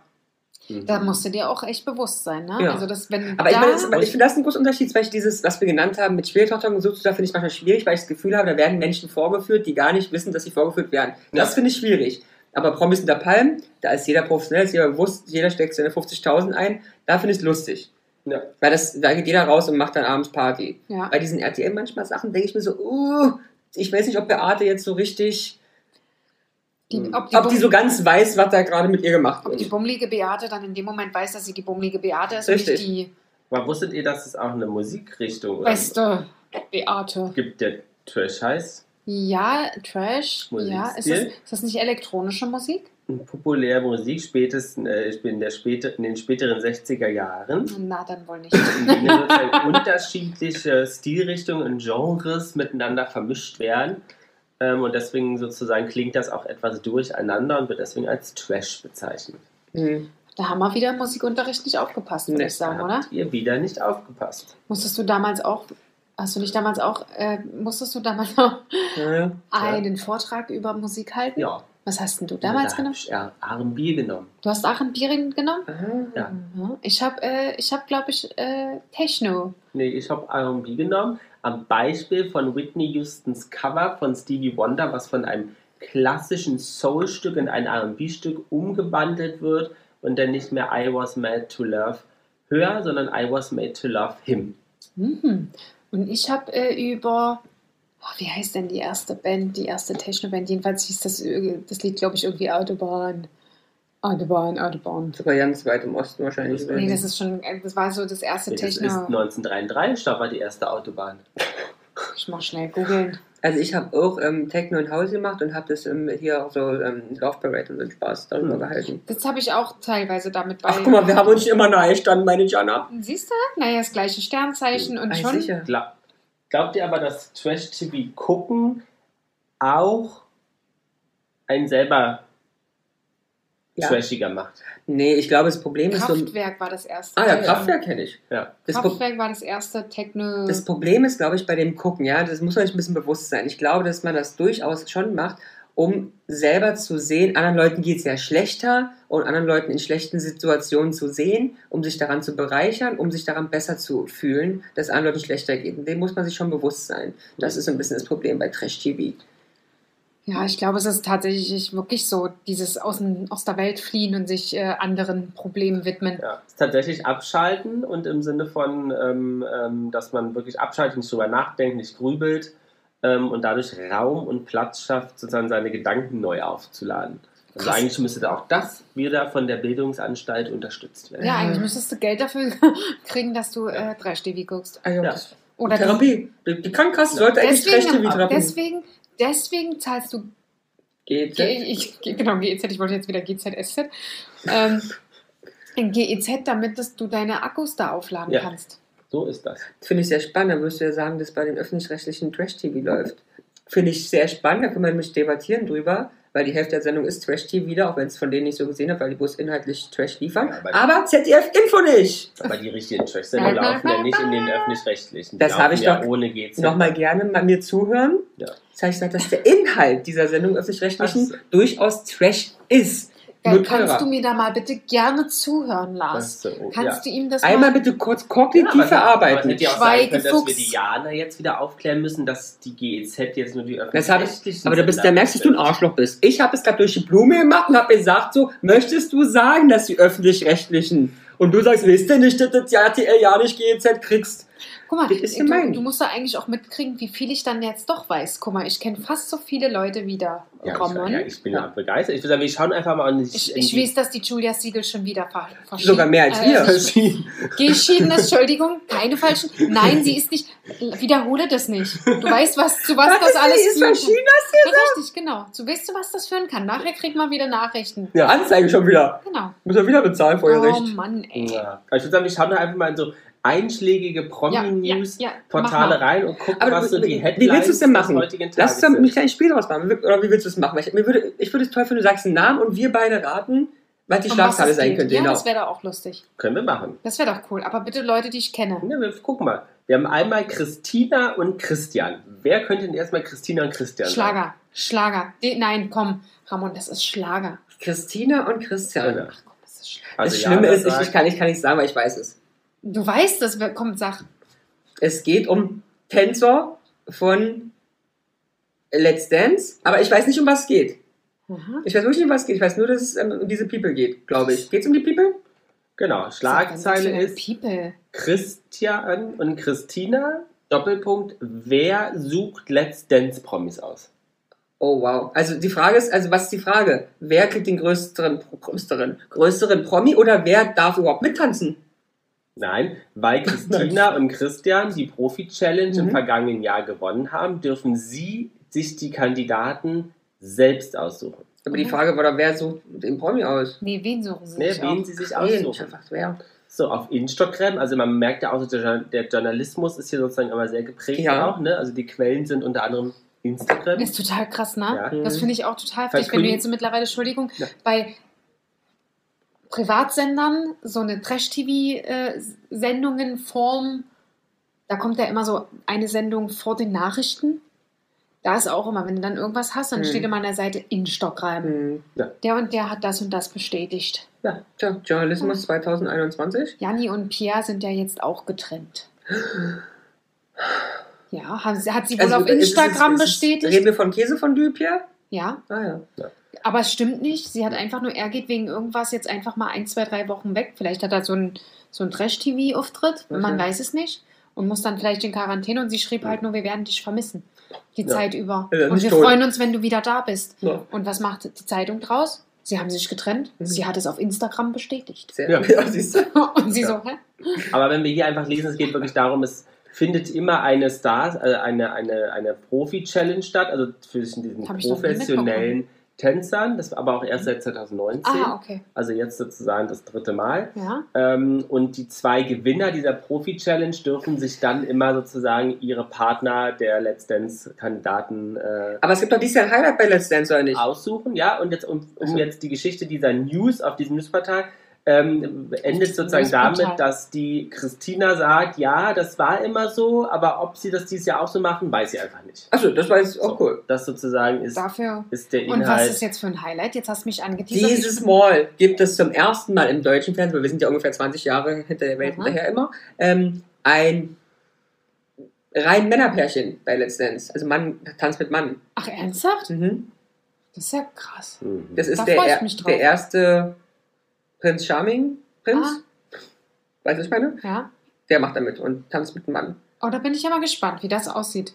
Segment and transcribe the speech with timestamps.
[0.69, 0.87] Mhm.
[0.87, 2.59] Da musst du dir auch echt bewusst sein, ne?
[2.63, 2.73] Ja.
[2.73, 4.95] Also das, wenn Aber ich, da, meine, das ist, ich finde das ein großer Unterschied,
[4.95, 7.85] weil ich dieses, was wir genannt haben, mit Schwiegertochter gesucht, da finde ich manchmal schwierig,
[7.85, 10.51] weil ich das Gefühl habe, da werden Menschen vorgeführt, die gar nicht wissen, dass sie
[10.51, 11.15] vorgeführt werden.
[11.33, 11.55] Das Ja.
[11.55, 12.23] finde ich schwierig.
[12.55, 16.53] Aber Promis unter Palm, da ist jeder professionell, ist jeder bewusst, jeder steckt seine 50.000
[16.55, 17.91] ein, da finde ich es lustig.
[18.25, 18.41] Ja.
[18.61, 20.81] Weil das, da geht jeder raus und macht dann abends Party.
[20.89, 21.09] ja.
[21.11, 23.33] Bei diesen RTL manchmal Sachen denke ich mir so, uh,
[23.75, 25.59] ich weiß nicht, ob Beate jetzt so richtig,
[26.93, 27.15] die, Mhm.
[27.15, 29.61] ob, die ob die so ganz weiß, was da gerade mit ihr gemacht ob die
[29.61, 29.71] wird.
[29.71, 32.87] bummelige Beate dann in dem Moment weiß, dass sie die bummelige Beate ist Richtig.
[32.87, 33.11] und nicht
[33.51, 36.27] Aber wusstet ihr, dass es auch eine Musikrichtung die oder beste
[36.71, 37.33] Beate.
[37.35, 38.85] gibt, der Trash heißt?
[39.07, 40.49] Ja, Trash.
[40.51, 41.27] Ja, ist das, Musikstil.
[41.43, 42.91] ist das nicht elektronische Musik?
[43.27, 47.71] Populäre Musik spätestens äh, ich bin in, der späte, in den späteren 60er Jahren.
[47.81, 48.55] Na, dann wohl nicht.
[48.55, 53.97] in unterschiedliche Stilrichtungen und Genres miteinander vermischt werden.
[54.65, 59.41] Ähm, und deswegen sozusagen klingt das auch etwas durcheinander und wird deswegen als Trash bezeichnet.
[59.73, 60.09] Hm.
[60.37, 63.01] Da haben wir wieder im Musikunterricht nicht aufgepasst, würde ich sagen, oder?
[63.11, 64.57] ihr wieder nicht aufgepasst.
[64.69, 65.65] Musstest du damals auch,
[66.19, 68.59] hast du nicht damals auch, äh, musstest du damals auch
[68.97, 69.31] Ja.
[69.51, 71.41] einen Vortrag über Musik halten?
[71.41, 71.63] Ja.
[71.85, 72.95] Was hast denn du damals da genommen?
[72.99, 74.27] Ich ja R&B genommen.
[74.41, 75.65] Du hast Bier genommen?
[75.67, 75.87] Aha.
[76.17, 76.31] Ja.
[76.55, 76.77] Mhm.
[76.81, 79.53] Ich habe, äh, ich hab, glaube ich, äh, Techno.
[79.75, 81.21] Nee, ich habe R&B genommen.
[81.45, 87.51] Am Beispiel von Whitney Houstons Cover von Stevie Wonder, was von einem klassischen Soul-Stück in
[87.51, 91.99] ein R&B-Stück umgewandelt wird und dann nicht mehr I was made to love
[92.49, 94.55] her, sondern I was made to love him.
[94.97, 95.51] Mhm.
[95.91, 97.43] Und ich habe äh, über,
[98.01, 100.49] oh, wie heißt denn die erste Band, die erste Techno-Band?
[100.49, 103.29] Jedenfalls hieß das, äh, das Lied, glaube ich, irgendwie Autobahn.
[104.05, 105.13] Autobahn, Autobahn.
[105.15, 106.67] Sogar ganz weit im Osten wahrscheinlich.
[106.69, 109.07] Nee, das ist schon, äh, das war so das erste Das ist Techno.
[109.07, 111.19] 1933, da war die erste Autobahn.
[112.17, 113.19] Ich mach schnell googeln.
[113.41, 116.51] Also ich habe auch ähm, Techno in Haus gemacht und habe das ähm, hier auch
[116.51, 118.59] so ähm, Love Parade und so einen Spaß darüber Hm.
[118.59, 119.03] gehalten.
[119.07, 120.71] Das habe ich auch teilweise damit bei.
[120.71, 122.89] Ach guck mal, wir haben uns nicht immer nahe gestanden, meine Jana.
[123.01, 123.61] Siehst du?
[123.61, 125.41] Naja, das gleiche Sternzeichen und Ei, schon.
[125.41, 125.61] sicher.
[125.61, 125.95] Gla
[126.51, 128.83] glaubt ihr aber, dass Trash-TV gucken
[129.61, 130.23] auch
[131.47, 132.24] einen selber
[133.77, 133.89] Ja.
[133.89, 134.53] trashiger macht?
[134.87, 136.15] Nee, ich glaube, das Problem ist so...
[136.15, 137.21] Kraftwerk war das erste.
[137.21, 137.37] Ah ja.
[137.37, 138.21] Kraftwerk kenne ich.
[138.31, 138.55] Ja.
[138.67, 140.47] Das, Kraftwerk war das erste Techno.
[140.47, 142.95] das Problem ist, glaube ich, bei dem Gucken, ja, das muss man sich ein bisschen
[142.95, 143.47] bewusst sein.
[143.47, 145.39] Ich glaube, dass man das durchaus schon macht,
[145.75, 150.21] um selber zu sehen, anderen Leuten geht es ja schlechter und anderen Leuten in schlechten
[150.21, 154.89] Situationen zu sehen, um sich daran zu bereichern, um sich daran besser zu fühlen, dass
[154.89, 155.77] anderen Leuten schlechter geht.
[155.77, 157.13] Und dem muss man sich schon bewusst sein.
[157.39, 159.15] Das ist so ein bisschen das Problem bei Trash-TV.
[160.27, 164.27] Ja, ich glaube, es ist tatsächlich wirklich so, dieses aus, aus der Welt fliehen und
[164.27, 166.19] sich äh, anderen Problemen widmen.
[166.21, 171.29] Ja, tatsächlich abschalten und im Sinne von, ähm, ähm, dass man wirklich abschaltet, nicht drüber
[171.29, 172.53] nachdenkt, nicht grübelt
[173.03, 177.21] ähm, und dadurch Raum und Platz schafft, sozusagen seine Gedanken neu aufzuladen.
[177.55, 177.79] Also Krass.
[177.79, 181.25] eigentlich müsste auch das wieder von der Bildungsanstalt unterstützt werden.
[181.25, 182.51] Ja, eigentlich müsstest du Geld dafür
[183.05, 184.81] kriegen, dass du äh, 3 guckst.
[184.83, 185.15] Also, Ja.
[185.57, 186.33] Oder Therapie.
[186.47, 188.83] Die, die Krankenkasse sollte eigentlich deswegen, Trash-TV-Therapie deswegen,
[189.21, 190.25] deswegen zahlst du
[191.07, 191.37] Geht.
[191.37, 193.91] G ich, genau, GEZ, ich wollte jetzt wieder GZSZ.
[194.49, 194.81] Ähm,
[195.77, 198.41] in GEZ, damit dass du deine Akkus da aufladen Ja.
[198.41, 198.81] kannst.
[199.11, 199.61] So ist das.
[199.83, 200.55] Finde ich sehr spannend.
[200.55, 203.17] Da würdest du ja sagen, dass bei den öffentlich-rechtlichen Trash-TV läuft.
[203.67, 204.65] Finde ich sehr spannend.
[204.65, 207.97] Da kann man nämlich debattieren drüber, weil die Hälfte der Sendung ist Trash-TV wieder, auch
[207.97, 210.49] wenn es von denen nicht so gesehen habe, weil die bloß inhaltlich Trash liefern.
[210.49, 212.33] Ja, aber- aber ZDF-Info nicht!
[212.41, 215.39] Aber die richtigen Trash-Sendungen laufen ja nicht in den öffentlich-rechtlichen.
[215.39, 216.59] Das habe ich ja doch ohne GZ.
[216.59, 218.19] Nochmal gerne mal mir zuhören.
[218.37, 218.49] Ja.
[218.73, 221.35] Das habe ich gesagt, dass der Inhalt dieser Sendung öffentlich-rechtlichen so.
[221.53, 223.13] durchaus Trash ist.
[223.47, 223.99] Nur kannst teurer.
[223.99, 226.41] du mir da mal bitte gerne zuhören, Lars?
[226.41, 227.13] Das, äh, Kannst ja.
[227.13, 227.79] du ihm das Einmal mal...
[227.79, 229.51] bitte kurz Ja, kognitiv es verarbeiten.
[229.51, 230.57] ja können, dass wir Schweigefuchs.
[230.57, 234.85] die Jana jetzt wieder aufklären müssen, dass die GEZ jetzt nur die öffentlich-rechtlichen aber du
[234.85, 236.25] bist, da merkst du, dass du ein Arschloch bist.
[236.25, 239.69] Ich habe es gerade durch die Blume gemacht und habe gesagt so, möchtest du sagen,
[239.69, 243.59] dass die öffentlich-rechtlichen und du sagst, wisst ihr nicht, dass du das RTL ja nicht
[243.59, 244.47] GEZ kriegst?
[244.97, 245.73] Guck mal, Das ist du, gemein.
[245.73, 248.39] du musst da eigentlich auch mitkriegen, wie viel ich dann jetzt doch weiß.
[248.41, 250.47] Guck mal, ich kenne fast so viele Leute wieder.
[250.65, 251.67] Ja, ich, ja, ich bin Ja.
[251.67, 252.15] begeistert.
[252.17, 253.25] Ich würde sagen, wir schauen einfach mal an die.
[253.25, 255.89] Ich, ich weiß, dass die Julia Siegel schon wieder ver verschieden.
[255.91, 256.63] Sogar mehr als wir.
[256.63, 257.15] Äh,
[257.69, 259.51] geschieden, Entschuldigung, keine falschen.
[259.69, 260.47] Nein, sie ist nicht.
[261.01, 261.95] Wiederhole das nicht.
[262.07, 264.17] Du weißt, was zu was das alles ist führen verschieden.
[264.17, 264.73] kann.
[264.73, 265.47] Ja, richtig, genau.
[265.57, 266.65] Du weißt, zu was das führen kann.
[266.65, 268.09] Nachher kriegt man wieder Nachrichten.
[268.15, 269.21] Ja, Anzeige schon wieder.
[269.25, 269.51] Genau.
[269.65, 270.95] Muss er wieder bezahlen, Oh Feuerrecht.
[270.95, 271.47] Mann, ey.
[271.53, 271.83] Ja.
[271.87, 273.13] Ich würde sagen, wir schauen da einfach mal in so
[273.45, 275.93] einschlägige Promi-News-Portale mach mal.
[275.99, 278.17] rein und gucken, Aber was so wie- die wie Headlines willst du es denn machen?
[278.57, 279.93] Lass uns doch ein kleines Spiel draus machen.
[279.93, 280.79] Oder wie willst du es machen?
[280.79, 283.69] Ich, würde, ich würde es toll finden, du sagst einen Namen und wir beide raten,
[284.09, 284.99] was die Schlagzeile sein geht.
[284.99, 285.15] könnte.
[285.15, 285.33] Ja, Genau.
[285.33, 286.25] das wäre doch auch lustig.
[286.37, 286.99] Können wir machen.
[287.05, 287.63] Das wäre doch cool.
[287.63, 288.81] Aber bitte Leute, die ich kenne.
[288.89, 289.63] Ja, wir gucken mal.
[289.87, 292.23] Wir haben einmal Christina und Christian.
[292.43, 294.15] Wer könnte denn erstmal Christina und Christian sein?
[294.15, 294.55] Schlager.
[294.73, 295.35] Schlager.
[295.43, 296.21] Die, nein, komm.
[296.47, 297.59] Ramon, das ist Schlager.
[297.81, 299.17] Christina und Christian.
[299.17, 299.27] Ja.
[299.31, 300.19] Ach komm, das ist Schlager.
[300.21, 302.41] Also das Schlimme ist, ich, ich, kann, ich kann nicht sagen, weil ich weiß es.
[302.85, 303.59] Du weißt das.
[303.75, 304.25] Komm, sag.
[305.01, 307.73] Es geht um Tänzer von
[308.93, 310.99] Let's Dance, aber ich weiß nicht, um was es geht.
[311.49, 311.83] Aha.
[311.85, 312.57] Ich weiß wirklich nicht, um was es geht.
[312.57, 314.71] Ich weiß nur, dass es ähm, um diese People geht, glaube ich.
[314.71, 315.35] Geht es um die People?
[315.97, 317.95] Genau, Schlagzeile ist People.
[318.13, 324.11] Christian und Christina, Doppelpunkt, wer sucht Let's Dance Promis aus?
[324.79, 325.31] Oh, wow.
[325.35, 327.09] Also die Frage ist, also was ist die Frage?
[327.21, 331.77] Wer kriegt den größeren, größeren, größeren Promi oder wer darf überhaupt mittanzen?
[332.57, 336.11] Nein, weil Christina und Christian die Profi-Challenge im Mhm.
[336.11, 341.45] vergangenen Jahr gewonnen haben, dürfen sie sich die Kandidaten selbst aussuchen.
[341.67, 343.79] Aber die Frage war doch, wer sucht den Promi aus?
[343.81, 345.07] Nee, wen suchen sie Ne, sich wen aus?
[345.07, 345.85] sie sich Nee, ich aussuchen.
[345.87, 346.39] einfach wer.
[346.69, 350.69] So, auf Instagram, also man merkt ja auch, der, der Journalismus ist hier sozusagen immer
[350.69, 351.49] sehr geprägt Ja.
[351.49, 351.77] auch, ne?
[351.79, 353.99] Also die Quellen sind unter anderem Instagram.
[353.99, 354.87] Das ist total krass, ne?
[354.95, 355.11] Ja.
[355.23, 355.39] Das Mhm.
[355.41, 357.67] finde ich auch total heftig, wenn du jetzt so mittlerweile, Entschuldigung, Ja.
[357.85, 358.15] bei
[359.75, 364.05] Privatsendern so eine Trash-TV-Sendungen Form,
[364.87, 367.61] da kommt ja immer so eine Sendung vor den Nachrichten.
[368.45, 370.05] Da ist auch immer, wenn du dann irgendwas hast, dann Mhm.
[370.05, 371.65] steht immer an der Seite Instagram.
[371.65, 372.05] Hm.
[372.45, 374.29] Der und der hat das und das bestätigt.
[374.79, 376.77] Tja, Journalismus 2021.
[376.79, 379.09] Janni und Pierre sind ja jetzt auch getrennt.
[381.33, 383.73] Ja, hat sie wohl Also, auf ist Instagram ist es- bestätigt.
[383.73, 385.01] Reden wir von Käsefondue, Pierre?
[385.31, 386.01] Ja, Ah ja.
[386.63, 387.49] Aber es stimmt nicht.
[387.53, 390.55] Sie hat einfach nur, er geht wegen irgendwas jetzt einfach mal ein, zwei, drei Wochen
[390.55, 390.75] weg.
[390.77, 391.55] Vielleicht hat er so einen
[391.91, 393.59] so Trash-TV-Auftritt, man Okay.
[393.65, 394.23] weiß es nicht.
[394.55, 397.43] Und muss dann vielleicht in Quarantäne und sie schrieb halt nur, wir werden dich vermissen.
[397.97, 398.09] Die Ja.
[398.09, 398.71] Zeit über.
[398.73, 399.23] Ja, und nicht wir tot.
[399.23, 400.57] freuen uns, wenn du wieder da bist.
[400.61, 400.83] Ja.
[400.93, 402.45] Und was macht die Zeitung draus?
[402.63, 403.51] Sie haben sich getrennt.
[403.59, 403.67] Mhm.
[403.67, 405.35] Sie hat es auf Instagram bestätigt.
[405.35, 405.61] Sehr Ja.
[405.69, 405.87] ja.
[405.89, 406.21] siehst du.
[406.55, 406.87] Und sie Ja.
[406.89, 407.17] so, hä?
[407.73, 411.45] Aber wenn wir hier einfach lesen, es geht wirklich darum, es findet immer eine Star,
[411.45, 417.25] äh, eine, eine, eine Profi-Challenge statt, also zwischen diesen professionellen Tänzern, das war aber auch
[417.25, 418.83] erst seit 2019, Ah, okay.
[418.95, 420.71] also jetzt sozusagen das dritte Mal.
[420.77, 421.03] Ja.
[421.15, 427.01] Ähm, und die zwei Gewinner dieser Profi-Challenge dürfen sich dann immer sozusagen ihre Partner der
[427.01, 430.63] Let's Dance-Kandidaten äh, Aber es gibt doch dieses Jahr ein Highlight bei Let's Dance, oder
[430.63, 430.79] nicht?
[430.79, 434.65] aussuchen, ja, und jetzt um, um jetzt die Geschichte dieser News auf diesem Newsportal
[435.07, 440.79] ähm, endet sozusagen damit, dass die Christina sagt, ja, das war immer so, aber ob
[440.79, 442.67] sie das dieses Jahr auch so machen, weiß sie einfach nicht.
[442.71, 443.83] Achso, das war jetzt auch So, cool.
[443.87, 445.25] Das sozusagen ist, Dafür.
[445.31, 446.11] ist der Und was Inhalt.
[446.11, 446.95] ist jetzt für ein Highlight?
[446.95, 447.91] Jetzt hast du mich angeteasert.
[447.91, 451.13] Dieses Mal gibt es zum ersten Mal im deutschen Fernsehen, weil wir sind ja ungefähr
[451.13, 452.45] 20 Jahre hinter der Welt Aha.
[452.45, 454.37] hinterher immer, ähm, ein
[455.75, 457.53] rein Männerpärchen bei Let's Dance.
[457.55, 458.77] Also Mann tanzt mit Mann.
[458.95, 459.69] Ach, ernsthaft?
[459.71, 460.11] Mhm.
[460.75, 461.59] Das ist ja krass.
[461.61, 461.89] Mhm.
[461.95, 462.87] Das ist Da der, freu ich er, mich drauf.
[462.87, 463.75] der erste
[464.65, 465.87] Prinz Charming Prinz.
[465.87, 466.39] Ah.
[467.05, 467.59] Weißt du, was ich meine?
[467.63, 467.91] Ja.
[468.31, 469.77] Der macht damit und tanzt mit einem Mann.
[470.01, 471.75] Oh, da bin ich ja mal gespannt, wie das aussieht.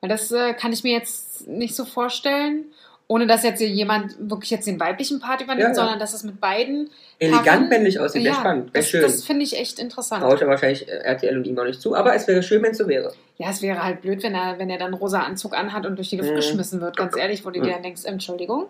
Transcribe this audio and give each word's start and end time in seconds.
Weil 0.00 0.08
das 0.08 0.32
äh, 0.32 0.54
kann 0.54 0.72
ich 0.72 0.82
mir 0.82 0.92
jetzt 0.94 1.46
nicht 1.46 1.76
so 1.76 1.84
vorstellen, 1.84 2.64
ohne 3.06 3.26
dass 3.26 3.42
jetzt 3.42 3.60
jemand 3.60 4.16
wirklich 4.18 4.50
jetzt 4.50 4.66
den 4.66 4.80
weiblichen 4.80 5.20
Part 5.20 5.42
übernimmt, 5.42 5.62
Ja, 5.64 5.68
ja. 5.68 5.74
sondern 5.74 5.98
dass 5.98 6.14
es 6.14 6.22
mit 6.24 6.40
beiden. 6.40 6.88
Elegant 7.18 7.68
männlich 7.68 8.00
aussieht, 8.00 8.24
wäre 8.24 8.34
ja, 8.34 8.40
spannend, 8.40 8.72
wäre 8.72 8.82
das, 8.82 8.88
schön. 8.88 9.02
das 9.02 9.22
finde 9.24 9.42
ich 9.42 9.58
echt 9.58 9.78
interessant. 9.78 10.22
Traut 10.22 10.40
ja 10.40 10.46
wahrscheinlich 10.46 10.88
äh, 10.88 10.92
RTL 10.92 11.36
und 11.36 11.46
ihm 11.46 11.58
auch 11.58 11.64
nicht 11.64 11.82
zu, 11.82 11.94
aber 11.94 12.14
es 12.14 12.26
wäre 12.26 12.42
schön, 12.42 12.62
wenn 12.62 12.70
es 12.70 12.78
so 12.78 12.88
wäre. 12.88 13.12
Ja, 13.36 13.50
es 13.50 13.60
wäre 13.60 13.84
halt 13.84 14.00
blöd, 14.00 14.22
wenn 14.22 14.34
er, 14.34 14.58
wenn 14.58 14.70
er 14.70 14.78
dann 14.78 14.94
rosa 14.94 15.20
Anzug 15.20 15.54
anhat 15.54 15.84
und 15.84 15.96
durch 15.96 16.08
die 16.08 16.16
Luft 16.16 16.30
Mhm. 16.30 16.36
geschmissen 16.36 16.80
wird. 16.80 16.96
Ganz 16.96 17.14
ehrlich, 17.18 17.44
wo 17.44 17.50
du 17.50 17.60
Mhm. 17.60 17.64
dir 17.64 17.72
dann 17.72 17.82
denkst, 17.82 18.04
Entschuldigung. 18.06 18.66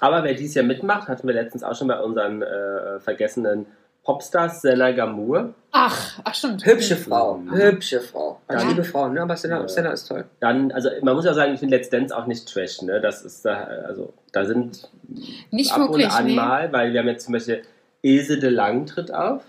Aber 0.00 0.24
wer 0.24 0.34
dies 0.34 0.54
Jahr 0.54 0.64
mitmacht, 0.64 1.08
hatten 1.08 1.26
wir 1.26 1.34
letztens 1.34 1.62
auch 1.62 1.74
schon 1.74 1.88
bei 1.88 1.98
unseren 2.00 2.42
äh, 2.42 3.00
vergessenen 3.00 3.66
Popstars, 4.04 4.62
Senna 4.62 4.92
Gamur. 4.92 5.54
Ach, 5.72 6.20
ach 6.22 6.34
stimmt. 6.34 6.64
Hübsche 6.64 6.96
Frau, 6.96 7.38
Mhm. 7.38 7.52
hübsche 7.56 8.00
Frau. 8.00 8.40
Ich 8.48 8.54
Ja. 8.62 8.68
liebe 8.68 8.84
Frauen, 8.84 9.14
ne? 9.14 9.22
aber 9.22 9.36
Senna, 9.36 9.60
Ja. 9.62 9.68
Senna 9.68 9.90
ist 9.90 10.06
toll. 10.06 10.24
Dann, 10.38 10.70
also 10.70 10.90
man 11.02 11.16
muss 11.16 11.24
ja 11.24 11.34
sagen, 11.34 11.54
ich 11.54 11.58
finde 11.60 11.76
Let's 11.76 11.90
Dance 11.90 12.16
auch 12.16 12.26
nicht 12.26 12.48
Trash, 12.52 12.82
ne? 12.82 13.00
Das 13.00 13.22
ist 13.22 13.44
da, 13.44 13.54
also 13.64 14.12
da 14.32 14.44
sind 14.44 14.88
Nicht 15.50 15.72
ab 15.72 15.80
wirklich, 15.80 16.06
und 16.06 16.12
an 16.12 16.24
nee. 16.26 16.34
mal, 16.36 16.72
weil 16.72 16.92
wir 16.92 17.00
haben 17.00 17.08
jetzt 17.08 17.24
zum 17.24 17.32
Beispiel 17.32 17.62
Ilse 18.02 18.38
de 18.38 18.50
Lang 18.50 18.86
tritt 18.86 19.12
auf. 19.12 19.42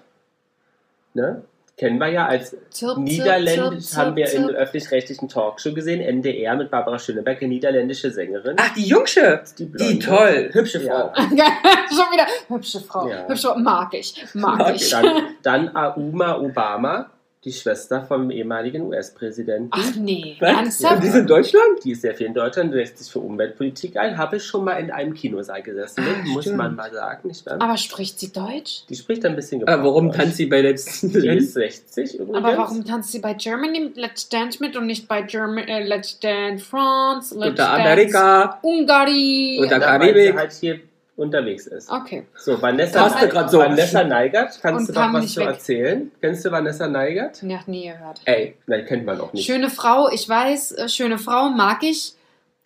Ne? 1.13 1.43
Kennen 1.77 1.99
wir 1.99 2.07
ja 2.07 2.25
als 2.25 2.57
Zirp, 2.71 2.97
Niederländisch, 2.97 3.95
haben 3.95 4.15
wir 4.15 4.27
in 4.31 4.49
öffentlich-rechtlichen 4.49 5.29
Talkshow 5.29 5.75
gesehen, 5.75 6.01
NDR 6.01 6.55
mit 6.55 6.71
Barbara 6.71 6.97
Schöneberg, 6.97 7.39
eine 7.39 7.49
niederländische 7.49 8.09
Sängerin. 8.09 8.55
Ach, 8.59 8.73
die 8.73 8.87
Jungsche! 8.87 9.43
die, 9.59 9.71
Die 9.71 9.99
toll, 9.99 10.49
hübsche 10.53 10.81
Frau. 10.81 11.13
Ja. 11.35 11.45
Schon 11.89 12.11
wieder 12.11 12.25
hübsche 12.47 12.79
Frau. 12.79 13.07
Ja. 13.07 13.27
Hübsche 13.27 13.49
Frau, 13.49 13.59
mag 13.59 13.93
ich. 13.93 14.25
Mag 14.33 14.57
Mag 14.57 14.75
ich. 14.75 14.89
Dann, 14.89 15.35
dann 15.43 15.75
Auma 15.75 16.39
Obama, 16.39 17.11
die 17.45 17.53
Schwester 17.53 18.03
vom 18.03 18.29
ehemaligen 18.31 18.81
US-Präsidenten. 18.87 19.69
Ach 19.71 19.95
nee, 19.95 20.35
Was? 20.39 20.49
ernsthaft? 20.49 20.95
Und 20.95 21.03
die 21.03 21.07
sind 21.09 21.21
in 21.21 21.27
Deutschland? 21.27 21.83
Die 21.83 21.91
ist 21.91 22.01
sehr 22.01 22.13
viel 22.15 22.27
in 22.27 22.33
Deutschland, 22.33 22.73
setzt 22.73 22.97
sich 22.97 23.11
für 23.11 23.19
Umweltpolitik 23.19 23.95
ein. 23.95 24.17
Habe 24.17 24.37
ich 24.37 24.43
schon 24.43 24.65
mal 24.65 24.73
in 24.73 24.91
einem 24.91 25.13
Kinosaal 25.13 25.61
gesessen, 25.61 26.03
Ah, 26.05 26.17
mit, 26.23 26.27
muss 26.33 26.43
stimmt. 26.45 26.57
man 26.57 26.75
mal 26.75 26.91
sagen. 26.91 27.27
Nicht 27.27 27.45
wahr? 27.45 27.61
Aber 27.61 27.77
spricht 27.77 28.19
sie 28.19 28.33
Deutsch? 28.33 28.81
Die 28.89 28.95
spricht 28.95 29.23
ein 29.25 29.35
bisschen 29.35 29.65
Aber 29.67 29.83
warum 29.83 30.07
Gebrauch. 30.09 30.23
tanzt 30.23 30.37
sie 30.37 30.47
bei 30.47 30.61
Let's 30.61 31.01
Die 31.01 31.13
Dance? 31.13 31.37
ist 31.37 31.53
60 31.53 32.15
übrigens. 32.19 32.37
Aber 32.37 32.57
warum 32.57 32.83
tanzt 32.83 33.11
sie 33.11 33.19
bei 33.19 33.33
Germany 33.35 33.91
Let's 33.95 34.27
Dance 34.29 34.57
mit 34.61 34.75
und 34.75 34.87
nicht 34.87 35.07
bei 35.07 35.21
German, 35.21 35.67
äh, 35.67 35.83
Let's 35.85 36.19
Dance 36.19 36.65
France, 36.65 37.33
Let's 37.35 37.49
Unter 37.51 37.63
Dance 37.65 37.81
Amerika. 37.81 38.59
Ungarn? 38.61 39.07
Weil 39.07 39.69
sie 39.69 39.79
Karibik. 39.79 40.35
halt 40.37 40.51
hier 40.53 40.79
unterwegs 41.17 41.67
ist. 41.67 41.89
Okay. 41.91 42.23
So, 42.35 42.61
Vanessa, 42.61 43.03
Passte 43.09 43.27
grad 43.27 43.51
so. 43.51 43.57
Vanessa 43.59 44.03
Neigert, 44.03 44.57
kannst 44.61 44.81
Und 44.81 44.87
du 44.89 44.93
doch 44.93 45.01
kam 45.01 45.13
was 45.15 45.33
zu 45.33 45.41
weg. 45.41 45.47
erzählen? 45.47 46.11
Kennst 46.21 46.45
du 46.45 46.51
Vanessa 46.51 46.87
Neigert? 46.87 47.41
Ja, 47.43 47.59
nie 47.65 47.87
gehört. 47.89 48.21
Ey, 48.25 48.55
Nein, 48.67 48.85
kennt 48.85 49.05
man 49.05 49.19
auch 49.19 49.33
nicht. 49.33 49.45
Schöne 49.45 49.69
Frau, 49.69 50.09
ich 50.09 50.29
weiß, 50.29 50.73
äh, 50.73 50.87
schöne 50.87 51.17
Frau, 51.17 51.49
mag 51.49 51.83
ich. 51.83 52.13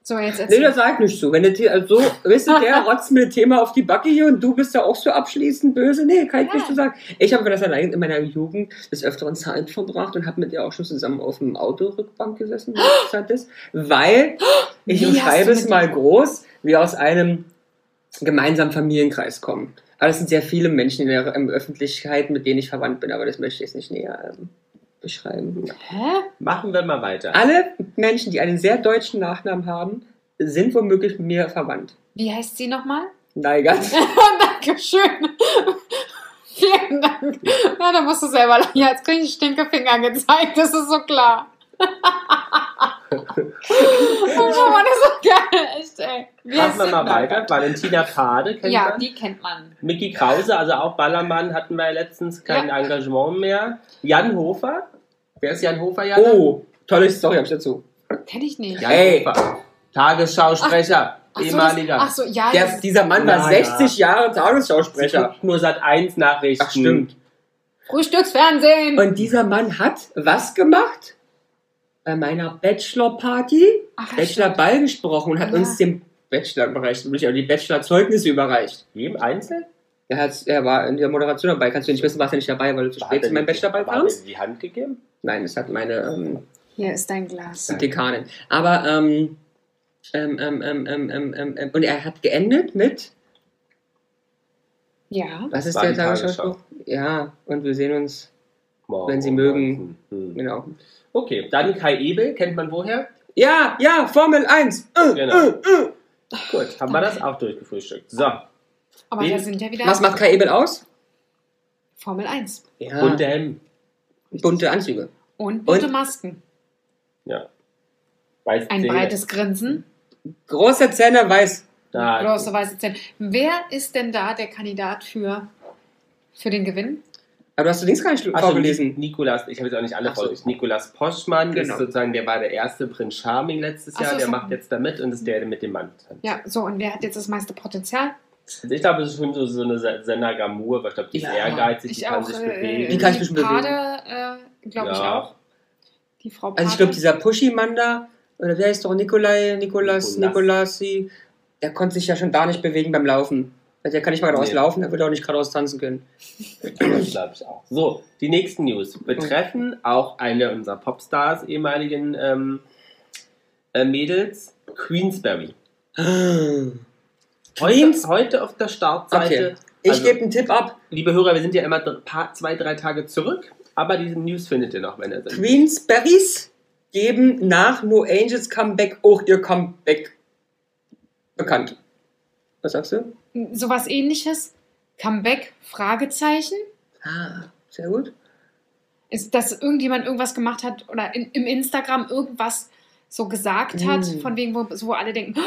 So, 0.03 0.17
jetzt 0.17 0.37
nee, 0.39 0.43
erzähl. 0.45 0.61
das 0.63 0.75
sagt 0.75 0.99
nicht 0.99 1.19
so. 1.19 1.31
Wenn 1.31 1.43
du 1.43 1.55
so, 1.87 2.01
weißt 2.23 2.47
du, 2.47 2.59
der 2.59 2.81
rotzt 2.87 3.11
mir 3.11 3.21
ein 3.25 3.29
Thema 3.29 3.61
auf 3.61 3.71
die 3.71 3.83
Backe 3.83 4.09
hier 4.09 4.25
und 4.25 4.41
du 4.43 4.55
bist 4.55 4.73
ja 4.73 4.83
auch 4.83 4.95
so 4.95 5.11
abschließend 5.11 5.75
böse. 5.75 6.05
Nee, 6.07 6.25
kann 6.25 6.41
ich 6.41 6.47
Ja. 6.49 6.55
nicht 6.55 6.67
so 6.67 6.73
sagen. 6.73 6.95
Ich 7.19 7.33
habe 7.35 7.47
das 7.49 7.61
allein 7.61 7.93
in 7.93 7.99
meiner 7.99 8.19
Jugend 8.19 8.73
des 8.91 9.03
Öfteren 9.03 9.35
Zeit 9.35 9.69
verbracht 9.69 10.15
und 10.15 10.25
habe 10.25 10.41
mit 10.41 10.51
ihr 10.53 10.65
auch 10.65 10.73
schon 10.73 10.85
zusammen 10.85 11.21
auf 11.21 11.37
dem 11.37 11.55
Autorückbank 11.55 12.39
gesessen, 12.39 12.73
Zeit 13.11 13.29
ist, 13.31 13.47
weil 13.73 14.37
ich 14.87 15.01
Wie 15.01 15.05
umschreibe 15.05 15.51
es 15.51 15.69
mal 15.69 15.87
groß, 15.87 16.45
wir 16.63 16.81
aus 16.81 16.95
einem 16.95 17.45
gemeinsamen 18.19 18.71
Familienkreis 18.71 19.41
kommen. 19.41 19.73
Aber 19.99 20.09
es 20.09 20.17
sind 20.17 20.29
sehr 20.29 20.41
viele 20.41 20.69
Menschen 20.69 21.03
in 21.03 21.07
der 21.07 21.35
ähm, 21.35 21.49
Öffentlichkeit, 21.49 22.29
mit 22.29 22.45
denen 22.45 22.59
ich 22.59 22.69
verwandt 22.69 22.99
bin, 22.99 23.11
aber 23.11 23.25
das 23.25 23.39
möchte 23.39 23.55
ich 23.55 23.59
jetzt 23.61 23.75
nicht 23.75 23.91
näher 23.91 24.33
ähm, 24.33 24.49
beschreiben. 24.99 25.65
Hä? 25.89 26.23
Machen 26.39 26.73
wir 26.73 26.81
mal 26.83 27.01
weiter. 27.01 27.35
Alle 27.35 27.73
Menschen, 27.95 28.31
die 28.31 28.39
einen 28.39 28.57
sehr 28.57 28.77
deutschen 28.77 29.19
Nachnamen 29.19 29.65
haben, 29.65 30.05
sind 30.37 30.73
womöglich 30.73 31.19
mit 31.19 31.27
mir 31.27 31.49
verwandt. 31.49 31.95
Wie 32.15 32.33
heißt 32.33 32.57
sie 32.57 32.67
nochmal? 32.67 33.03
Neigert. 33.35 33.79
Dankeschön. 34.39 35.01
Vielen 36.45 37.01
Dank. 37.01 37.39
Ja, 37.79 37.91
da 37.91 38.01
musst 38.01 38.23
du 38.23 38.27
selber 38.27 38.59
lachen. 38.59 38.71
Ja, 38.73 38.89
jetzt 38.89 39.05
kriege 39.05 39.21
ich 39.21 39.33
Stinkefinger 39.33 39.99
gezeigt, 39.99 40.57
das 40.57 40.73
ist 40.73 40.89
so 40.89 40.99
klar. 41.01 41.50
Oh 43.11 44.69
Mann, 44.71 44.85
das 44.85 44.95
ist 44.95 45.03
so 45.03 45.29
geil. 45.29 45.67
Echt, 45.79 45.99
ey. 45.99 46.27
Wie 46.43 46.57
Machen 46.57 46.79
wir 46.79 46.85
mal 46.87 47.05
weiter. 47.05 47.45
Valentina 47.47 48.03
Pade 48.03 48.55
kennt 48.57 48.73
Ja, 48.73 48.89
man. 48.89 48.99
die 48.99 49.13
kennt 49.13 49.41
man. 49.41 49.75
Mickey 49.81 50.11
Krause, 50.11 50.57
also 50.57 50.73
auch 50.73 50.95
Ballermann, 50.95 51.53
hatten 51.53 51.75
wir 51.75 51.85
ja 51.85 51.91
letztens 51.91 52.43
kein 52.43 52.67
Ja. 52.69 52.79
Engagement 52.79 53.39
mehr. 53.39 53.79
Jan 54.01 54.35
Hofer. 54.35 54.87
Wer 55.39 55.51
ist 55.51 55.61
Jan 55.61 55.79
Hofer, 55.79 56.03
Jan? 56.05 56.19
Oh, 56.21 56.65
tolle 56.87 57.09
Story 57.09 57.35
habe 57.35 57.45
ich 57.45 57.51
dazu. 57.51 57.83
Kenn 58.27 58.41
ich 58.41 58.59
nicht. 58.59 58.81
Jan 58.81 58.91
Ey. 58.91 59.23
Hofer. 59.25 59.57
Tagesschausprecher. 59.93 61.17
Ach 61.33 61.39
so, 61.39 61.43
das, 61.43 61.47
ehemaliger. 61.53 61.97
ach 61.99 62.11
so, 62.11 62.23
ja. 62.25 62.51
Der, 62.51 62.79
dieser 62.79 63.05
Mann 63.05 63.25
war 63.25 63.37
Na 63.37 63.43
60 63.47 63.97
Jahre 63.97 64.31
Tagesschausprecher. 64.33 65.35
nur 65.41 65.59
seit 65.59 65.81
1 65.81 66.17
Nachrichten. 66.17 66.65
Ach, 66.67 66.71
stimmt. 66.71 67.15
Frühstücksfernsehen. 67.89 68.97
Und 68.99 69.17
dieser 69.17 69.43
Mann 69.43 69.79
hat 69.79 69.95
was 70.15 70.53
gemacht? 70.53 71.15
bei 72.03 72.15
meiner 72.15 72.57
Bachelor-Party, 72.61 73.65
Bachelorball 74.15 74.81
gesprochen 74.81 75.33
und 75.33 75.39
hat 75.39 75.51
ja. 75.51 75.57
uns 75.57 75.77
den 75.77 76.01
Bachelor 76.29 76.67
überreicht, 76.67 77.05
nämlich 77.05 77.21
die 77.21 77.41
Bachelor-Zeugnisse 77.43 78.29
überreicht. 78.29 78.85
Jedem 78.93 79.17
einzeln? 79.17 79.65
Er, 80.07 80.17
hat, 80.17 80.43
er 80.45 80.65
war 80.65 80.87
in 80.87 80.97
der 80.97 81.09
Moderation 81.09 81.51
dabei. 81.51 81.71
Kannst 81.71 81.87
du 81.87 81.91
nicht 81.91 82.03
wissen, 82.03 82.19
warst 82.19 82.33
er 82.33 82.37
nicht 82.37 82.49
dabei, 82.49 82.75
weil 82.75 82.85
du 82.85 82.91
zu 82.91 82.99
spät 82.99 83.23
zu 83.23 83.31
meinem 83.31 83.45
Bachelorball 83.45 83.85
kamst? 83.85 84.27
die 84.27 84.37
Hand 84.37 84.59
gegeben? 84.59 84.97
Nein, 85.21 85.43
das 85.43 85.55
hat 85.55 85.69
meine. 85.69 85.93
Ähm, 85.93 86.39
Hier 86.75 86.93
ist 86.93 87.09
dein 87.09 87.27
Glas. 87.27 87.67
Dekanin. 87.67 88.25
Aber, 88.49 88.83
ähm 88.87 89.37
ähm 90.13 90.39
ähm, 90.39 90.61
ähm, 90.61 90.87
ähm, 90.87 91.55
ähm, 91.57 91.69
und 91.71 91.83
er 91.83 92.03
hat 92.03 92.21
geendet 92.21 92.73
mit. 92.75 93.11
Ja. 95.09 95.47
Was 95.51 95.65
ist 95.65 95.79
der 95.79 95.93
Tagesschau? 95.93 96.57
Ja, 96.85 97.33
und 97.45 97.63
wir 97.63 97.75
sehen 97.75 97.93
uns 97.93 98.30
Morgen 98.91 99.11
Wenn 99.13 99.21
Sie 99.21 99.31
mögen. 99.31 99.97
19. 100.09 100.27
Hm. 100.29 100.35
genau. 100.35 100.65
Okay, 101.13 101.47
dann 101.49 101.75
Kai 101.75 101.97
Ebel, 101.97 102.33
kennt 102.35 102.55
man 102.55 102.69
woher? 102.71 103.07
Ja, 103.35 103.77
ja, 103.79 104.07
Formel 104.07 104.45
1. 104.45 104.89
Äh, 104.93 105.13
Genau. 105.15 105.35
äh, 105.39 105.47
äh. 105.49 105.89
Gut, 106.51 106.79
haben 106.79 106.91
wir 106.93 107.01
das 107.01 107.21
auch 107.21 107.37
durchgefrühstückt. 107.37 108.11
So, 108.11 108.23
Aber 108.25 109.21
Wen- 109.21 109.31
da 109.31 109.39
sind 109.39 109.61
ja 109.61 109.71
wieder 109.71 109.85
Was 109.85 110.01
macht 110.01 110.17
Kai 110.17 110.33
Ebel 110.33 110.49
aus? 110.49 110.85
Formel 111.95 112.25
1. 112.27 112.63
Ja, 112.79 112.99
bunte 112.99 113.25
Hemden. 113.25 113.61
bunte 114.31 114.69
Anzüge. 114.71 115.09
Und 115.37 115.65
bunte 115.65 115.85
Und- 115.85 115.91
Masken. 115.91 116.41
Ja. 117.25 117.47
Weiß 118.43 118.69
Ein 118.69 118.81
Zähne. 118.81 118.93
breites 118.93 119.27
Grinsen. 119.27 119.83
Große 120.47 120.89
Zähne, 120.91 121.27
weiß. 121.29 121.65
Da, 121.91 122.23
Große 122.23 122.51
weiße 122.53 122.77
Zähne. 122.77 122.95
Wer 123.19 123.51
ist 123.69 123.93
denn 123.95 124.11
da 124.11 124.33
der 124.33 124.47
Kandidat 124.47 125.03
für, 125.03 125.47
für 126.33 126.49
den 126.49 126.63
Gewinn? 126.65 127.03
Aber 127.61 127.65
du 127.65 127.69
hast 127.75 127.81
du 127.83 127.85
links 127.85 128.03
gar 128.03 128.11
nicht 128.11 128.27
Ach 128.33 128.39
so, 128.41 128.45
vorgelesen. 128.47 128.95
Nikolas, 128.97 129.47
ich 129.47 129.59
habe 129.59 129.69
jetzt 129.69 129.77
auch 129.77 129.81
nicht 129.83 129.95
alle 129.95 130.09
so. 130.09 130.15
vorgelesen. 130.15 130.47
Nikolas 130.47 130.93
Poschmann 130.93 131.51
Genau. 131.53 131.73
ist 131.73 131.77
sozusagen, 131.79 132.11
der 132.11 132.25
war 132.25 132.39
der 132.39 132.49
erste 132.49 132.87
Prinz 132.87 133.13
Charming 133.17 133.59
letztes 133.59 133.99
Jahr, 133.99 134.09
so, 134.13 134.17
der 134.17 134.25
so. 134.25 134.31
macht 134.31 134.49
jetzt 134.49 134.71
da 134.71 134.79
mit 134.79 134.99
und 134.99 135.11
ist 135.13 135.27
der, 135.27 135.39
der 135.41 135.47
mit 135.47 135.61
dem 135.61 135.71
Mann 135.73 135.91
tanzt. 136.07 136.23
Ja, 136.23 136.39
so, 136.45 136.61
und 136.61 136.79
wer 136.79 136.91
hat 136.95 137.03
jetzt 137.03 137.17
das 137.17 137.27
meiste 137.27 137.53
Potenzial? 137.53 138.15
Also 138.63 138.73
ich 138.73 138.81
glaube, 138.81 139.03
es 139.03 139.09
ist 139.11 139.17
schon 139.19 139.31
so, 139.33 139.45
so 139.45 139.61
eine 139.61 139.77
Senna 139.77 140.33
Gamur, 140.33 140.79
aber 140.79 140.87
ich 140.89 140.95
glaube, 140.95 141.09
die 141.13 141.17
ist 141.17 141.23
Ja. 141.23 141.35
ehrgeizig, 141.35 141.91
die 141.91 141.97
Ich 142.01 142.03
kann 142.07 142.23
auch. 142.23 142.27
sich 142.27 142.35
Äh, 142.37 142.47
bewegen. 142.47 142.91
Die 142.91 142.97
kann 142.97 143.11
ich 143.11 143.17
die 143.17 143.19
bestimmt 143.19 143.41
Pade, 143.47 143.67
äh, 143.67 144.69
glaube 144.69 144.91
ich 144.91 144.97
Ja. 144.97 145.19
auch. 145.19 145.35
Die 146.23 146.31
Frau 146.31 146.49
Pade. 146.49 146.61
Also 146.61 146.71
ich 146.71 146.77
glaube, 146.77 146.93
dieser 146.93 147.13
Pushy-Mann 147.13 147.75
da, 147.75 148.07
oder 148.39 148.57
wer 148.57 148.71
ist 148.71 148.83
doch 148.83 148.95
Nikolai, 148.95 149.55
Nikolas, 149.59 150.17
Nikolas. 150.17 150.79
Nikolasi, 150.81 151.11
der 151.61 151.73
konnte 151.75 151.93
sich 151.93 152.07
ja 152.07 152.15
schon 152.15 152.31
da 152.31 152.47
nicht 152.47 152.63
bewegen 152.63 152.91
beim 152.91 153.05
Laufen. 153.05 153.53
Also 153.83 153.93
Der 153.95 154.01
kann 154.03 154.11
nicht 154.11 154.21
mal 154.21 154.27
geradeaus 154.27 154.49
Nee. 154.49 154.55
laufen, 154.55 154.81
der 154.81 154.91
würde 154.91 155.05
auch 155.05 155.09
nicht 155.09 155.23
geradeaus 155.23 155.49
tanzen 155.51 155.79
können. 155.79 156.05
Das 156.61 157.09
glaube 157.11 157.31
ich 157.33 157.45
auch. 157.47 157.63
So, 157.69 158.03
die 158.19 158.29
nächsten 158.29 158.65
News 158.65 158.97
betreffen 159.03 159.77
auch 159.83 160.19
eine 160.19 160.51
unserer 160.51 160.77
Popstars, 160.77 161.43
ehemaligen 161.45 162.15
ähm, 162.19 162.59
äh, 163.73 163.83
Mädels, 163.83 164.53
Queensberry. 164.75 165.55
Heute, 167.59 167.75
Queens? 167.75 168.07
heute 168.07 168.43
auf 168.43 168.55
der 168.55 168.67
Startseite. 168.69 169.51
Okay. 169.51 169.55
Ich 169.83 169.91
Also- 169.91 170.03
gebe 170.03 170.21
einen 170.21 170.31
Tipp 170.31 170.49
ab. 170.49 170.77
Liebe 170.89 171.11
Hörer, 171.13 171.33
wir 171.33 171.41
sind 171.41 171.53
ja 171.55 171.63
immer 171.63 171.79
paar, 171.79 172.33
zwei, 172.33 172.55
drei 172.55 172.75
Tage 172.75 173.07
zurück, 173.07 173.51
aber 173.75 173.97
diese 173.97 174.17
News 174.17 174.47
findet 174.47 174.73
ihr 174.73 174.79
noch, 174.79 174.99
wenn 174.99 175.11
ihr 175.11 175.21
seid. 175.21 175.33
Queensberries 175.33 176.51
geben 176.93 177.47
nach 177.47 177.83
No 177.83 178.03
Angels 178.03 178.49
Comeback 178.49 178.99
auch 179.01 179.21
ihr 179.25 179.41
Comeback 179.41 180.11
bekannt. 181.35 181.75
Was 182.61 182.73
sagst 182.73 182.91
du? 182.91 183.13
Sowas 183.53 183.87
ähnliches. 183.87 184.53
Comeback? 184.99 185.53
Fragezeichen. 185.61 186.57
Ah, 187.03 187.45
sehr 187.69 187.87
gut. 187.89 188.13
Ist, 189.09 189.33
dass 189.33 189.51
irgendjemand 189.51 190.05
irgendwas 190.05 190.33
gemacht 190.35 190.63
hat 190.63 190.87
oder 190.89 191.13
in, 191.15 191.31
im 191.31 191.45
Instagram 191.47 192.07
irgendwas 192.09 192.69
so 193.09 193.27
gesagt 193.27 193.83
hat, 193.85 194.01
Mm. 194.01 194.19
von 194.21 194.35
wegen, 194.37 194.53
wo, 194.55 194.67
wo 194.69 194.93
alle 194.93 195.11
denken, 195.11 195.33
"Oh, 195.37 195.41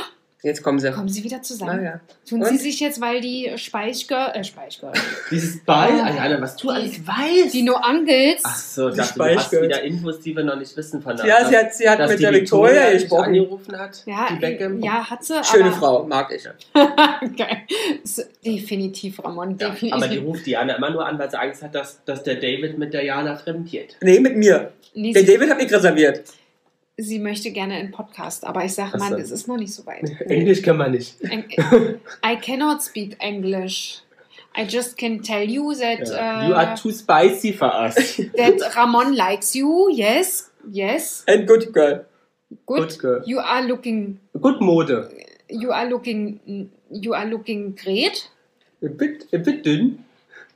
Jetzt 0.45 0.63
kommen 0.63 0.79
sie. 0.79 0.93
kommen 0.93 1.09
sie 1.09 1.25
wieder 1.25 1.41
zusammen. 1.43 1.81
Ah, 1.81 1.83
ja. 1.83 2.01
Tun 2.29 2.43
Und? 2.43 2.49
sie 2.49 2.59
sich 2.59 2.79
jetzt, 2.79 3.01
weil 3.01 3.21
die 3.23 3.51
Speichgirl, 3.57 4.31
äh, 4.35 4.45
Speichgirl, 4.45 4.93
Dieses 5.31 5.65
Ball, 5.65 5.91
Ah. 5.91 6.05
Ariane, 6.09 6.41
was 6.41 6.55
du 6.57 6.69
Die- 6.69 6.75
alles 6.75 7.07
weißt. 7.07 7.55
die 7.55 7.63
No 7.63 7.75
Angels, 7.77 8.43
Ach 8.45 8.55
so, 8.57 8.91
Die 8.91 8.99
dachte, 8.99 9.19
du 9.19 9.25
hast 9.37 9.53
wieder 9.53 9.83
Infos, 9.83 10.21
die 10.21 10.37
wir 10.37 10.45
noch 10.45 10.57
nicht 10.59 10.77
wissen 10.77 11.01
von 11.03 11.17
der 11.17 11.27
Ja, 11.27 11.45
sie 11.49 11.57
hat, 11.57 11.75
sie 11.75 11.89
hat 11.89 11.99
mit 12.07 12.21
der 12.21 12.33
Victoria 12.33 12.93
gesprochen. 12.93 13.25
angerufen 13.25 13.79
hat, 13.79 14.03
ja, 14.07 14.29
die 14.31 14.37
Beckham. 14.39 14.81
ja, 14.83 15.09
hat 15.11 15.25
sie, 15.25 15.43
Schöne 15.43 15.65
aber, 15.71 15.77
Frau, 15.77 16.05
mag 16.07 16.31
ich. 16.31 16.45
Geil. 17.37 17.63
Ist 18.03 18.29
definitiv, 18.45 19.25
Ramon, 19.25 19.57
Ja, 19.59 19.71
definitiv. 19.71 19.93
aber 19.95 20.09
die 20.09 20.19
ruft 20.19 20.45
Diana 20.47 20.75
immer 20.77 20.91
nur 20.91 21.07
an, 21.07 21.19
weil 21.19 21.31
sie 21.31 21.39
Angst 21.41 21.63
hat, 21.63 21.75
dass, 21.75 22.05
dass 22.05 22.23
der 22.23 22.35
David 22.37 22.79
mit 22.79 22.93
der 22.93 23.05
Jana 23.05 23.35
fremdiert. 23.37 23.97
Nee, 24.03 24.21
mit 24.21 24.37
mir. 24.37 24.73
Nee, 24.95 25.13
Der 25.13 25.23
David 25.23 25.49
hat 25.51 25.59
mich 25.59 25.73
reserviert. 25.73 26.23
Sie 26.97 27.19
möchte 27.19 27.51
gerne 27.51 27.75
einen 27.75 27.91
Podcast, 27.91 28.45
aber 28.47 28.65
ich 28.65 28.75
sage, 28.75 28.99
Mann, 28.99 29.15
es 29.15 29.31
ist 29.31 29.49
noch 29.49 29.57
nicht 29.57 29.73
so 29.73 29.85
weit. 29.87 30.11
Englisch 30.27 30.63
kann 30.63 30.77
man 30.77 30.93
nicht. 30.93 31.17
I 31.23 32.37
cannot 32.41 32.83
speak 32.83 33.17
English. 33.21 34.01
I 34.57 34.65
just 34.69 34.97
can 34.97 35.21
tell 35.21 35.49
you 35.49 35.75
that, 35.75 36.09
Ja. 36.09 36.49
You 36.49 36.55
are 36.55 36.73
uh, 36.73 36.77
too 36.77 36.93
spicy 36.93 37.53
for 37.53 37.73
us. 37.75 37.95
that 38.37 38.77
Ramon 38.77 39.15
likes 39.15 39.55
you. 39.55 39.91
Yes, 39.91 40.51
yes. 40.71 41.25
And 41.27 41.47
good 41.47 41.73
girl. 41.73 42.05
Good. 42.67 42.89
Good 42.91 42.99
girl. 43.01 43.23
You 43.27 43.41
are 43.41 43.63
looking. 43.67 44.21
Gut 44.41 44.61
Mode. 44.61 45.09
You 45.49 45.73
are 45.73 45.89
looking. 45.89 46.71
You 46.89 47.15
are 47.15 47.27
looking 47.27 47.75
great. 47.75 48.31
Ein 48.81 48.97
bit, 48.97 49.27
ein 49.33 49.43
bit 49.43 49.67
dünn. 49.67 50.05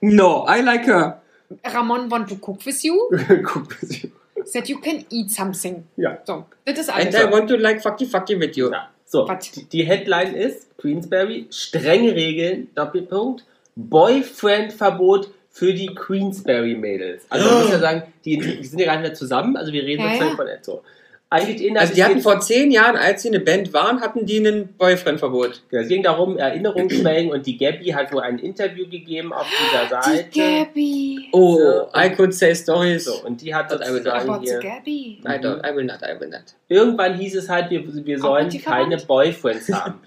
No, 0.01 0.47
I 0.47 0.61
like 0.61 0.87
her. 0.87 1.21
Ramon 1.65 2.09
want 2.09 2.29
to 2.29 2.37
cook 2.37 2.65
with 2.65 2.85
you. 2.85 3.11
Guck, 3.43 3.75
sie- 3.81 4.13
That 4.53 4.69
you 4.69 4.79
can 4.81 5.05
eat 5.11 5.31
something. 5.31 5.85
ja. 5.97 6.19
So, 6.25 6.45
das 6.65 6.79
ist 6.79 6.91
And 6.91 7.15
alles. 7.15 7.15
I 7.15 7.33
want 7.33 7.49
to 7.51 7.57
like 7.57 7.81
fucky 7.83 8.07
fucky 8.07 8.39
with 8.39 8.57
you. 8.57 8.71
ja. 8.71 8.89
So, 9.05 9.27
die, 9.55 9.65
die 9.65 9.85
Headline 9.85 10.35
ist: 10.35 10.77
Queensberry, 10.79 11.47
strenge 11.51 12.15
Regeln, 12.15 12.69
Doppelpunkt, 12.75 13.45
Boyfriend-Verbot 13.77 15.31
für 15.51 15.73
die 15.75 15.95
Queensberry-Mädels. 15.95 17.25
Also, 17.31 17.49
man 17.51 17.63
muss 17.63 17.71
ja 17.73 17.79
sagen, 17.81 18.03
die, 18.25 18.39
die 18.39 18.65
sind 18.65 18.79
ja 18.79 18.87
gar 18.87 18.95
nicht 18.97 19.03
mehr 19.03 19.15
zusammen, 19.15 19.57
also 19.57 19.73
wir 19.73 19.83
reden 19.83 20.03
Ja, 20.03 20.11
sozusagen 20.13 20.31
ja. 20.31 20.37
von 20.37 20.47
so. 20.63 20.83
Eigentlich 21.31 21.79
Also 21.79 21.93
die 21.93 22.03
hatten 22.03 22.21
vor 22.23 22.41
zehn 22.41 22.71
Jahren, 22.71 22.97
als 22.97 23.21
sie 23.23 23.29
eine 23.29 23.41
Band 23.41 23.75
waren, 23.75 24.01
hatten 24.01 24.25
die 24.25 24.39
einen 24.39 24.69
Boyfriend-Verbot. 24.79 25.63
Ja, 25.71 25.81
Es 25.81 25.89
ging 25.89 26.03
darum, 26.03 26.39
Erinnerungsschwelgen 26.39 27.31
und 27.31 27.47
die 27.47 27.59
Gabby 27.59 27.89
hat 27.91 28.11
wohl 28.13 28.23
ein 28.23 28.39
Interview 28.39 28.89
gegeben 28.89 29.35
auf 29.35 29.47
dieser 29.47 30.03
Seite. 30.03 30.25
Die 30.33 30.41
Gabby. 30.41 31.29
Oh, 31.33 31.57
So. 31.59 31.89
I 31.95 32.11
could 32.15 32.33
say 32.33 32.55
stories. 32.55 33.05
So, 33.05 33.23
und 33.27 33.43
die 33.43 33.55
hat 33.55 33.69
But 33.69 33.83
I 33.87 33.93
will 33.93 34.03
not. 34.03 34.23
sozusagen 34.23 34.43
hier. 34.43 34.59
Gabby. 34.61 35.21
I, 35.27 35.31
don't, 35.33 35.71
I 35.71 35.77
will 35.77 35.85
not, 35.85 35.99
I 36.03 36.19
will 36.19 36.31
not. 36.31 36.45
Irgendwann 36.69 37.19
hieß 37.19 37.37
es 37.37 37.49
halt, 37.51 37.71
wir, 37.71 37.85
wir 38.07 38.19
sollen 38.19 38.49
keine? 38.63 38.97
Boyfriends 38.97 39.71
haben. 39.71 40.01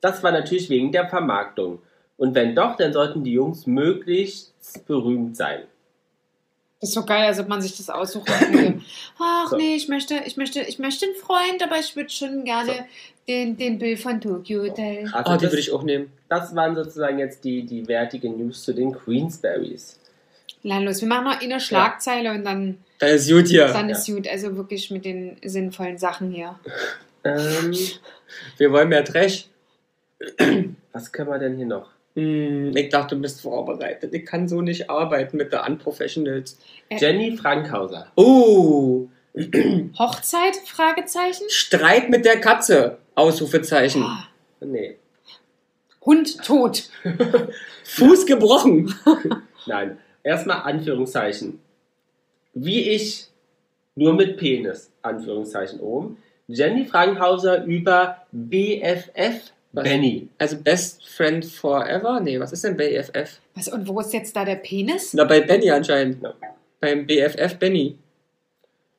Das 0.00 0.20
war 0.24 0.32
natürlich 0.32 0.68
wegen 0.68 0.90
der 0.90 1.08
Vermarktung. 1.08 1.78
Und 2.16 2.34
wenn 2.34 2.56
doch, 2.56 2.76
dann 2.76 2.92
sollten 2.92 3.22
die 3.22 3.32
Jungs 3.32 3.66
möglichst 3.66 4.52
berühmt 4.86 5.36
sein. 5.36 5.60
Das 6.80 6.88
ist 6.90 6.94
so 6.94 7.04
geil, 7.04 7.26
als 7.26 7.38
ob 7.38 7.46
man 7.48 7.60
sich 7.60 7.76
das 7.76 7.90
aussucht. 7.90 8.26
könnte. 8.26 8.80
Ach 9.18 9.48
So. 9.48 9.56
nee, 9.56 9.74
ich 9.76 9.88
möchte, 9.88 10.14
ich 10.24 10.36
möchte, 10.38 10.60
ich 10.62 10.78
möchte 10.78 11.04
einen 11.06 11.14
Freund, 11.14 11.62
aber 11.62 11.78
ich 11.78 11.94
würde 11.94 12.08
schon 12.08 12.44
gerne 12.44 12.86
den, 13.28 13.56
den 13.58 13.78
Bill 13.78 13.96
von 13.98 14.20
Tokyo 14.20 14.62
Hotel. 14.62 15.04
Also 15.12 15.30
Oh, 15.32 15.36
die 15.36 15.42
das, 15.44 15.52
würde 15.52 15.60
ich 15.60 15.72
auch 15.72 15.82
nehmen. 15.82 16.10
das 16.30 16.54
waren 16.54 16.74
sozusagen 16.74 17.18
jetzt 17.18 17.44
die, 17.44 17.64
die 17.66 17.86
wertigen 17.86 18.38
News 18.38 18.62
zu 18.64 18.72
den 18.72 18.92
Queensberries. 18.92 19.98
Nein, 20.62 20.84
los, 20.84 21.00
wir 21.02 21.08
machen 21.08 21.24
noch 21.24 21.40
eine 21.40 21.60
Schlagzeile 21.60 22.32
und 22.32 22.44
dann, 22.44 22.78
Das 22.98 23.12
ist 23.26 23.30
gut 23.30 23.48
hier. 23.48 23.66
dann 23.68 23.88
ist 23.90 24.06
gut. 24.06 24.26
Also 24.26 24.56
wirklich 24.56 24.90
mit 24.90 25.04
den 25.04 25.36
sinnvollen 25.44 25.98
Sachen 25.98 26.30
hier. 26.32 26.58
Ähm, 27.24 27.74
Wir 28.56 28.72
wollen 28.72 28.88
mehr 28.88 29.04
Trash. 29.04 29.46
was 30.92 31.12
können 31.12 31.28
wir 31.30 31.38
denn 31.38 31.56
hier 31.56 31.66
noch? 31.66 31.90
Hm, 32.14 32.76
ich 32.76 32.88
dachte, 32.88 33.14
du 33.14 33.22
bist 33.22 33.40
vorbereitet. 33.40 34.12
Ich 34.12 34.26
kann 34.26 34.48
so 34.48 34.60
nicht 34.60 34.90
arbeiten 34.90 35.36
mit 35.36 35.52
der 35.52 35.66
Unprofessionals. 35.66 36.58
Äh. 36.88 36.96
Jenny 36.98 37.36
Frankhauser. 37.36 38.10
Oh, 38.16 39.08
Hochzeit? 39.98 40.56
Fragezeichen. 40.66 41.44
Streit 41.48 42.10
mit 42.10 42.24
der 42.24 42.40
Katze. 42.40 42.98
Ausrufezeichen. 43.14 44.02
Ah, 44.02 44.26
Nee, 44.62 44.96
Hund 46.04 46.42
tot. 46.44 46.90
Fuß 47.84 48.26
gebrochen. 48.26 48.94
nein. 49.66 49.98
Erstmal 50.22 50.62
Anführungszeichen. 50.62 51.60
Wie 52.52 52.90
ich, 52.90 53.28
nur 53.94 54.14
mit 54.14 54.36
Penis, 54.36 54.90
Anführungszeichen 55.02 55.80
oben. 55.80 56.18
Jenny 56.46 56.84
Frankhauser 56.84 57.64
über 57.64 58.26
BFF 58.32 59.52
Was? 59.72 59.84
Benny. 59.84 60.28
Also 60.38 60.56
Best 60.56 61.08
Friend 61.08 61.44
Forever? 61.44 62.20
Nee, 62.20 62.40
was 62.40 62.52
ist 62.52 62.64
denn 62.64 62.76
BFF? 62.76 63.38
Was, 63.54 63.68
und 63.68 63.86
wo 63.86 64.00
ist 64.00 64.12
jetzt 64.12 64.34
da 64.34 64.44
der 64.44 64.56
Penis? 64.56 65.14
Na, 65.14 65.24
bei 65.24 65.40
Benny 65.40 65.70
anscheinend. 65.70 66.22
Ja. 66.22 66.34
Beim 66.80 67.06
BFF 67.06 67.56
Benny. 67.58 67.96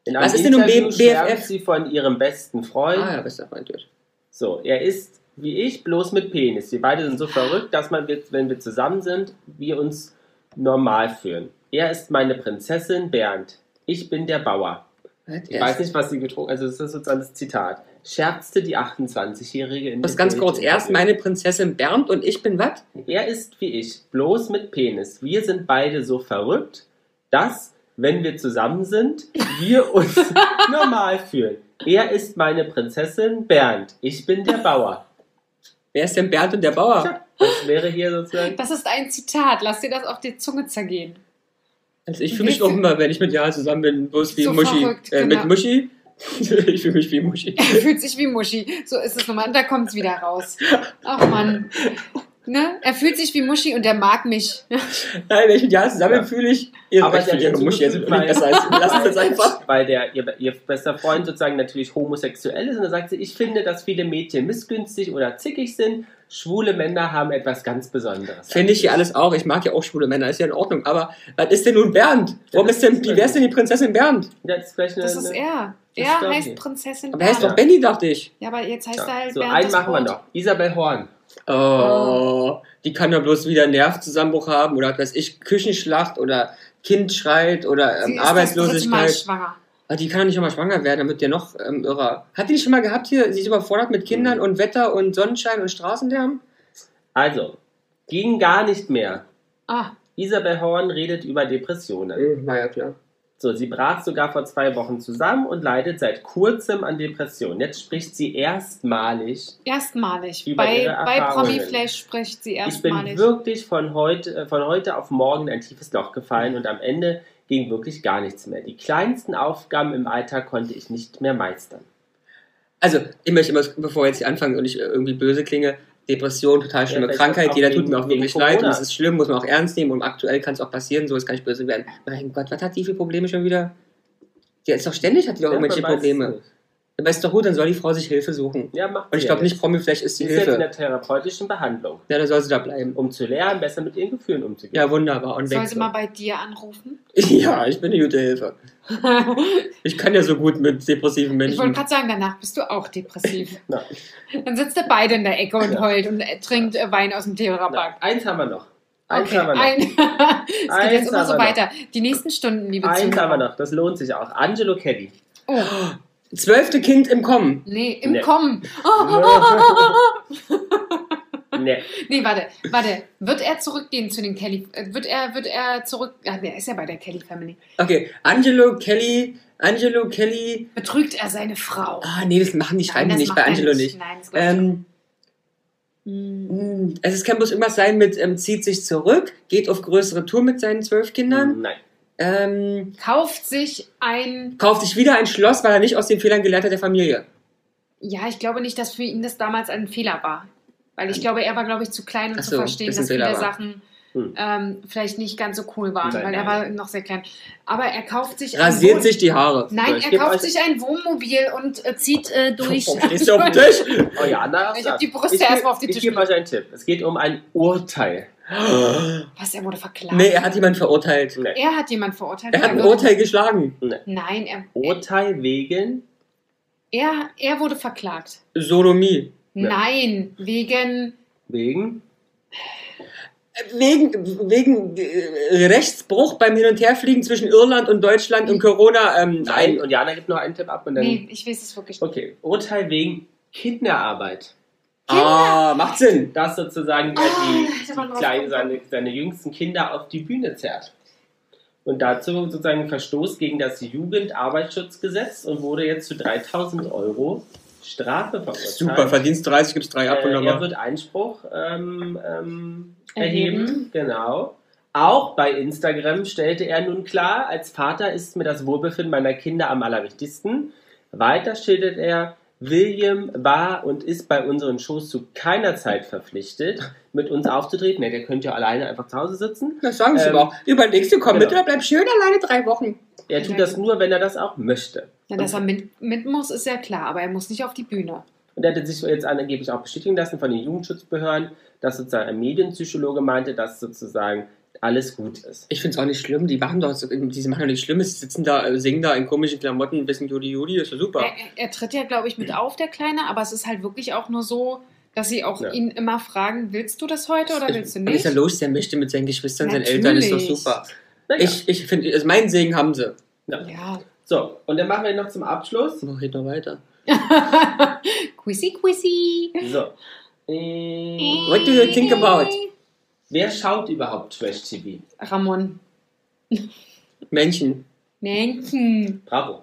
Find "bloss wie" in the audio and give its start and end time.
44.09-44.43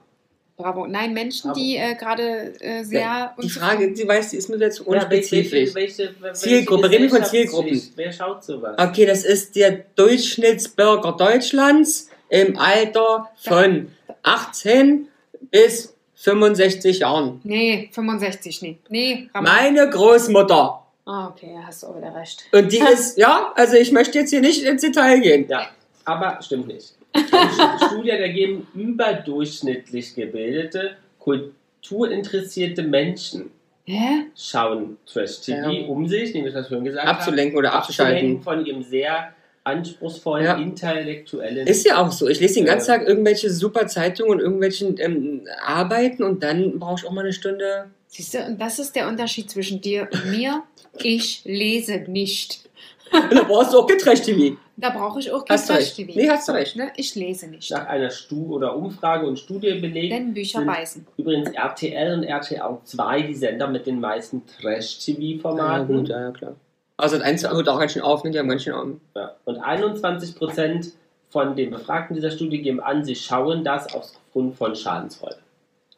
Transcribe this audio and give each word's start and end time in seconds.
Bravo. 0.57 0.87
Nein, 0.89 1.12
Menschen, 1.14 1.51
Bravo. 1.51 1.61
die 1.61 1.77
äh, 1.77 1.95
gerade 1.95 2.61
äh, 2.61 2.83
sehr. 2.83 3.33
Die 3.41 3.49
Frage, 3.49 3.93
die 3.93 4.09
weiß, 4.09 4.31
die 4.31 4.39
ist 4.39 4.49
mir 4.49 4.57
jetzt 4.57 4.81
Ja, 4.81 4.87
welche, 4.87 5.05
unspezifisch. 5.07 5.75
welche, 5.75 6.14
welche 6.21 6.35
Zielgruppe, 6.35 6.91
reden 6.91 7.03
wir 7.05 7.11
von? 7.11 7.25
Zielgruppen. 7.25 7.83
Wer 7.95 8.12
schaut 8.12 8.43
sowas? 8.43 8.75
Okay, 8.77 9.07
das 9.07 9.25
ist 9.25 9.55
der 9.55 9.85
Durchschnittsbürger 9.95 11.12
Deutschlands 11.12 12.09
im 12.29 12.59
Alter 12.59 13.31
von 13.37 13.93
18 14.25 15.07
bis 15.53 15.95
65 16.16 16.99
Jahren. 16.99 17.41
Nee, 17.45 17.89
65, 17.93 18.62
nee. 18.62 18.79
Nee, 18.89 19.31
Ramon. 19.33 19.49
Meine 19.53 19.89
Großmutter. 19.89 20.85
Ah, 21.11 21.29
okay, 21.29 21.57
hast 21.65 21.83
du 21.83 21.87
auch 21.87 21.97
wieder 21.97 22.15
recht. 22.15 22.45
Und 22.53 22.71
die 22.71 22.81
ist, 22.81 23.17
ja, 23.25 23.51
also 23.55 23.77
ich 23.77 23.93
möchte 23.93 24.19
jetzt 24.19 24.29
hier 24.29 24.43
nicht 24.43 24.63
ins 24.63 24.83
Detail 24.83 25.21
gehen. 25.21 25.47
Ja, 25.49 25.69
aber 26.05 26.39
stimmt 26.43 26.67
nicht. 26.69 26.93
Eine 27.15 27.79
Studie 27.89 28.11
ergeben, 28.11 28.67
überdurchschnittlich 28.75 30.15
gebildete, 30.15 30.99
kulturinteressierte 31.19 32.83
Menschen 32.83 33.51
Hä? 33.87 34.27
schauen 34.37 34.99
Trash-TV, 35.07 35.71
Ja. 35.71 35.87
um 35.87 36.07
sich, 36.07 36.35
wie 36.35 36.45
wir 36.45 36.53
das 36.53 36.69
schon 36.69 36.85
gesagt 36.85 37.09
Abzulenken 37.09 37.57
oder 37.57 37.71
haben, 37.71 37.79
abzulenken 37.79 38.37
abzuschalten. 38.37 38.43
von 38.43 38.67
ihrem 38.67 38.83
sehr 38.83 39.33
anspruchsvollen, 39.69 40.45
Ja. 40.47 40.57
intellektuellen... 40.57 41.66
Ist 41.66 41.87
ja 41.87 41.99
auch 42.05 42.11
so. 42.12 42.29
Ich 42.29 42.41
lese 42.41 42.55
den 42.55 42.64
ganzen. 42.66 42.89
Tag 42.89 43.07
irgendwelche 43.09 43.51
super 43.51 43.87
Zeitungen 43.87 44.33
und 44.33 44.41
irgendwelchen 44.41 44.97
ähm, 44.99 45.47
Arbeiten 45.64 46.23
und 46.23 46.43
dann 46.43 46.79
brauche 46.79 46.97
ich 47.01 47.07
auch 47.07 47.12
mal 47.12 47.23
eine 47.23 47.33
Stunde. 47.33 47.91
Siehst 48.09 48.35
du, 48.35 48.39
und 48.45 48.61
das 48.61 48.79
ist 48.79 48.97
der 48.97 49.07
Unterschied 49.09 49.51
zwischen 49.51 49.81
dir 49.81 50.09
und 50.12 50.27
mir. 50.31 50.62
Ich 50.99 51.43
lese 51.45 51.99
nicht. 52.09 52.61
Und 53.12 53.33
dann 53.35 53.47
brauchst 53.47 53.73
du 53.73 53.79
auch 53.79 53.87
Getrash-TV. 53.87 54.59
Da 54.77 54.91
brauche 54.91 55.19
ich 55.19 55.33
auch 55.33 55.43
kein. 55.43 55.57
Trash-TV. 55.59 56.12
Nee, 56.14 56.29
hast 56.29 56.47
du 56.47 56.53
recht. 56.53 56.77
Ne? 56.77 56.93
Ich 56.95 57.14
lese 57.14 57.47
nicht. 57.49 57.71
nach 57.71 57.87
einer 57.87 58.11
Stu 58.11 58.55
oder 58.55 58.77
Umfrage 58.77 59.27
und 59.27 59.39
Studie 59.39 59.73
belegt, 59.81 60.12
Denn 60.12 60.35
Bücher 60.35 60.59
sind 60.59 60.66
beißen. 60.66 61.07
übrigens 61.16 61.49
RTL 61.51 62.12
und 62.19 62.25
RTL 62.25 62.61
2 62.85 63.23
die 63.23 63.35
Sender 63.35 63.66
mit 63.69 63.87
den 63.87 63.99
meisten 63.99 64.43
Ja, 64.61 64.71
Trash-TV-Formaten. 64.73 65.97
gut, 65.97 66.09
ja, 66.11 66.21
ja, 66.21 66.31
klar. 66.33 66.55
Also 66.99 67.17
das 67.17 67.25
eins 67.25 67.49
hört 67.49 67.69
auch 67.69 67.79
ganz 67.79 67.93
schön 67.93 68.03
auf, 68.03 68.25
ne? 68.25 68.33
Die 68.33 68.39
haben 68.39 68.49
ganz 68.49 68.65
schön 68.65 68.75
auf. 68.75 68.89
Ja. 69.17 69.35
Und 69.45 69.59
21% 69.59 70.93
von 71.31 71.57
den 71.57 71.71
Befragten 71.71 72.15
dieser 72.15 72.31
Studie 72.31 72.61
geben 72.61 72.81
an, 72.81 73.05
sie 73.05 73.15
schauen 73.15 73.65
das 73.65 73.95
aufgrund 73.95 74.57
von 74.57 74.75
Schadensfreude. 74.75 75.39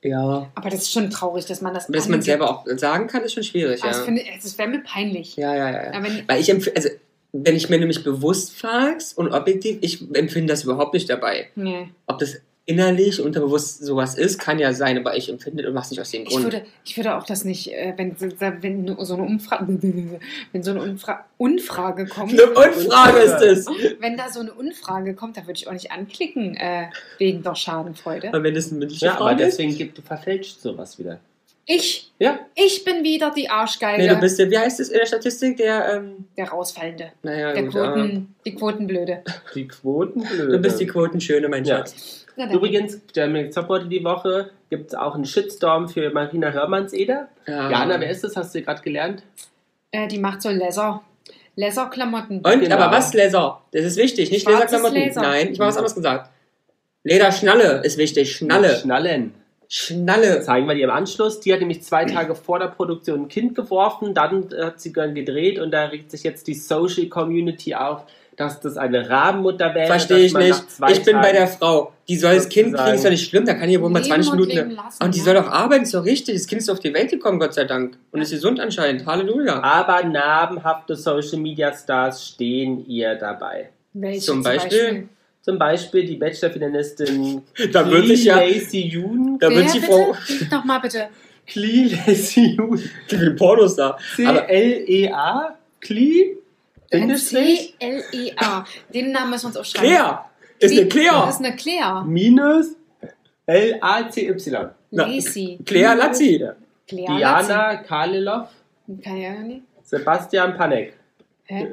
Ja. 0.02 0.50
Aber 0.54 0.70
das 0.70 0.82
ist 0.82 0.92
schon 0.92 1.10
traurig, 1.10 1.46
dass 1.46 1.60
man 1.60 1.74
das 1.74 1.86
Dass 1.86 2.08
man 2.08 2.22
selber 2.22 2.50
auch 2.50 2.66
sagen 2.76 3.06
kann, 3.06 3.22
ist 3.22 3.34
schon 3.34 3.42
schwierig, 3.42 3.82
Aber 3.82 3.92
ja. 3.92 3.96
Das, 3.96 4.04
finde 4.04 4.22
das 4.42 4.58
wäre 4.58 4.68
mir 4.68 4.82
peinlich. 4.82 5.36
Ja, 5.36 5.54
ja, 5.54 5.70
ja. 5.70 5.92
ja. 5.92 6.22
Weil 6.26 6.40
ich 6.40 6.48
empfinde, 6.50 6.76
also 6.76 6.90
wenn 7.32 7.56
ich 7.56 7.68
mir 7.70 7.78
nämlich 7.78 8.02
bewusst 8.02 8.58
fragst 8.58 9.16
und 9.16 9.32
objektiv, 9.32 9.78
ich 9.80 10.02
empfinde 10.14 10.52
das 10.52 10.64
überhaupt 10.64 10.94
nicht 10.94 11.08
dabei. 11.08 11.48
nee. 11.54 11.88
Ob 12.06 12.18
das 12.18 12.40
innerlich, 12.70 13.20
unterbewusst 13.20 13.84
sowas 13.84 14.14
ist, 14.14 14.38
kann 14.38 14.58
ja 14.58 14.72
sein, 14.72 14.96
aber 14.98 15.16
ich 15.16 15.28
empfinde 15.28 15.66
und 15.66 15.74
mach's 15.74 15.90
nicht 15.90 16.00
aus 16.00 16.10
dem 16.10 16.22
Ich 16.22 16.28
Grund. 16.30 16.44
würde, 16.44 16.62
ich 16.84 16.96
würde 16.96 17.16
auch 17.16 17.24
das 17.24 17.44
nicht, 17.44 17.72
äh, 17.72 17.92
wenn, 17.96 18.14
wenn 18.62 18.96
so 19.04 19.14
eine 19.14 19.22
Umfrage, 19.24 19.78
wenn 20.52 20.62
so 20.62 20.70
eine 20.70 20.82
Unfra 20.82 21.24
Unfrage 21.36 22.06
kommt, 22.06 22.32
Eine 22.32 22.50
Unfrage 22.50 23.18
ist 23.18 23.42
es. 23.42 23.66
wenn 23.98 24.16
da 24.16 24.28
so 24.30 24.40
eine 24.40 24.52
Unfrage 24.52 25.14
kommt, 25.14 25.36
da 25.36 25.42
würde 25.42 25.54
ich 25.58 25.68
auch 25.68 25.72
nicht 25.72 25.90
anklicken 25.90 26.56
äh, 26.56 26.86
wegen 27.18 27.42
der 27.42 27.54
Schadenfreude. 27.54 28.28
Aber 28.28 28.42
wenn 28.42 28.54
das 28.54 28.70
eine 28.70 28.78
mündliche 28.78 29.06
Ja, 29.06 29.18
aber 29.18 29.34
deswegen 29.34 29.76
gibt 29.76 29.98
du 29.98 30.02
verfälscht 30.02 30.60
sowas 30.60 30.98
wieder. 30.98 31.18
Ich, 31.72 32.10
Ja, 32.18 32.40
ich 32.56 32.84
bin 32.84 33.04
wieder 33.04 33.30
die 33.30 33.48
Arschgeige, 33.48 34.02
Nee, 34.02 34.08
du 34.08 34.16
bist 34.16 34.38
ja, 34.40 34.50
wie 34.50 34.58
heißt 34.58 34.80
es 34.80 34.88
in 34.88 34.98
der 34.98 35.06
Statistik, 35.06 35.56
der, 35.56 35.94
ähm, 35.94 36.24
der 36.36 36.48
Rausfallende, 36.48 37.12
naja, 37.22 37.52
der 37.52 37.62
gut, 37.62 37.74
ja. 37.74 37.92
Quoten, 37.92 38.34
die 38.44 38.54
Quotenblöde. 38.56 39.22
die 39.54 39.68
Quotenblöde. 39.68 40.48
Du 40.52 40.58
bist 40.58 40.80
die 40.80 40.86
Quotenschöne, 40.86 41.48
mein 41.48 41.64
Ja. 41.64 41.76
Schatz. 41.78 42.26
Na. 42.36 42.52
Übrigens, 42.52 42.98
der 43.14 43.50
Zockworte 43.52 43.86
die 43.86 44.02
Woche 44.02 44.50
gibt 44.68 44.88
es 44.88 44.94
auch 44.94 45.14
einen 45.14 45.24
Shitstorm 45.24 45.88
für 45.88 46.10
Marina 46.10 46.50
Hörmannseder. 46.50 47.28
Ja. 47.46 47.70
Jana, 47.70 48.00
wer 48.00 48.10
ist 48.10 48.24
das? 48.24 48.34
Hast 48.36 48.52
du 48.54 48.62
gerade 48.62 48.82
gelernt? 48.82 49.22
Äh, 49.92 50.08
die 50.08 50.18
macht 50.18 50.42
so 50.42 50.48
Leather, 50.50 51.02
Leather-Klamotten. 51.54 52.38
Und, 52.40 52.60
Genau. 52.62 52.76
aber 52.76 52.96
was 52.96 53.14
Laser? 53.14 53.60
Das 53.70 53.84
ist 53.84 53.96
wichtig, 53.96 54.32
nicht 54.32 54.48
Laserklamotten. 54.48 54.96
Laser. 55.06 55.20
Nein, 55.22 55.52
ich 55.52 55.60
habe 55.60 55.68
was 55.68 55.76
anderes 55.76 55.94
gesagt. 55.94 56.30
Lederschnalle 57.04 57.82
ist 57.84 57.96
wichtig. 57.96 58.32
Schnalle. 58.34 58.76
Schnallen. 58.76 59.34
Schnalle. 59.72 60.42
Zeigen 60.42 60.66
wir 60.66 60.74
dir 60.74 60.84
im 60.84 60.90
Anschluss. 60.90 61.38
Die 61.38 61.52
hat 61.52 61.60
nämlich 61.60 61.82
zwei 61.84 62.04
Tage 62.04 62.34
vor 62.34 62.58
der 62.58 62.66
Produktion 62.66 63.22
ein 63.22 63.28
Kind 63.28 63.54
geworfen, 63.54 64.14
dann 64.14 64.48
hat 64.60 64.80
sie 64.80 64.92
dann 64.92 65.14
gedreht 65.14 65.60
und 65.60 65.70
da 65.70 65.84
regt 65.86 66.10
sich 66.10 66.24
jetzt 66.24 66.48
die 66.48 66.54
Social 66.54 67.06
Community 67.06 67.76
auf, 67.76 68.02
dass 68.36 68.60
das 68.60 68.76
eine 68.76 69.08
Rabenmutter 69.08 69.72
wäre. 69.74 69.86
Verstehe 69.86 70.18
ich 70.26 70.34
nicht. 70.34 70.60
Ich 70.88 71.04
bin 71.04 71.14
bei 71.16 71.22
Tagen- 71.22 71.34
der 71.36 71.46
Frau. 71.46 71.92
Die 72.08 72.16
soll 72.16 72.34
das 72.34 72.48
Kind 72.48 72.74
kriegen, 72.74 72.94
ist 72.96 73.04
doch 73.04 73.10
nicht 73.10 73.28
schlimm. 73.28 73.46
Da 73.46 73.54
kann 73.54 73.68
hier 73.68 73.80
wohl 73.80 73.90
mal 73.90 74.00
Leben 74.00 74.08
20 74.14 74.32
und 74.32 74.38
Minuten. 74.40 74.56
leben 74.56 74.70
lassen, 74.72 75.04
Und 75.04 75.14
die 75.14 75.18
ja. 75.20 75.24
soll 75.24 75.34
doch 75.34 75.46
arbeiten, 75.48 75.84
ist 75.84 75.94
doch 75.94 76.04
richtig. 76.04 76.34
Das 76.34 76.46
Kind 76.48 76.62
ist 76.62 76.68
auf 76.68 76.80
die 76.80 76.92
Welt 76.92 77.10
gekommen, 77.10 77.38
Gott 77.38 77.54
sei 77.54 77.64
Dank. 77.64 77.96
Und 78.10 78.20
ist 78.22 78.30
gesund 78.32 78.58
anscheinend. 78.58 79.06
Halleluja. 79.06 79.62
Aber 79.62 80.02
namhafte 80.02 80.96
Social 80.96 81.38
Media 81.38 81.72
Stars 81.72 82.26
stehen 82.26 82.84
ihr 82.88 83.14
dabei. 83.14 83.68
Welche 83.92 84.20
Zum 84.20 84.42
Beispiel? 84.42 84.70
Zum 84.70 84.80
Beispiel 84.80 85.08
die 85.58 86.16
Bachelor-Finalistin 86.16 87.42
Da 87.72 87.90
wird 87.90 88.06
sich 88.06 88.24
ja. 88.24 88.36
Lacey 88.36 88.88
Yoon. 88.88 89.38
Da 89.38 89.48
Wer 89.50 89.56
wird 89.58 89.70
sie 89.70 89.80
Frau. 89.80 90.14
bitte? 90.28 90.54
Nochmal 90.54 90.80
bitte. 90.80 91.08
Klee 91.46 91.96
Lacey 92.06 92.54
Yoon. 92.56 92.80
Wie 93.08 93.30
Pornos 93.30 93.76
da. 93.76 93.96
Aber 94.24 94.46
C-L-E-A. 94.46 95.56
Klee? 95.80 96.36
Bindestrich? 96.90 97.74
C-L-E-A. 97.80 98.64
Den 98.92 99.12
Namen 99.12 99.30
müssen 99.30 99.44
wir 99.44 99.48
uns 99.48 99.56
aufschreiben. 99.56 99.88
Claire. 99.90 100.24
Ist 100.58 100.72
eine 100.72 100.84
Das 100.86 100.94
Claire. 100.94 101.28
ist 101.30 101.38
eine 101.38 101.56
Claire. 101.56 102.04
Minus 102.06 102.66
L-A-C-Y. 103.46 104.70
Lacey. 104.90 105.58
Claire 105.64 105.94
Lazzi. 105.96 106.44
Diana 108.86 109.40
nicht. 109.42 109.62
Sebastian 109.84 110.56
Panek. 110.56 110.94
Hä? 111.44 111.66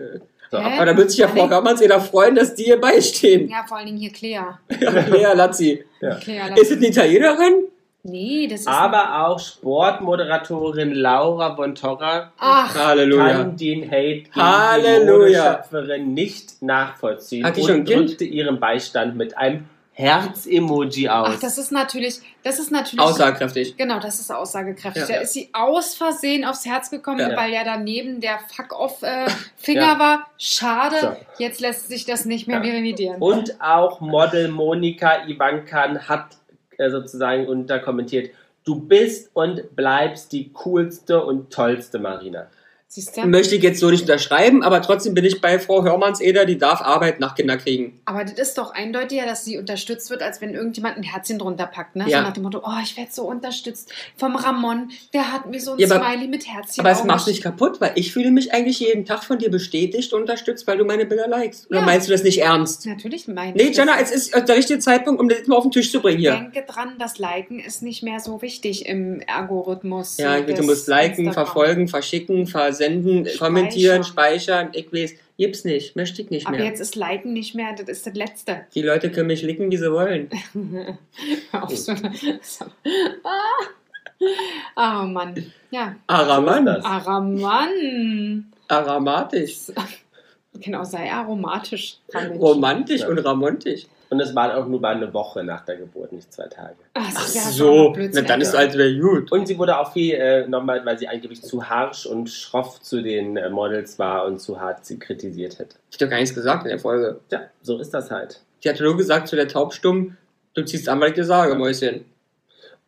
So. 0.51 0.57
Aber 0.57 0.85
da 0.85 0.95
wird 0.95 1.11
sich 1.11 1.19
ja 1.19 1.27
Frau 1.27 1.49
Hermanns 1.49 1.81
jeder 1.81 1.99
freuen, 1.99 2.35
dass 2.35 2.55
die 2.55 2.63
hier 2.63 2.79
beistehen. 2.79 3.49
Ja, 3.49 3.65
vor 3.67 3.77
allen 3.77 3.87
Dingen 3.87 3.97
hier 3.97 4.11
Claire. 4.11 4.59
Ja, 4.79 4.91
Claire 5.03 5.35
Lazzi. 5.35 5.83
Ja. 6.01 6.15
Claire 6.15 6.57
Ist 6.57 6.71
es 6.71 6.77
eine 6.77 6.87
Italienerin? 6.87 7.65
Nee, 8.03 8.47
das 8.47 8.61
ist. 8.61 8.67
Aber 8.69 9.25
auch 9.27 9.37
Sportmoderatorin 9.39 10.93
Laura 10.93 11.55
von 11.55 11.75
Torra 11.75 12.31
Ach, 12.37 12.73
Halleluja. 12.73 13.29
kann 13.29 13.57
den 13.57 13.85
Hate 13.85 14.21
gegen 14.21 14.35
Halleluja. 14.35 15.03
die 15.03 15.75
Modeschöpferin 15.75 16.13
nicht 16.13 16.61
nachvollziehen 16.61 17.45
Hat 17.45 17.57
die 17.57 17.69
und 17.69 17.89
drückte 17.89 18.23
ihren 18.23 18.59
Beistand 18.61 19.17
mit 19.17 19.37
einem 19.37 19.65
Herz-Emoji 19.97 21.09
aus. 21.09 21.29
ach, 21.33 21.39
das 21.39 21.57
ist 21.57 21.71
natürlich. 21.71 22.19
Das 22.43 22.59
ist 22.59 22.71
natürlich. 22.71 23.03
Aussagekräftig. 23.03 23.75
Genau, 23.77 23.99
das 23.99 24.19
ist 24.19 24.31
aussagekräftig. 24.31 25.09
Ja. 25.09 25.15
Da 25.15 25.21
ist 25.21 25.33
sie 25.33 25.49
aus 25.53 25.95
Versehen 25.95 26.45
aufs 26.45 26.65
Herz 26.65 26.91
gekommen, 26.91 27.19
Ja. 27.19 27.35
weil 27.35 27.51
ja 27.51 27.63
daneben 27.63 28.21
der 28.21 28.39
Fuck-Off-Finger 28.55 29.81
Ja. 29.81 29.99
war. 29.99 30.27
Schade, 30.37 30.95
So. 31.01 31.15
jetzt 31.43 31.59
lässt 31.61 31.87
sich 31.87 32.05
das 32.05 32.25
nicht 32.25 32.47
mehr 32.47 32.63
Ja. 32.63 32.71
revidieren. 32.71 33.21
Und 33.21 33.59
auch 33.61 33.99
Model 33.99 34.49
Monika 34.49 35.25
Ivankan 35.27 36.07
hat 36.07 36.37
äh, 36.79 36.91
sozusagen 36.91 37.47
unterkommentiert, 37.47 38.29
du 38.63 38.75
bist 38.79 39.31
und 39.33 39.75
bleibst 39.75 40.31
die 40.31 40.51
coolste 40.53 41.23
und 41.25 41.51
tollste 41.51 41.97
Marina. 41.97 42.47
Siehst 42.89 43.17
du? 43.17 43.25
Möchte 43.27 43.53
ich 43.55 43.63
jetzt 43.63 43.81
so 43.81 43.89
nicht 43.89 44.03
unterschreiben, 44.03 44.63
aber 44.63 44.81
trotzdem 44.81 45.13
bin 45.13 45.25
ich 45.25 45.41
bei 45.41 45.59
Frau 45.59 45.83
Hörmanns-Eder, 45.83 46.45
die 46.45 46.57
darf 46.57 46.79
Arbeit 46.81 47.19
nach 47.19 47.35
Kinder 47.35 47.57
kriegen. 47.57 47.99
Aber 48.05 48.23
das 48.23 48.35
ist 48.39 48.57
doch 48.57 48.73
eindeutiger, 48.73 49.25
dass 49.25 49.43
sie 49.43 49.57
unterstützt 49.57 50.09
wird, 50.09 50.21
als 50.21 50.39
wenn 50.39 50.53
irgendjemand 50.53 50.95
ein 50.95 51.03
Herzchen 51.03 51.37
drunter 51.37 51.67
packt. 51.67 51.97
Ne? 51.97 52.05
Ja. 52.07 52.19
So 52.19 52.23
nach 52.23 52.33
dem 52.33 52.43
Motto, 52.43 52.61
oh, 52.65 52.79
ich 52.81 52.95
werde 52.95 53.11
so 53.11 53.23
unterstützt 53.23 53.91
vom 54.15 54.37
Ramon, 54.37 54.89
der 55.13 55.33
hat 55.33 55.47
mir 55.47 55.59
so 55.59 55.73
ein 55.73 55.79
Ja, 55.79 55.91
aber- 55.91 56.05
Smiley 56.05 56.29
mit 56.29 56.47
Herzchen. 56.47 56.79
Aber 56.79 56.91
es 56.91 57.03
macht 57.03 57.27
nicht 57.27 57.43
kaputt, 57.43 57.81
weil 57.81 57.91
ich 57.95 58.13
fühle 58.13 58.31
mich 58.31 58.53
eigentlich 58.53 58.79
jeden 58.79 59.03
Tag 59.03 59.25
von 59.25 59.37
dir 59.37 59.51
bestätigt 59.51 60.13
und 60.13 60.21
unterstützt, 60.21 60.65
weil 60.65 60.77
du 60.77 60.85
meine 60.85 61.05
Bilder 61.05 61.27
likest. 61.27 61.69
Oder 61.69 61.79
Ja. 61.79 61.85
meinst 61.85 62.07
du 62.07 62.13
das 62.13 62.23
nicht 62.23 62.41
ernst? 62.41 62.85
Natürlich 62.85 63.27
meine 63.27 63.51
Nee, 63.51 63.63
ich 63.63 63.75
Jana, 63.75 63.97
das. 63.99 64.11
es 64.13 64.29
ist 64.29 64.47
der 64.47 64.55
richtige 64.55 64.79
Zeitpunkt, 64.79 65.19
um 65.19 65.27
das 65.27 65.45
mal 65.47 65.57
auf 65.57 65.63
den 65.63 65.71
Tisch 65.71 65.91
zu 65.91 65.99
bringen 66.01 66.19
hier. 66.19 66.31
Denke 66.35 66.63
dran, 66.65 66.95
das 66.99 67.17
Liken 67.19 67.59
ist 67.59 67.83
nicht 67.83 68.01
mehr 68.01 68.21
so 68.21 68.41
wichtig 68.41 68.85
im 68.85 69.21
Algorithmus. 69.27 70.15
Ja, 70.17 70.39
des 70.39 70.57
du 70.57 70.65
musst 70.65 70.87
liken, 70.87 71.25
Instagram. 71.25 71.33
verfolgen, 71.33 71.87
verschicken, 71.89 72.47
versenden, 72.47 72.76
kommentieren, 73.37 74.03
speichern. 74.03 74.69
Ich 74.73 74.91
weiß, 74.91 75.13
gibt's 75.37 75.63
nicht, 75.65 75.95
möchte 75.95 76.21
ich 76.21 76.29
nicht 76.29 76.47
Aber 76.47 76.57
mehr. 76.57 76.65
jetzt 76.65 76.79
ist 76.79 76.95
Liken 76.95 77.33
nicht 77.33 77.53
mehr, 77.55 77.73
das 77.77 77.87
ist 77.89 78.05
das 78.07 78.13
Letzte. 78.13 78.65
Die 78.73 78.81
Leute 78.81 79.11
können 79.11 79.27
mich 79.27 79.41
licken, 79.41 79.71
wie 79.71 79.77
sie 79.77 79.91
wollen. 79.91 80.29
Hör 81.51 81.63
auf, 81.63 81.75
so 81.77 81.91
eine- 81.91 82.13
so- 82.41 82.65
Ah. 83.23 85.03
Oh 85.03 85.05
Mann. 85.07 85.51
Ja. 85.69 85.95
Araman, 86.07 86.65
das. 86.65 86.83
Araman. 86.83 88.51
aramatisch. 88.67 89.67
Genau, 90.59 90.83
sei 90.83 91.11
aromatisch. 91.11 91.97
Romantisch 92.15 93.01
Ja. 93.01 93.09
und 93.09 93.19
ramontisch. 93.19 93.83
Und 94.09 94.19
es 94.19 94.33
war 94.33 94.55
auch 94.57 94.67
nur 94.67 94.79
mal 94.79 94.95
eine 94.95 95.13
Woche 95.13 95.43
nach 95.43 95.65
der 95.65 95.77
Geburt, 95.77 96.13
nicht 96.13 96.31
zwei 96.31 96.47
Tage. 96.47 96.75
Ach, 96.93 97.11
Ach 97.13 97.27
so, 97.27 97.93
na, 97.95 98.21
dann 98.21 98.41
ist 98.41 98.55
alles 98.55 98.73
wieder 98.73 98.91
gut. 98.93 99.31
Und 99.31 99.47
sie 99.47 99.57
wurde 99.57 99.77
auch 99.77 99.91
viel, 99.91 100.13
äh, 100.13 100.47
nochmal, 100.47 100.85
weil 100.85 100.97
sie 100.97 101.07
angeblich 101.07 101.41
zu 101.41 101.67
harsch 101.67 102.05
und 102.05 102.29
schroff 102.29 102.81
zu 102.81 103.01
den 103.01 103.35
äh, 103.37 103.49
Models 103.49 103.99
war 103.99 104.25
und 104.25 104.39
zu 104.39 104.59
hart 104.59 104.85
sie 104.85 104.97
kritisiert 104.97 105.59
hätte. 105.59 105.75
Ich 105.89 105.95
hab 105.95 105.99
doch 105.99 106.09
gar 106.09 106.19
nichts 106.19 106.33
gesagt 106.33 106.63
in 106.63 106.69
der 106.69 106.79
Folge. 106.79 107.19
Ja, 107.31 107.41
so 107.61 107.77
ist 107.79 107.93
das 107.93 108.09
halt. 108.11 108.41
Die 108.63 108.69
hatte 108.69 108.83
nur 108.83 108.97
gesagt 108.97 109.27
zu 109.27 109.35
der 109.35 109.47
Taubstumm, 109.47 110.17
du 110.53 110.63
ziehst 110.63 110.87
an, 110.89 110.99
weil 110.99 111.09
ich 111.09 111.15
dir 111.15 111.25
sage, 111.25 111.55
Mäuschen. 111.55 112.05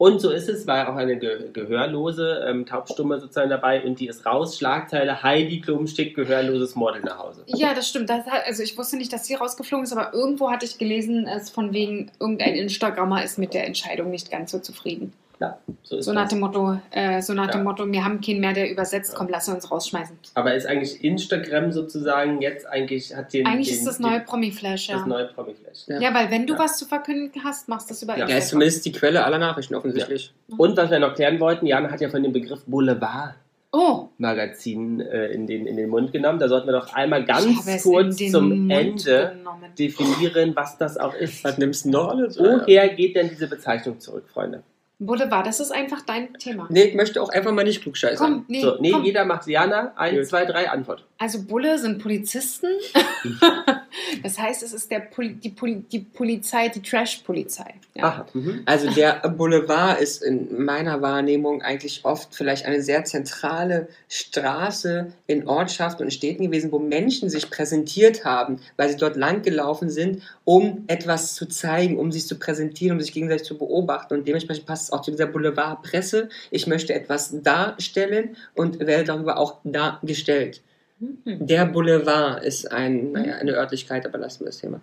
Und 0.02 0.22
so 0.22 0.30
ist 0.30 0.48
es, 0.48 0.66
war 0.66 0.88
auch 0.88 0.96
eine 0.96 1.18
Ge 1.18 1.50
gehörlose 1.52 2.46
ähm, 2.48 2.66
Taubstumme 2.66 3.20
sozusagen 3.20 3.50
dabei 3.50 3.84
und 3.84 4.00
die 4.00 4.08
ist 4.08 4.26
raus. 4.26 4.58
Schlagzeile, 4.58 5.24
Heidi 5.24 5.60
Klum 5.60 5.88
schickt 5.88 6.16
gehörloses 6.16 6.76
Model 6.76 7.02
nach 7.02 7.20
Hause. 7.20 7.44
Ja, 7.48 7.74
das 7.74 7.90
stimmt. 7.90 8.10
Das 8.10 8.26
hat, 8.26 8.46
also 8.46 8.64
ich 8.64 8.78
wusste 8.78 8.96
nicht, 8.96 9.12
dass 9.12 9.26
sie 9.26 9.34
rausgeflogen 9.34 9.84
ist, 9.84 9.92
aber 9.92 10.14
irgendwo 10.14 10.52
hatte 10.52 10.66
ich 10.66 10.78
gelesen, 10.78 11.28
es 11.28 11.50
von 11.50 11.74
wegen 11.74 12.12
irgendein 12.18 12.56
Instagrammer 12.56 13.26
ist 13.26 13.38
mit 13.38 13.54
der 13.54 13.68
Entscheidung 13.68 14.10
nicht 14.10 14.32
ganz 14.32 14.52
so 14.52 14.60
zufrieden. 14.60 15.12
Ja, 15.42 15.58
so 15.84 15.98
ist 15.98 16.06
So 16.06 16.12
nach 16.12 16.24
das. 16.24 16.32
dem 16.32 16.42
Motto, 16.42 16.78
äh, 16.92 17.22
so 17.22 17.34
nach 17.34 17.46
Ja. 17.48 17.52
dem 17.54 17.64
Motto, 17.64 17.90
wir 17.90 18.04
haben 18.04 18.20
keinen 18.20 18.42
mehr, 18.42 18.52
der 18.52 18.70
übersetzt, 18.70 19.14
Ja. 19.14 19.18
komm, 19.18 19.30
lass 19.30 19.48
uns 19.48 19.72
rausschmeißen. 19.72 20.18
Aber 20.34 20.54
ist 20.54 20.66
eigentlich 20.66 21.02
Instagram 21.02 21.72
sozusagen 21.72 22.42
jetzt 22.42 22.68
eigentlich 22.68 23.16
hat 23.16 23.32
den 23.34 23.46
Eigentlich 23.48 23.70
den, 23.70 23.78
ist 23.78 23.88
das 23.88 23.98
den, 24.00 24.08
neue 24.08 24.20
Promi-Flash, 24.20 24.90
ja. 24.90 24.98
das 24.98 25.06
neue 25.08 25.26
Promi-Flash. 25.28 25.88
Ja. 25.88 26.00
Ja, 26.02 26.14
weil 26.14 26.30
wenn 26.30 26.46
du 26.46 26.54
Ja. 26.56 26.60
was 26.60 26.78
zu 26.78 26.86
verkünden 26.86 27.42
hast, 27.44 27.70
machst 27.70 27.90
du 27.90 27.94
das 27.94 28.04
über 28.04 28.18
Ja. 28.18 28.28
Er 28.28 28.38
ist 28.40 28.50
zumindest 28.50 28.86
die 28.86 28.92
Quelle 28.92 29.24
aller 29.24 29.38
Nachrichten 29.40 29.76
offensichtlich. 29.76 30.34
Und 30.58 30.76
was 30.76 30.92
wir 30.92 31.00
noch 31.00 31.16
klären 31.16 31.40
wollten, 31.40 31.66
Jan 31.68 31.90
hat 31.90 32.02
ja 32.02 32.10
von 32.10 32.22
dem 32.22 32.34
Begriff 32.34 32.66
Boulevard 32.66 33.36
Oh, 33.72 34.08
Magazin 34.18 35.00
äh, 35.00 35.28
in, 35.28 35.46
den, 35.46 35.68
in 35.68 35.78
den 35.78 35.90
Mund 35.92 36.12
genommen. 36.12 36.40
Da 36.40 36.48
sollten 36.50 36.68
wir 36.68 36.72
doch 36.74 36.92
einmal 36.96 37.24
ganz 37.24 37.84
kurz 37.84 38.18
zum 38.18 38.50
Mund 38.50 38.72
Ende 38.72 39.34
genommen. 39.38 39.66
definieren, 39.78 40.56
was 40.56 40.78
das 40.80 40.98
auch 40.98 41.14
ist. 41.14 41.44
Was 41.44 41.60
nimmst 41.60 41.86
du 41.86 41.92
noch 41.92 42.10
alles? 42.10 42.40
Woher 42.40 42.90
geht 42.90 43.16
denn 43.16 43.30
diese 43.30 43.48
Bezeichnung 43.48 44.00
zurück, 44.00 44.26
Freunde? 44.34 44.64
Boulevard, 45.00 45.48
das 45.48 45.62
ist 45.62 45.72
einfach 45.72 46.02
dein 46.02 46.34
Thema. 46.34 46.68
Nee, 46.70 46.84
ich 46.84 46.96
möchte 46.96 47.22
auch 47.22 47.30
einfach 47.30 47.54
mal 47.54 47.64
nicht 47.64 47.82
klugscheißern. 47.82 48.18
Komm, 48.34 48.46
nee, 48.50 48.62
so, 48.62 48.76
nee, 48.82 48.92
komm. 48.92 49.04
jeder 49.04 49.24
macht 49.24 49.48
Jana. 49.48 49.94
Eins, 49.96 50.18
Gut. 50.18 50.28
zwei, 50.28 50.46
drei, 50.46 50.70
Antwort. 50.70 51.06
Also 51.18 51.42
Bulle 51.44 51.80
sind 51.80 52.02
Polizisten. 52.04 52.68
das 54.24 54.38
heißt, 54.38 54.64
es 54.64 54.74
ist 54.74 54.92
der 54.92 55.00
Poli 55.00 55.36
die, 55.36 55.50
Poli 55.50 55.84
die 55.92 56.00
Polizei, 56.00 56.70
die 56.70 56.82
Trash-Polizei. 56.82 57.76
Ja. 57.96 58.26
Mhm. 58.34 58.62
Also 58.66 58.90
der 58.92 59.16
Boulevard 59.30 60.00
ist 60.00 60.24
in 60.24 60.64
meiner 60.64 61.02
Wahrnehmung 61.02 61.62
eigentlich 61.62 62.06
oft 62.06 62.34
vielleicht 62.34 62.66
eine 62.66 62.82
sehr 62.82 63.04
zentrale 63.04 63.88
Straße 64.08 65.12
in 65.28 65.48
Ortschaften 65.48 66.04
und 66.04 66.12
Städten 66.12 66.44
gewesen, 66.44 66.72
wo 66.72 66.80
Menschen 66.80 67.30
sich 67.30 67.50
präsentiert 67.50 68.26
haben, 68.26 68.60
weil 68.78 68.90
sie 68.90 68.98
dort 68.98 69.16
lang 69.16 69.42
gelaufen 69.42 69.90
sind, 69.90 70.22
um 70.46 70.84
etwas 70.88 71.36
zu 71.36 71.48
zeigen, 71.48 71.98
um 71.98 72.12
sich 72.12 72.28
zu 72.28 72.38
präsentieren, 72.40 72.98
um 72.98 73.02
sich 73.02 73.14
gegenseitig 73.14 73.46
zu 73.46 73.58
beobachten. 73.58 74.14
Und 74.14 74.28
dementsprechend 74.28 74.66
passt 74.66 74.86
es 74.86 74.92
auch 74.92 75.02
zu 75.02 75.12
dieser 75.12 75.28
Boulevardpresse. 75.28 76.30
Ich 76.52 76.68
möchte 76.68 76.94
etwas 76.94 77.42
darstellen 77.44 78.36
und 78.56 78.80
werde 78.80 79.04
darüber 79.04 79.38
auch 79.38 79.58
dargestellt. 79.64 80.62
Mhm. 81.00 81.48
Der 81.48 81.66
Boulevard 81.66 82.44
ist 82.44 82.72
ein, 82.72 83.12
naja, 83.14 83.36
eine 83.36 83.54
Örtlichkeit, 83.54 84.06
aber 84.06 84.18
lassen 84.18 84.42
wir 84.42 84.48
das 84.48 84.58
Thema. 84.60 84.82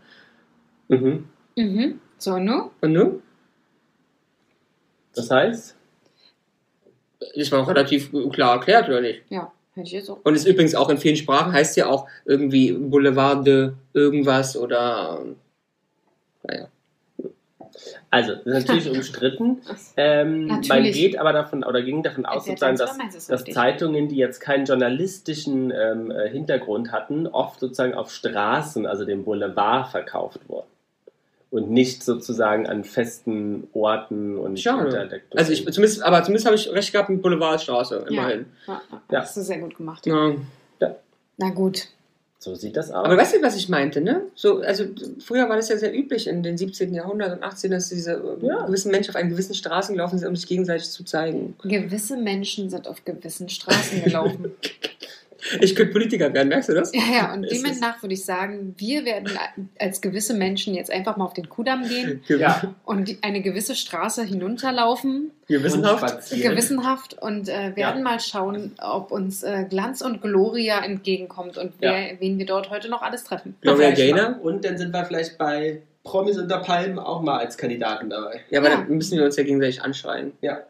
Mhm. 0.88 1.28
Mhm. 1.56 2.00
So, 2.18 2.38
nu? 2.38 2.70
Und 2.80 2.92
nun? 2.92 3.22
Das 5.14 5.30
heißt, 5.30 5.76
Das 7.36 7.52
war 7.52 7.62
auch 7.62 7.68
relativ 7.68 8.10
klar 8.32 8.56
erklärt, 8.56 8.88
oder 8.88 9.00
nicht? 9.00 9.22
Ja, 9.30 9.52
hätte 9.74 9.86
ich 9.86 9.92
jetzt 9.92 10.10
auch. 10.10 10.18
Und 10.22 10.34
ist 10.34 10.46
übrigens 10.46 10.74
auch 10.74 10.88
in 10.90 10.98
vielen 10.98 11.16
Sprachen 11.16 11.52
heißt 11.52 11.76
ja 11.76 11.86
auch 11.86 12.08
irgendwie 12.24 12.72
Boulevard 12.72 13.46
de 13.46 13.72
irgendwas 13.92 14.56
oder 14.56 15.24
naja. 16.42 16.68
Also, 18.10 18.34
das 18.34 18.46
ist 18.46 18.66
natürlich 18.68 18.90
umstritten. 18.96 19.62
Ähm, 19.96 20.46
man 20.46 20.60
Natürlich. 20.60 20.96
geht 20.96 21.18
aber 21.18 21.32
davon, 21.32 21.64
oder 21.64 21.82
ging 21.82 22.02
davon 22.02 22.26
aus, 22.26 22.46
sozusagen, 22.46 22.76
dass, 22.76 22.96
dass? 23.26 23.44
Zeitungen, 23.44 24.08
die 24.08 24.16
jetzt 24.16 24.40
keinen 24.40 24.64
journalistischen 24.64 25.70
ähm, 25.70 26.10
äh, 26.10 26.28
Hintergrund 26.28 26.92
hatten, 26.92 27.26
oft 27.26 27.60
sozusagen 27.60 27.94
auf 27.94 28.10
Straßen, 28.10 28.86
also 28.86 29.04
dem 29.04 29.24
Boulevard, 29.24 29.88
verkauft 29.90 30.40
wurden. 30.48 30.68
Und 31.50 31.70
nicht 31.70 32.02
sozusagen 32.02 32.66
an 32.66 32.84
festen 32.84 33.68
Orten 33.72 34.36
und 34.36 34.58
Schade. 34.58 34.86
Interdektoren. 34.86 35.38
Also 35.38 35.52
ich 35.52 35.64
zumindest, 35.72 36.02
aber 36.02 36.22
zumindest 36.22 36.46
habe 36.46 36.56
ich 36.56 36.70
recht 36.72 36.92
gehabt 36.92 37.08
mit 37.08 37.22
Boulevardstraße, 37.22 38.06
immerhin. 38.08 38.46
Ja, 38.66 38.82
ja, 38.90 39.02
Ja. 39.10 39.20
Hast 39.20 39.36
du 39.36 39.42
sehr 39.42 39.58
gut 39.58 39.76
gemacht. 39.76 40.04
Ja. 40.06 40.34
Na 41.38 41.50
gut. 41.50 41.88
So 42.46 42.54
sieht 42.54 42.76
das 42.76 42.92
aus. 42.92 43.04
Aber 43.04 43.16
weißt 43.16 43.34
du, 43.34 43.42
was 43.42 43.56
ich 43.56 43.68
meinte, 43.68 44.00
ne? 44.00 44.22
So, 44.36 44.60
also 44.60 44.84
früher 45.18 45.48
war 45.48 45.56
das 45.56 45.68
ja 45.68 45.76
sehr 45.76 45.92
üblich 45.92 46.28
in 46.28 46.44
den 46.44 46.56
17. 46.56 46.94
Jahrhundert 46.94 47.36
und 47.36 47.42
18. 47.42 47.72
dass 47.72 47.88
diese 47.88 48.12
äh, 48.12 48.46
Ja. 48.46 48.64
gewissen 48.66 48.92
Menschen 48.92 49.10
auf 49.10 49.16
einen 49.16 49.30
gewissen 49.30 49.54
Straßen 49.54 49.96
gelaufen 49.96 50.20
sind, 50.20 50.28
um 50.28 50.36
sich 50.36 50.46
gegenseitig 50.46 50.88
zu 50.90 51.02
zeigen. 51.02 51.56
Gewisse 51.64 52.16
Menschen 52.16 52.70
sind 52.70 52.86
auf 52.86 53.04
gewissen 53.04 53.48
Straßen 53.48 54.04
gelaufen. 54.04 54.52
Ich 55.60 55.74
könnte 55.76 55.92
Politiker 55.92 56.32
werden, 56.32 56.48
merkst 56.48 56.68
du 56.70 56.74
das? 56.74 56.92
ja, 56.94 57.02
ja, 57.14 57.32
und 57.34 57.42
demnach 57.50 58.02
würde 58.02 58.14
ich 58.14 58.24
sagen, 58.24 58.74
wir 58.78 59.04
werden 59.04 59.30
als 59.78 60.00
gewisse 60.00 60.34
Menschen 60.34 60.74
jetzt 60.74 60.90
einfach 60.90 61.16
mal 61.16 61.24
auf 61.24 61.34
den 61.34 61.48
Kudamm 61.48 61.86
gehen 61.88 62.22
ja, 62.28 62.74
und 62.84 63.16
eine 63.22 63.42
gewisse 63.42 63.74
Straße 63.74 64.24
hinunterlaufen, 64.24 65.30
Gewissenhaft. 65.48 66.32
Und 66.32 66.42
gewissenhaft 66.42 67.16
und 67.20 67.48
äh, 67.48 67.76
werden 67.76 67.98
Ja. 67.98 68.02
mal 68.02 68.20
schauen, 68.20 68.72
ob 68.82 69.12
uns 69.12 69.42
äh, 69.42 69.64
Glanz 69.68 70.00
und 70.02 70.20
Gloria 70.22 70.84
entgegenkommt 70.84 71.56
und 71.58 71.72
wer, 71.78 72.18
wen 72.18 72.38
wir 72.38 72.46
dort 72.46 72.70
heute 72.70 72.88
noch 72.88 73.02
alles 73.02 73.24
treffen. 73.24 73.56
Gloria 73.60 73.90
Gaynor? 73.90 74.40
Und 74.42 74.64
dann 74.64 74.76
sind 74.78 74.92
wir 74.92 75.04
vielleicht 75.04 75.38
bei 75.38 75.82
Promis 76.02 76.38
unter 76.38 76.58
Palmen 76.58 76.98
auch 76.98 77.20
mal 77.22 77.38
als 77.38 77.56
Kandidaten 77.58 78.10
dabei. 78.10 78.40
Ja, 78.50 78.60
aber 78.60 78.70
Ja. 78.70 78.76
dann 78.76 78.88
müssen 78.96 79.18
wir 79.18 79.24
uns 79.24 79.36
ja 79.36 79.42
gegenseitig 79.44 79.82
anschreien. 79.82 80.32
Ja. 80.40 80.60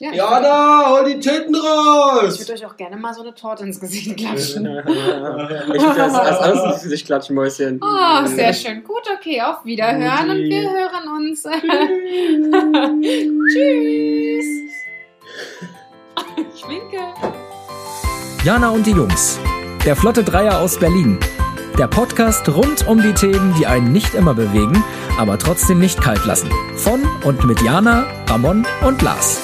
Ja, 0.00 0.10
ich 0.10 0.16
Ja, 0.16 0.40
da, 0.40 0.90
hol 0.90 1.04
die 1.04 1.20
Titten 1.20 1.54
ich 1.54 1.62
raus! 1.62 2.38
würde 2.40 2.52
euch 2.54 2.66
auch 2.66 2.76
gerne 2.76 2.96
mal 2.96 3.14
so 3.14 3.22
eine 3.22 3.32
Torte 3.34 3.62
ins 3.62 3.78
Gesicht 3.78 4.16
klatschen. 4.16 4.66
ich 4.66 5.82
würde 5.82 5.94
das 5.96 6.14
als 6.14 6.38
alles 6.40 6.64
ins 6.74 6.82
Gesicht 6.82 7.06
klatschen, 7.06 7.36
Mäuschen. 7.36 7.80
Oh, 7.80 8.26
sehr 8.26 8.52
schön. 8.52 8.82
Gut, 8.82 9.02
okay, 9.16 9.40
auf 9.40 9.64
Wiederhören 9.64 10.30
und 10.30 10.36
wir 10.36 10.68
hören 10.68 11.08
uns. 11.16 11.44
Tschüss. 13.52 14.46
Ich 16.54 16.68
winke. 16.68 16.98
Jana 18.44 18.70
und 18.70 18.86
die 18.86 18.90
Jungs. 18.92 19.38
Der 19.86 19.94
Flotte 19.94 20.24
Dreier 20.24 20.58
aus 20.58 20.78
Berlin. 20.78 21.18
Der 21.78 21.86
Podcast 21.88 22.48
rund 22.48 22.86
um 22.88 23.00
die 23.00 23.12
Themen, 23.14 23.54
die 23.58 23.66
einen 23.66 23.92
nicht 23.92 24.14
immer 24.14 24.34
bewegen, 24.34 24.82
aber 25.18 25.38
trotzdem 25.38 25.78
nicht 25.78 26.00
kalt 26.00 26.24
lassen. 26.24 26.50
Von 26.76 27.02
und 27.24 27.44
mit 27.44 27.60
Jana, 27.62 28.04
Ramon 28.28 28.66
und 28.84 29.02
Lars. 29.02 29.40